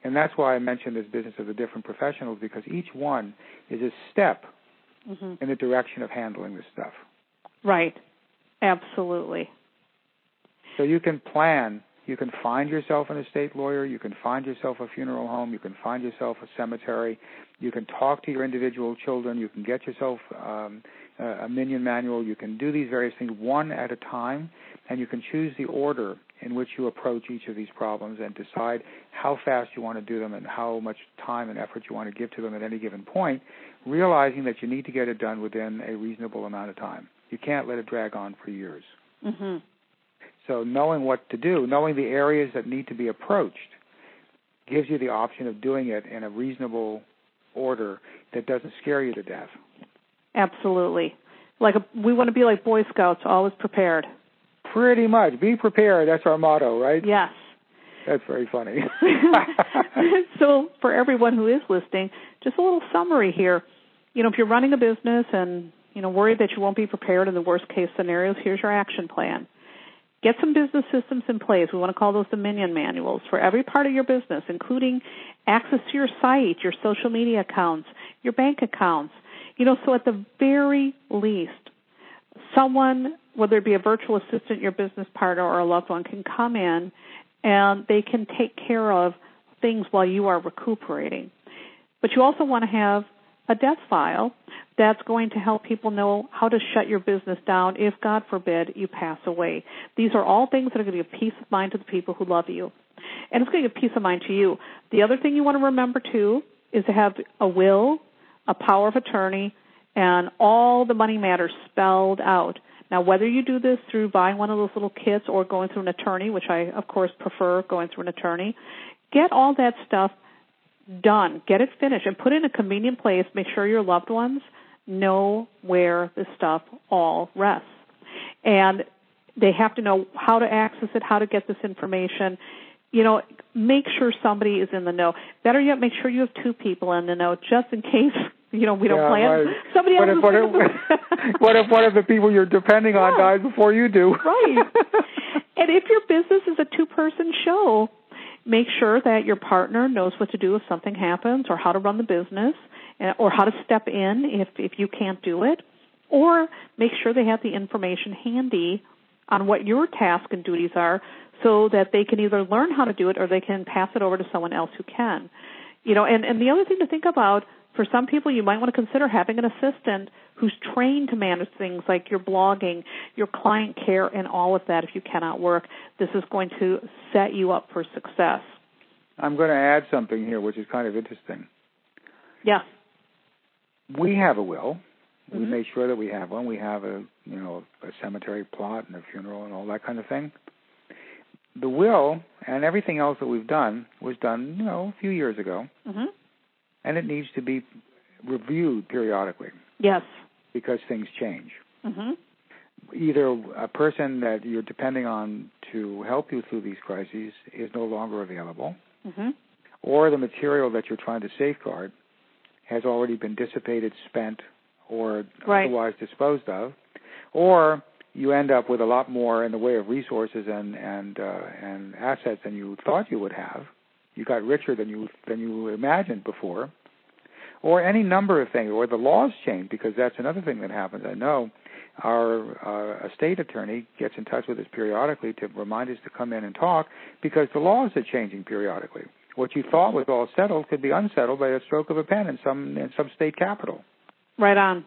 And 0.03 0.15
that's 0.15 0.33
why 0.35 0.57
I 0.57 0.59
mentioned 0.59 0.97
this 0.97 1.07
business 1.13 1.35
of 1.39 1.47
the 1.47 1.55
different 1.55 1.85
professionals 1.85 2.39
because 2.41 2.65
each 2.67 2.89
one 2.93 3.33
is 3.71 3.81
a 3.81 3.91
step 4.11 4.47
mm-hmm. 5.09 5.35
in 5.41 5.49
the 5.49 5.55
direction 5.55 6.03
of 6.03 6.11
handling 6.11 6.57
this 6.57 6.65
stuff. 6.73 6.93
Right. 7.63 7.95
Absolutely. 8.63 9.49
So 10.77 10.83
you 10.83 10.99
can 10.99 11.21
plan. 11.21 11.85
You 12.07 12.17
can 12.17 12.33
find 12.43 12.69
yourself 12.69 13.09
an 13.11 13.19
estate 13.19 13.55
lawyer. 13.55 13.85
You 13.85 14.01
can 14.01 14.17
find 14.25 14.45
yourself 14.45 14.79
a 14.81 14.89
funeral 14.93 15.29
home. 15.29 15.53
You 15.53 15.61
can 15.61 15.77
find 15.85 16.03
yourself 16.03 16.37
a 16.43 16.47
cemetery. 16.57 17.17
You 17.61 17.71
can 17.71 17.87
talk 17.87 18.25
to 18.25 18.33
your 18.33 18.45
individual 18.45 18.97
children. 18.97 19.39
You 19.39 19.49
can 19.49 19.63
get 19.63 19.87
yourself 19.87 20.19
um, 20.45 20.83
a 21.19 21.49
minion 21.49 21.85
manual. 21.85 22.25
You 22.25 22.35
can 22.35 22.59
do 22.59 22.73
these 22.73 22.91
various 22.91 23.15
things 23.19 23.33
one 23.39 23.71
at 23.71 23.93
a 23.93 23.97
time, 23.97 24.51
and 24.89 24.99
you 25.01 25.07
can 25.07 25.23
choose 25.33 25.55
the 25.57 25.65
order 25.65 26.17
in 26.41 26.55
which 26.55 26.69
you 26.77 26.87
approach 26.87 27.25
each 27.31 27.47
of 27.49 27.57
these 27.57 27.69
problems 27.77 28.19
and 28.23 28.35
decide 28.35 28.83
how 29.13 29.39
fast 29.45 29.71
you 29.77 29.83
want 29.83 29.99
to 29.99 30.03
do 30.03 30.21
them 30.21 30.35
and 30.35 30.47
how 30.47 30.79
much 30.81 30.97
time 31.25 31.49
and 31.49 31.59
effort 31.59 31.85
you 31.89 31.97
want 31.97 32.13
to 32.13 32.19
give 32.19 32.31
to 32.33 32.43
them 32.43 32.55
at 32.55 32.63
any 32.63 32.79
given 32.79 33.03
point, 33.03 33.41
realizing 33.87 34.45
that 34.45 34.57
you 34.61 34.69
need 34.69 34.85
to 34.85 34.93
get 34.93 35.09
it 35.09 35.19
done 35.19 35.41
within 35.41 35.81
a 35.87 35.97
reasonable 35.97 36.45
amount 36.45 36.71
of 36.71 36.77
time. 36.77 37.09
You 37.31 37.39
can't 37.39 37.67
let 37.67 37.79
it 37.79 37.87
drag 37.87 38.15
on 38.15 38.37
for 38.45 38.51
years. 38.51 38.85
Mm-hmm. 39.25 39.57
So 40.47 40.63
knowing 40.63 41.05
what 41.05 41.29
to 41.31 41.37
do, 41.37 41.67
knowing 41.67 41.97
the 41.97 42.03
areas 42.03 42.51
that 42.55 42.67
need 42.67 42.87
to 42.89 42.95
be 42.95 43.09
approached, 43.09 43.57
gives 44.69 44.89
you 44.89 44.99
the 44.99 45.09
option 45.09 45.47
of 45.47 45.61
doing 45.61 45.89
it 45.89 46.05
in 46.07 46.25
a 46.25 46.29
reasonable 46.29 47.03
order 47.55 48.01
that 48.35 48.47
doesn't 48.47 48.73
scare 48.83 49.03
you 49.03 49.15
to 49.15 49.23
death. 49.23 49.49
Absolutely. 50.35 51.15
Like 51.61 51.77
a, 51.77 51.85
we 51.99 52.13
want 52.13 52.29
to 52.29 52.33
be 52.33 52.45
like 52.45 52.65
Boy 52.65 52.83
Scouts, 52.91 53.21
always 53.25 53.53
prepared. 53.59 54.07
Pretty 54.75 55.07
much. 55.07 55.39
Be 55.39 55.55
prepared. 55.55 56.09
That's 56.09 56.25
our 56.27 56.37
motto, 56.37 56.81
right? 56.81 57.05
Yes. 57.07 57.31
That's 58.07 58.23
very 58.27 58.49
funny. 58.51 58.81
so, 60.41 60.69
for 60.81 60.93
everyone 60.93 61.37
who 61.37 61.47
is 61.47 61.63
listening, 61.69 62.11
just 62.43 62.59
a 62.59 62.63
little 62.63 62.83
summary 62.93 63.33
here. 63.33 63.63
You 64.15 64.25
know, 64.25 64.29
if 64.29 64.35
you're 64.37 64.49
running 64.49 64.73
a 64.73 64.77
business 64.77 65.27
and 65.33 65.73
you 65.95 66.03
know 66.03 66.11
worried 66.11 66.41
that 66.41 66.51
you 66.57 66.61
won't 66.61 66.77
be 66.77 66.89
prepared 66.89 67.29
in 67.29 67.35
the 67.35 67.41
worst 67.41 67.69
case 67.69 67.89
scenarios, 67.97 68.35
here's 68.43 68.61
your 68.63 68.73
action 68.73 69.07
plan. 69.07 69.47
Get 70.25 70.35
some 70.41 70.55
business 70.55 70.85
systems 70.91 71.23
in 71.29 71.39
place. 71.39 71.69
We 71.73 71.79
want 71.79 71.91
to 71.91 71.99
call 71.99 72.13
those 72.13 72.27
dominion 72.31 72.75
manuals 72.75 73.23
for 73.31 73.39
every 73.39 73.63
part 73.63 73.87
of 73.87 73.93
your 73.93 74.05
business, 74.05 74.43
including 74.49 75.03
access 75.47 75.81
to 75.91 75.95
your 75.95 76.09
site, 76.21 76.57
your 76.65 76.73
social 76.83 77.11
media 77.11 77.41
accounts, 77.41 77.89
your 78.23 78.33
bank 78.33 78.59
accounts. 78.63 79.15
You 79.57 79.67
know, 79.67 79.77
so 79.85 79.95
at 79.95 80.05
the 80.05 80.25
very 80.41 80.95
least, 81.11 81.53
someone, 82.57 83.15
whether 83.35 83.57
it 83.57 83.65
be 83.65 83.75
a 83.75 83.79
virtual 83.79 84.17
assistant, 84.17 84.61
your 84.61 84.73
business 84.73 85.07
partner, 85.15 85.43
or 85.43 85.59
a 85.59 85.65
loved 85.65 85.91
one, 85.91 86.05
can 86.05 86.23
come 86.25 86.57
in 86.57 86.93
and 87.43 87.85
they 87.89 88.03
can 88.03 88.27
take 88.39 88.57
care 88.57 88.91
of 88.91 89.15
things 89.61 89.87
while 89.91 90.05
you 90.05 90.27
are 90.27 90.41
recuperating. 90.41 91.31
But 92.01 92.13
you 92.15 92.23
also 92.23 92.45
want 92.45 92.65
to 92.65 92.71
have 92.71 93.05
a 93.49 93.55
death 93.55 93.79
file 93.89 94.35
that's 94.77 95.01
going 95.03 95.31
to 95.31 95.37
help 95.37 95.65
people 95.65 95.91
know 95.91 96.29
how 96.33 96.49
to 96.49 96.59
shut 96.73 96.89
your 96.89 96.99
business 96.99 97.39
down 97.47 97.77
if, 97.79 97.95
God 98.03 98.23
forbid, 98.29 98.73
you 98.75 98.89
pass 98.89 99.19
away. 99.27 99.65
These 99.97 100.11
are 100.15 100.25
all 100.25 100.47
things 100.47 100.71
that 100.73 100.81
are 100.81 100.85
going 100.85 100.97
to 100.97 101.05
give 101.05 101.13
peace 101.13 101.33
of 101.41 101.51
mind 101.51 101.73
to 101.73 101.79
the 101.79 101.85
people 101.85 102.15
who 102.15 102.25
love 102.25 102.47
you. 102.49 102.73
And 103.31 103.43
it's 103.43 103.51
going 103.51 103.63
to 103.63 103.69
give 103.69 103.77
peace 103.77 103.91
of 103.95 104.03
mind 104.03 104.23
to 104.27 104.35
you. 104.35 104.59
The 104.91 105.03
other 105.03 105.17
thing 105.17 105.37
you 105.37 105.45
want 105.45 105.59
to 105.59 105.65
remember, 105.65 106.01
too, 106.01 106.43
is 106.73 106.85
to 106.87 106.93
have 106.93 107.15
a 107.41 107.47
will, 107.47 107.99
a 108.49 108.55
power 108.55 108.89
of 108.89 108.97
attorney, 108.97 109.55
and 109.95 110.31
all 110.41 110.85
the 110.85 110.95
money 110.95 111.19
matters 111.19 111.53
spelled 111.71 112.21
out. 112.21 112.59
Now, 112.91 113.01
whether 113.01 113.27
you 113.27 113.43
do 113.43 113.59
this 113.59 113.79
through 113.91 114.11
buying 114.11 114.37
one 114.37 114.51
of 114.51 114.59
those 114.59 114.71
little 114.75 114.91
kits 114.91 115.25
or 115.29 115.45
going 115.45 115.69
through 115.71 115.83
an 115.83 115.89
attorney, 115.89 116.31
which 116.31 116.45
I, 116.49 116.71
of 116.71 116.87
course, 116.87 117.11
prefer 117.19 117.63
going 117.63 117.89
through 117.89 118.03
an 118.03 118.09
attorney, 118.09 118.57
get 119.13 119.33
all 119.33 119.55
that 119.55 119.75
stuff 119.87 120.13
done. 121.03 121.43
Get 121.47 121.61
it 121.61 121.71
finished 121.81 122.07
and 122.07 122.17
put 122.17 122.33
it 122.33 122.37
in 122.37 122.45
a 122.45 122.51
convenient 122.51 123.01
place. 123.01 123.27
Make 123.35 123.47
sure 123.55 123.67
your 123.67 123.83
loved 123.83 124.11
ones 124.11 124.43
know 124.87 125.49
where 125.63 126.11
the 126.15 126.27
stuff 126.37 126.63
all 126.91 127.31
rests. 127.35 127.67
And 128.45 128.85
they 129.37 129.53
have 129.53 129.75
to 129.77 129.83
know 129.83 130.07
how 130.15 130.39
to 130.39 130.47
access 130.47 130.91
it, 130.95 131.03
how 131.03 131.19
to 131.19 131.27
get 131.27 131.49
this 131.49 131.57
information. 131.65 132.39
You 132.93 133.03
know, 133.03 133.23
make 133.55 133.87
sure 133.99 134.13
somebody 134.23 134.57
is 134.57 134.69
in 134.73 134.85
the 134.85 134.93
know. 134.93 135.15
Better 135.43 135.61
yet, 135.61 135.81
make 135.81 135.93
sure 136.01 136.11
you 136.11 136.21
have 136.21 136.35
two 136.43 136.53
people 136.53 136.93
in 136.93 137.07
the 137.07 137.15
know 137.15 137.37
just 137.37 137.73
in 137.73 137.83
case 137.83 138.13
You 138.55 138.67
know, 138.67 138.75
we 138.75 138.89
don't 138.89 138.99
Yeah, 139.01 139.09
plan. 139.09 139.31
right. 139.31 139.57
Somebody 139.75 139.97
What 139.97 140.09
else. 140.09 140.19
if, 140.19 140.23
what, 140.23 140.65
if, 140.65 141.41
what 141.41 141.57
if 141.57 141.71
one 141.71 141.85
of 141.85 141.95
the 141.95 142.03
people 142.03 142.31
you're 142.31 142.47
depending 142.47 142.97
on 142.97 143.13
Yeah. 143.13 143.37
dies 143.37 143.43
before 143.43 143.73
you 143.73 143.89
do? 143.89 144.15
Right. 144.15 144.59
and 145.57 145.71
if 145.71 145.85
your 145.91 146.01
business 146.09 146.43
is 146.47 146.59
a 146.59 146.65
two-person 146.77 147.33
show, 147.45 147.89
make 148.47 148.67
sure 148.79 149.01
that 149.01 149.25
your 149.25 149.37
partner 149.37 149.89
knows 149.89 150.13
what 150.19 150.31
to 150.31 150.39
do 150.39 150.55
if 150.55 150.63
something 150.69 150.95
happens, 150.95 151.47
or 151.49 151.57
how 151.57 151.73
to 151.73 151.79
run 151.79 151.97
the 151.99 152.05
business, 152.05 152.55
uh, 153.01 153.13
or 153.19 153.31
how 153.31 153.45
to 153.45 153.53
step 153.65 153.89
in 153.89 154.25
if 154.41 154.49
if 154.59 154.73
you 154.79 154.87
can't 154.89 155.21
do 155.23 155.43
it, 155.45 155.61
or 156.09 156.47
make 156.79 156.93
sure 157.03 157.13
they 157.13 157.25
have 157.25 157.43
the 157.43 157.55
information 157.55 158.13
handy 158.13 158.83
on 159.29 159.47
what 159.47 159.67
your 159.67 159.87
tasks 159.87 160.29
and 160.31 160.45
duties 160.45 160.71
are, 160.77 161.01
so 161.43 161.69
that 161.71 161.91
they 161.93 162.05
can 162.05 162.21
either 162.21 162.45
learn 162.45 162.71
how 162.71 162.85
to 162.85 162.93
do 162.93 163.09
it 163.09 163.19
or 163.19 163.27
they 163.27 163.41
can 163.41 163.65
pass 163.65 163.89
it 163.97 164.03
over 164.03 164.17
to 164.17 164.25
someone 164.31 164.53
else 164.53 164.71
who 164.77 164.85
can. 164.85 165.29
You 165.83 165.95
know, 165.95 166.05
and 166.05 166.25
and 166.25 166.41
the 166.41 166.51
other 166.51 166.65
thing 166.65 166.79
to 166.81 166.87
think 166.87 167.05
about 167.07 167.45
for 167.77 167.87
some 167.91 168.07
people, 168.07 168.31
you 168.31 168.43
might 168.43 168.59
want 168.59 168.75
to 168.75 168.81
consider 168.81 169.09
having 169.09 169.39
an 169.39 169.45
assistant 169.47 170.11
who's 170.37 170.53
trained 170.75 171.09
to 171.11 171.17
manage 171.17 171.49
things 171.59 171.83
like 171.89 172.11
your 172.11 172.21
blogging, 172.21 172.85
your 173.17 173.27
client 173.27 173.77
care, 173.85 174.07
and 174.07 174.27
all 174.29 174.55
of 174.55 174.63
that 174.69 174.85
if 174.85 174.91
you 174.95 175.01
cannot 175.01 175.41
work. 175.41 175.65
This 175.99 176.09
is 176.15 176.23
going 176.31 176.51
to 176.61 176.79
set 177.13 177.35
you 177.35 177.53
up 177.53 177.69
for 177.73 177.85
success. 177.95 178.41
I'm 179.19 179.37
going 179.37 179.49
to 179.51 179.55
add 179.57 179.85
something 179.91 180.25
here, 180.25 180.41
which 180.41 180.57
is 180.57 180.67
kind 180.71 180.89
of 180.89 180.97
interesting. 180.97 181.47
Yeah. 182.45 182.61
We 183.97 184.17
have 184.17 184.39
a 184.39 184.43
will. 184.43 184.79
We 185.33 185.39
Mhm. 185.39 185.49
make 185.49 185.67
sure 185.73 185.87
that 185.89 185.97
we 185.97 186.09
have 186.09 186.31
one. 186.31 186.47
We 186.47 186.59
have 186.59 186.85
a 186.85 187.03
you 187.25 187.37
know 187.37 187.65
a 187.83 187.93
cemetery 188.03 188.45
plot 188.45 188.87
and 188.89 188.97
a 188.97 189.03
funeral 189.11 189.45
and 189.45 189.55
all 189.55 189.67
that 189.67 189.83
kind 189.83 189.99
of 189.99 190.07
thing. 190.07 190.33
The 191.57 191.69
will 191.69 192.21
and 192.47 192.65
everything 192.65 192.99
else 192.99 193.19
that 193.21 193.27
we've 193.27 193.47
done 193.47 193.87
was 194.01 194.17
done 194.19 194.57
you 194.59 194.65
know 194.65 194.93
a 194.97 195.01
few 195.01 195.11
years 195.11 195.39
ago, 195.39 195.69
hmm 195.87 196.07
and 196.85 196.97
it 196.97 197.05
needs 197.07 197.29
to 197.35 197.43
be 197.43 197.65
reviewed 198.27 198.89
periodically 198.89 199.49
Yes. 199.79 200.03
because 200.53 200.79
things 200.89 201.07
change. 201.21 201.51
hmm 201.83 202.13
Either 202.95 203.29
a 203.57 203.67
person 203.67 204.21
that 204.21 204.45
you're 204.45 204.61
depending 204.63 205.07
on 205.07 205.51
to 205.73 206.03
help 206.03 206.31
you 206.31 206.43
through 206.49 206.61
these 206.61 206.77
crises 206.85 207.33
is 207.53 207.71
no 207.75 207.85
longer 207.85 208.23
available, 208.23 208.77
hmm 209.15 209.31
or 209.83 210.09
the 210.11 210.17
material 210.19 210.71
that 210.71 210.85
you're 210.89 210.97
trying 210.99 211.21
to 211.21 211.29
safeguard 211.39 211.93
has 212.67 212.85
already 212.87 213.17
been 213.17 213.35
dissipated, 213.35 213.93
spent, 214.09 214.41
or 214.89 215.25
Right. 215.47 215.67
otherwise 215.67 215.93
disposed 216.01 216.49
of, 216.49 216.73
or 217.35 217.83
you 218.15 218.33
end 218.33 218.51
up 218.51 218.71
with 218.71 218.81
a 218.81 218.85
lot 218.87 219.11
more 219.11 219.45
in 219.45 219.53
the 219.53 219.59
way 219.59 219.77
of 219.77 219.89
resources 219.89 220.47
and 220.49 220.75
and 220.77 221.19
uh, 221.19 221.41
and 221.63 221.95
assets 221.97 222.41
than 222.45 222.55
you 222.55 222.77
thought 222.85 223.11
you 223.11 223.19
would 223.19 223.33
have. 223.33 223.63
You 224.15 224.25
got 224.25 224.43
richer 224.43 224.75
than 224.77 224.89
you 224.89 225.09
than 225.27 225.41
you 225.41 225.69
imagined 225.69 226.25
before, 226.25 226.71
or 227.63 227.83
any 227.83 228.03
number 228.03 228.41
of 228.41 228.49
things, 228.51 228.71
or 228.71 228.87
the 228.87 228.97
laws 228.97 229.33
change 229.45 229.71
because 229.71 229.93
that's 229.97 230.15
another 230.19 230.43
thing 230.43 230.61
that 230.61 230.71
happens. 230.71 231.05
I 231.07 231.15
know 231.15 231.51
our 232.03 233.03
uh, 233.03 233.09
estate 233.09 233.39
attorney 233.39 233.87
gets 233.99 234.15
in 234.17 234.25
touch 234.25 234.45
with 234.49 234.59
us 234.59 234.67
periodically 234.73 235.33
to 235.35 235.47
remind 235.49 235.91
us 235.91 235.97
to 236.05 236.11
come 236.11 236.33
in 236.33 236.45
and 236.45 236.55
talk 236.55 236.87
because 237.23 237.49
the 237.53 237.61
laws 237.61 237.91
are 237.97 238.05
changing 238.13 238.45
periodically. 238.45 239.03
What 239.37 239.55
you 239.57 239.65
thought 239.69 239.93
was 239.95 240.07
all 240.09 240.29
settled 240.37 240.69
could 240.69 240.83
be 240.83 240.91
unsettled 240.91 241.41
by 241.41 241.49
a 241.49 241.61
stroke 241.67 241.91
of 241.91 241.97
a 241.97 242.05
pen 242.05 242.29
in 242.29 242.39
some 242.45 242.77
in 242.77 242.91
some 242.97 243.11
state 243.15 243.37
capital. 243.37 243.85
Right 244.39 244.57
on. 244.57 244.85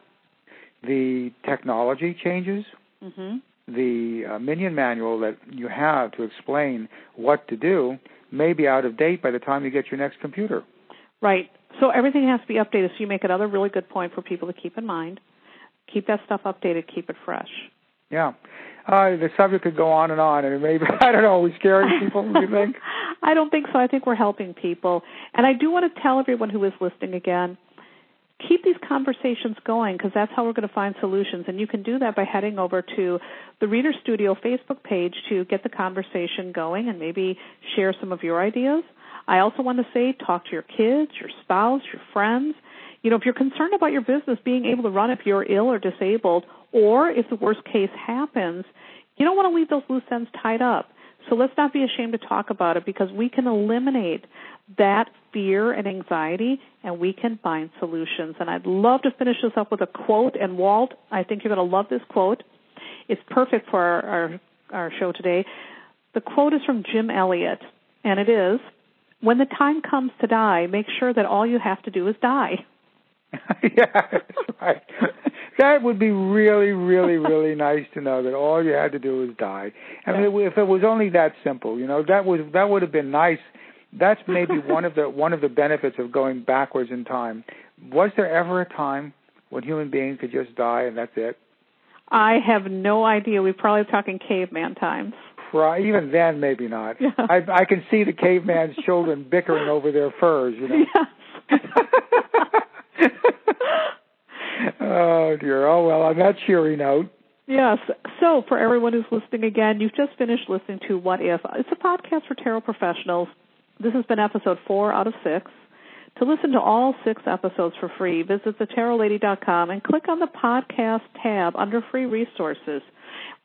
The 0.84 1.32
technology 1.45 2.15
changes. 2.23 2.65
hmm 3.01 3.38
The 3.67 4.23
uh, 4.32 4.39
minion 4.39 4.75
manual 4.75 5.19
that 5.19 5.38
you 5.51 5.67
have 5.67 6.11
to 6.13 6.23
explain 6.23 6.88
what 7.15 7.47
to 7.49 7.57
do 7.57 7.97
may 8.32 8.53
be 8.53 8.67
out 8.67 8.86
of 8.86 8.97
date 8.97 9.21
by 9.21 9.32
the 9.32 9.39
time 9.39 9.63
you 9.63 9.71
get 9.71 9.91
your 9.91 9.99
next 9.99 10.19
computer. 10.19 10.63
Right. 11.21 11.49
So 11.80 11.89
everything 11.89 12.28
has 12.28 12.41
to 12.41 12.47
be 12.47 12.55
updated. 12.55 12.89
So 12.89 12.95
you 12.99 13.07
make 13.07 13.23
another 13.23 13.47
really 13.47 13.69
good 13.69 13.89
point 13.89 14.13
for 14.13 14.21
people 14.21 14.51
to 14.51 14.53
keep 14.53 14.78
in 14.78 14.86
mind. 14.86 15.19
Keep 15.91 16.07
that 16.07 16.19
stuff 16.25 16.41
updated. 16.45 16.86
Keep 16.93 17.09
it 17.09 17.15
fresh. 17.25 17.49
Yeah. 18.09 18.34
Uh, 18.88 19.17
the 19.17 19.30
subject 19.36 19.63
could 19.63 19.75
go 19.75 19.91
on 19.91 20.11
and 20.11 20.21
on, 20.21 20.45
and 20.45 20.53
it 20.53 20.59
may 20.59 20.78
be, 20.78 20.86
I 21.01 21.11
don't 21.11 21.21
know, 21.21 21.39
are 21.39 21.41
we 21.41 21.53
scaring 21.59 21.99
people, 21.99 22.32
do 22.32 22.39
you 22.39 22.49
think? 22.49 22.78
I 23.23 23.34
don't 23.34 23.49
think 23.49 23.67
so. 23.73 23.80
I 23.80 23.88
think 23.88 24.05
we're 24.05 24.15
helping 24.15 24.53
people. 24.53 25.03
And 25.34 25.45
I 25.45 25.53
do 25.53 25.71
want 25.71 25.93
to 25.93 26.01
tell 26.01 26.19
everyone 26.19 26.49
who 26.49 26.63
is 26.63 26.73
listening 26.80 27.13
again 27.13 27.57
keep 28.47 28.63
these 28.63 28.75
conversations 28.88 29.57
going 29.65 29.97
because 29.97 30.11
that's 30.13 30.31
how 30.35 30.45
we're 30.45 30.53
going 30.53 30.67
to 30.67 30.73
find 30.73 30.95
solutions. 30.99 31.45
And 31.47 31.59
you 31.59 31.67
can 31.67 31.83
do 31.83 31.99
that 31.99 32.15
by 32.15 32.23
heading 32.23 32.59
over 32.59 32.81
to 32.81 33.19
the 33.59 33.67
Reader 33.67 33.93
Studio 34.03 34.35
Facebook 34.35 34.83
page 34.83 35.15
to 35.29 35.45
get 35.45 35.63
the 35.63 35.69
conversation 35.69 36.51
going 36.53 36.89
and 36.89 36.99
maybe 36.99 37.38
share 37.75 37.95
some 37.99 38.11
of 38.11 38.23
your 38.23 38.41
ideas. 38.41 38.83
I 39.27 39.39
also 39.39 39.61
want 39.61 39.79
to 39.79 39.85
say 39.93 40.15
talk 40.25 40.45
to 40.45 40.51
your 40.51 40.61
kids, 40.61 41.11
your 41.19 41.29
spouse, 41.43 41.81
your 41.91 42.01
friends. 42.13 42.55
You 43.01 43.09
know, 43.09 43.15
if 43.17 43.23
you're 43.25 43.33
concerned 43.33 43.73
about 43.73 43.91
your 43.91 44.01
business 44.01 44.38
being 44.45 44.65
able 44.65 44.83
to 44.83 44.89
run 44.89 45.11
if 45.11 45.19
you're 45.25 45.43
ill 45.43 45.65
or 45.65 45.79
disabled, 45.79 46.45
or 46.71 47.09
if 47.09 47.29
the 47.29 47.35
worst 47.35 47.63
case 47.65 47.89
happens, 47.95 48.65
you 49.17 49.25
don't 49.25 49.35
want 49.35 49.51
to 49.51 49.55
leave 49.55 49.69
those 49.69 49.83
loose 49.89 50.03
ends 50.11 50.29
tied 50.41 50.61
up. 50.61 50.89
So 51.30 51.36
let's 51.36 51.53
not 51.57 51.73
be 51.73 51.84
ashamed 51.84 52.13
to 52.13 52.17
talk 52.17 52.49
about 52.49 52.78
it 52.78 52.86
because 52.86 53.11
we 53.11 53.30
can 53.30 53.47
eliminate 53.47 54.25
that 54.78 55.09
fear 55.34 55.71
and 55.71 55.88
anxiety 55.88 56.59
and 56.84 56.99
we 56.99 57.13
can 57.13 57.39
find 57.41 57.69
solutions. 57.80 58.36
And 58.39 58.49
I'd 58.49 58.65
love 58.65 59.01
to 59.03 59.11
finish 59.11 59.38
this 59.41 59.51
up 59.55 59.71
with 59.71 59.82
a 59.82 59.88
quote. 59.88 60.36
And 60.39 60.57
Wald, 60.57 60.93
I 61.11 61.23
think 61.23 61.43
you're 61.43 61.53
going 61.53 61.69
to 61.69 61.75
love 61.75 61.88
this 61.89 62.01
quote. 62.09 62.43
It's 63.07 63.21
perfect 63.30 63.69
for 63.69 63.82
our, 63.82 64.01
our, 64.05 64.39
our 64.71 64.91
show 64.99 65.11
today. 65.11 65.45
The 66.13 66.21
quote 66.21 66.53
is 66.53 66.61
from 66.65 66.84
Jim 66.91 67.09
Elliot, 67.09 67.59
and 68.03 68.19
it 68.19 68.30
is 68.30 68.59
When 69.21 69.38
the 69.38 69.45
time 69.45 69.82
comes 69.82 70.11
to 70.21 70.28
die, 70.28 70.67
make 70.67 70.88
sure 70.99 71.13
that 71.13 71.25
all 71.25 71.45
you 71.45 71.59
have 71.59 71.82
to 71.84 71.91
do 71.91 72.07
is 72.07 72.15
die. 72.21 72.65
yeah, 73.63 74.07
that's 74.11 74.61
right. 74.61 74.82
That 75.58 75.82
would 75.82 75.97
be 75.97 76.12
really, 76.12 76.72
really, 76.72 77.18
really 77.18 77.55
nice 77.68 77.86
to 77.93 78.01
know 78.01 78.24
that 78.24 78.34
all 78.34 78.64
you 78.64 78.72
had 78.72 78.91
to 78.91 78.99
do 78.99 79.20
was 79.20 79.30
die. 79.38 79.72
I 80.05 80.12
mean, 80.12 80.41
if 80.41 80.58
it 80.58 80.64
was 80.64 80.84
only 80.86 81.10
that 81.10 81.34
simple, 81.43 81.80
you 81.80 81.88
know, 81.88 82.03
that 82.08 82.26
was 82.26 82.41
that 82.53 82.70
would 82.70 82.82
have 82.82 82.91
been 82.91 83.12
nice. 83.12 83.39
That's 83.93 84.22
maybe 84.28 84.58
one 84.66 84.86
of 84.86 84.95
the 84.95 85.10
one 85.10 85.34
of 85.34 85.41
the 85.41 85.49
benefits 85.49 85.97
of 85.99 86.12
going 86.12 86.43
backwards 86.43 86.91
in 86.91 87.05
time. 87.05 87.43
Was 87.91 88.12
there 88.16 88.30
ever 88.30 88.62
a 88.62 88.70
time 88.70 89.14
when 89.49 89.64
human 89.64 89.89
beings 89.89 90.20
could 90.20 90.32
just 90.32 90.55
die 90.55 90.84
and 90.84 90.97
that's 90.97 91.12
it? 91.16 91.38
I 92.10 92.39
have 92.45 92.72
no 92.72 93.03
idea. 93.03 93.41
We're 93.41 93.53
probably 93.53 93.89
talking 93.91 94.20
caveman 94.20 94.76
times. 94.76 95.14
Right, 95.53 95.86
even 95.86 96.12
then, 96.12 96.39
maybe 96.39 96.68
not. 96.68 96.97
Yeah. 97.01 97.10
I, 97.18 97.41
I 97.49 97.66
can 97.66 97.84
see 97.89 98.03
the 98.03 98.14
caveman's 98.14 98.76
children 98.86 99.26
bickering 99.30 99.70
over 99.70 99.91
their 99.91 100.14
furs. 100.20 100.55
You 100.58 100.68
know. 100.68 100.86
Yes. 101.49 103.12
Oh 104.98 105.38
dear. 105.39 105.68
Oh 105.68 105.88
well. 105.88 106.02
On 106.04 106.18
that 106.18 106.36
cheery 106.45 106.76
note, 106.76 107.10
Yes. 107.48 107.78
So, 108.20 108.43
for 108.48 108.60
everyone 108.60 108.91
who's 108.91 109.06
listening 109.10 109.45
again, 109.45 109.80
you've 109.80 109.95
just 109.95 110.18
finished 110.18 110.50
listening 110.50 110.80
to 110.89 110.98
What 110.98 111.22
If. 111.22 111.39
It's 111.56 111.70
a 111.72 111.76
podcast 111.76 112.28
for 112.28 112.36
tarot 112.36 112.62
professionals. 112.62 113.30
This 113.80 113.93
has 113.93 114.06
been 114.06 114.20
episode 114.20 114.58
four 114.68 114.91
out 114.91 115.08
of 115.08 115.14
six. 115.24 115.50
To 116.20 116.26
listen 116.26 116.52
to 116.52 116.60
all 116.60 116.93
six 117.06 117.22
episodes 117.26 117.76
for 117.80 117.89
free, 117.98 118.24
visit 118.24 118.60
thetarotlady.com 118.60 119.70
and 119.70 119.84
click 119.84 120.10
on 120.10 120.20
the 120.20 120.28
podcast 120.28 121.04
tab 121.22 121.56
under 121.56 121.82
free 121.89 122.06
resources, 122.06 122.82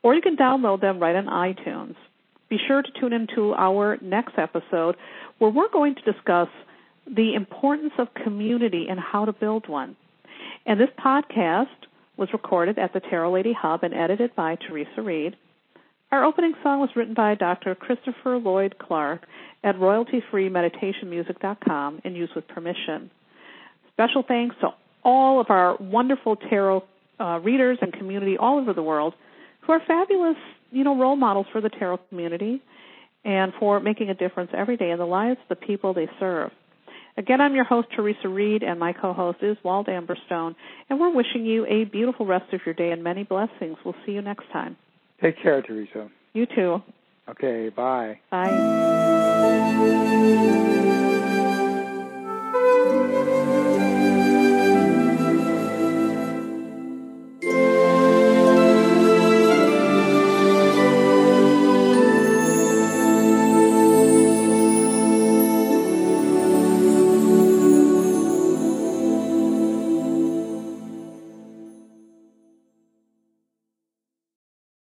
or 0.03 0.15
you 0.15 0.23
can 0.23 0.37
download 0.37 0.81
them 0.81 0.99
right 0.99 1.15
on 1.15 1.27
iTunes. 1.27 1.95
Be 2.49 2.59
sure 2.67 2.83
to 2.83 2.89
tune 2.99 3.13
into 3.13 3.55
our 3.55 3.99
next 4.01 4.35
episode 4.37 4.97
where 5.39 5.51
we're 5.51 5.71
going 5.71 5.95
to 5.95 6.13
discuss 6.13 6.49
the 7.07 7.35
importance 7.35 7.93
of 7.99 8.09
community 8.15 8.87
and 8.89 8.99
how 8.99 9.27
to 9.27 9.33
build 9.33 9.69
one. 9.69 9.97
And 10.67 10.81
this 10.81 10.91
podcast 10.99 11.69
was 12.17 12.29
recorded 12.33 12.79
at 12.79 12.93
the 12.93 13.01
Tarot 13.01 13.33
Lady 13.33 13.53
Hub 13.53 13.83
and 13.83 13.93
edited 13.95 14.37
by 14.37 14.57
Theresa 14.57 15.03
Reed. 15.03 15.37
Our 16.13 16.25
opening 16.25 16.55
song 16.63 16.81
was 16.81 16.91
written 16.95 17.15
by 17.15 17.35
Dr. 17.35 17.75
Christopher 17.75 18.39
Lloyd 18.39 18.77
Clarke 18.79 19.27
at 19.65 19.77
royaltyfreemeditationmusic.com 19.77 22.03
and 22.05 22.17
used 22.17 22.35
with 22.35 22.47
permission. 22.49 23.11
Special 23.95 24.23
thanks 24.27 24.57
to 24.61 24.69
all 25.05 25.41
of 25.41 25.51
our 25.51 25.77
wonderful 25.77 26.37
tarot 26.37 26.85
uh, 27.19 27.41
readers 27.43 27.79
and 27.81 27.93
community 27.93 28.37
all 28.37 28.59
over 28.59 28.73
the 28.73 28.83
world 28.83 29.15
who 29.63 29.73
are 29.73 29.81
fabulous, 29.87 30.37
you 30.71 30.85
know, 30.85 30.99
role 30.99 31.17
models 31.17 31.47
for 31.51 31.61
the 31.61 31.71
tarot 31.71 31.99
community 32.09 32.63
and 33.25 33.53
for 33.59 33.81
making 33.81 34.11
a 34.11 34.15
difference 34.15 34.51
every 34.55 34.77
day 34.77 34.91
in 34.91 34.99
the 34.99 35.07
lives 35.07 35.39
of 35.43 35.49
the 35.49 35.67
people 35.67 35.95
they 35.95 36.09
serve. 36.19 36.51
Again, 37.17 37.41
I'm 37.43 37.55
your 37.55 37.65
host, 37.65 37.89
Theresa 37.95 38.29
Reed, 38.29 38.63
and 38.63 38.81
my 38.81 38.93
co-host 38.93 39.39
is 39.43 39.57
Wald 39.63 39.89
Amberstone, 39.89 40.57
and 40.89 40.99
we're 40.99 41.15
wishing 41.15 41.45
you 41.45 41.67
a 41.67 41.85
beautiful 41.85 42.25
rest 42.25 42.53
of 42.55 42.61
your 42.65 42.75
day 42.75 42.91
and 42.91 43.05
many 43.05 43.23
blessings. 43.23 43.77
We'll 43.85 43.95
see 44.07 44.13
you 44.13 44.23
next 44.23 44.51
time. 44.53 44.77
take 45.21 45.43
care, 45.43 45.61
Theresa. 45.61 46.09
You 46.33 46.47
too. 46.47 46.83
Okay. 47.29 47.69
Bye. 47.69 48.19
Bye. 48.31 48.49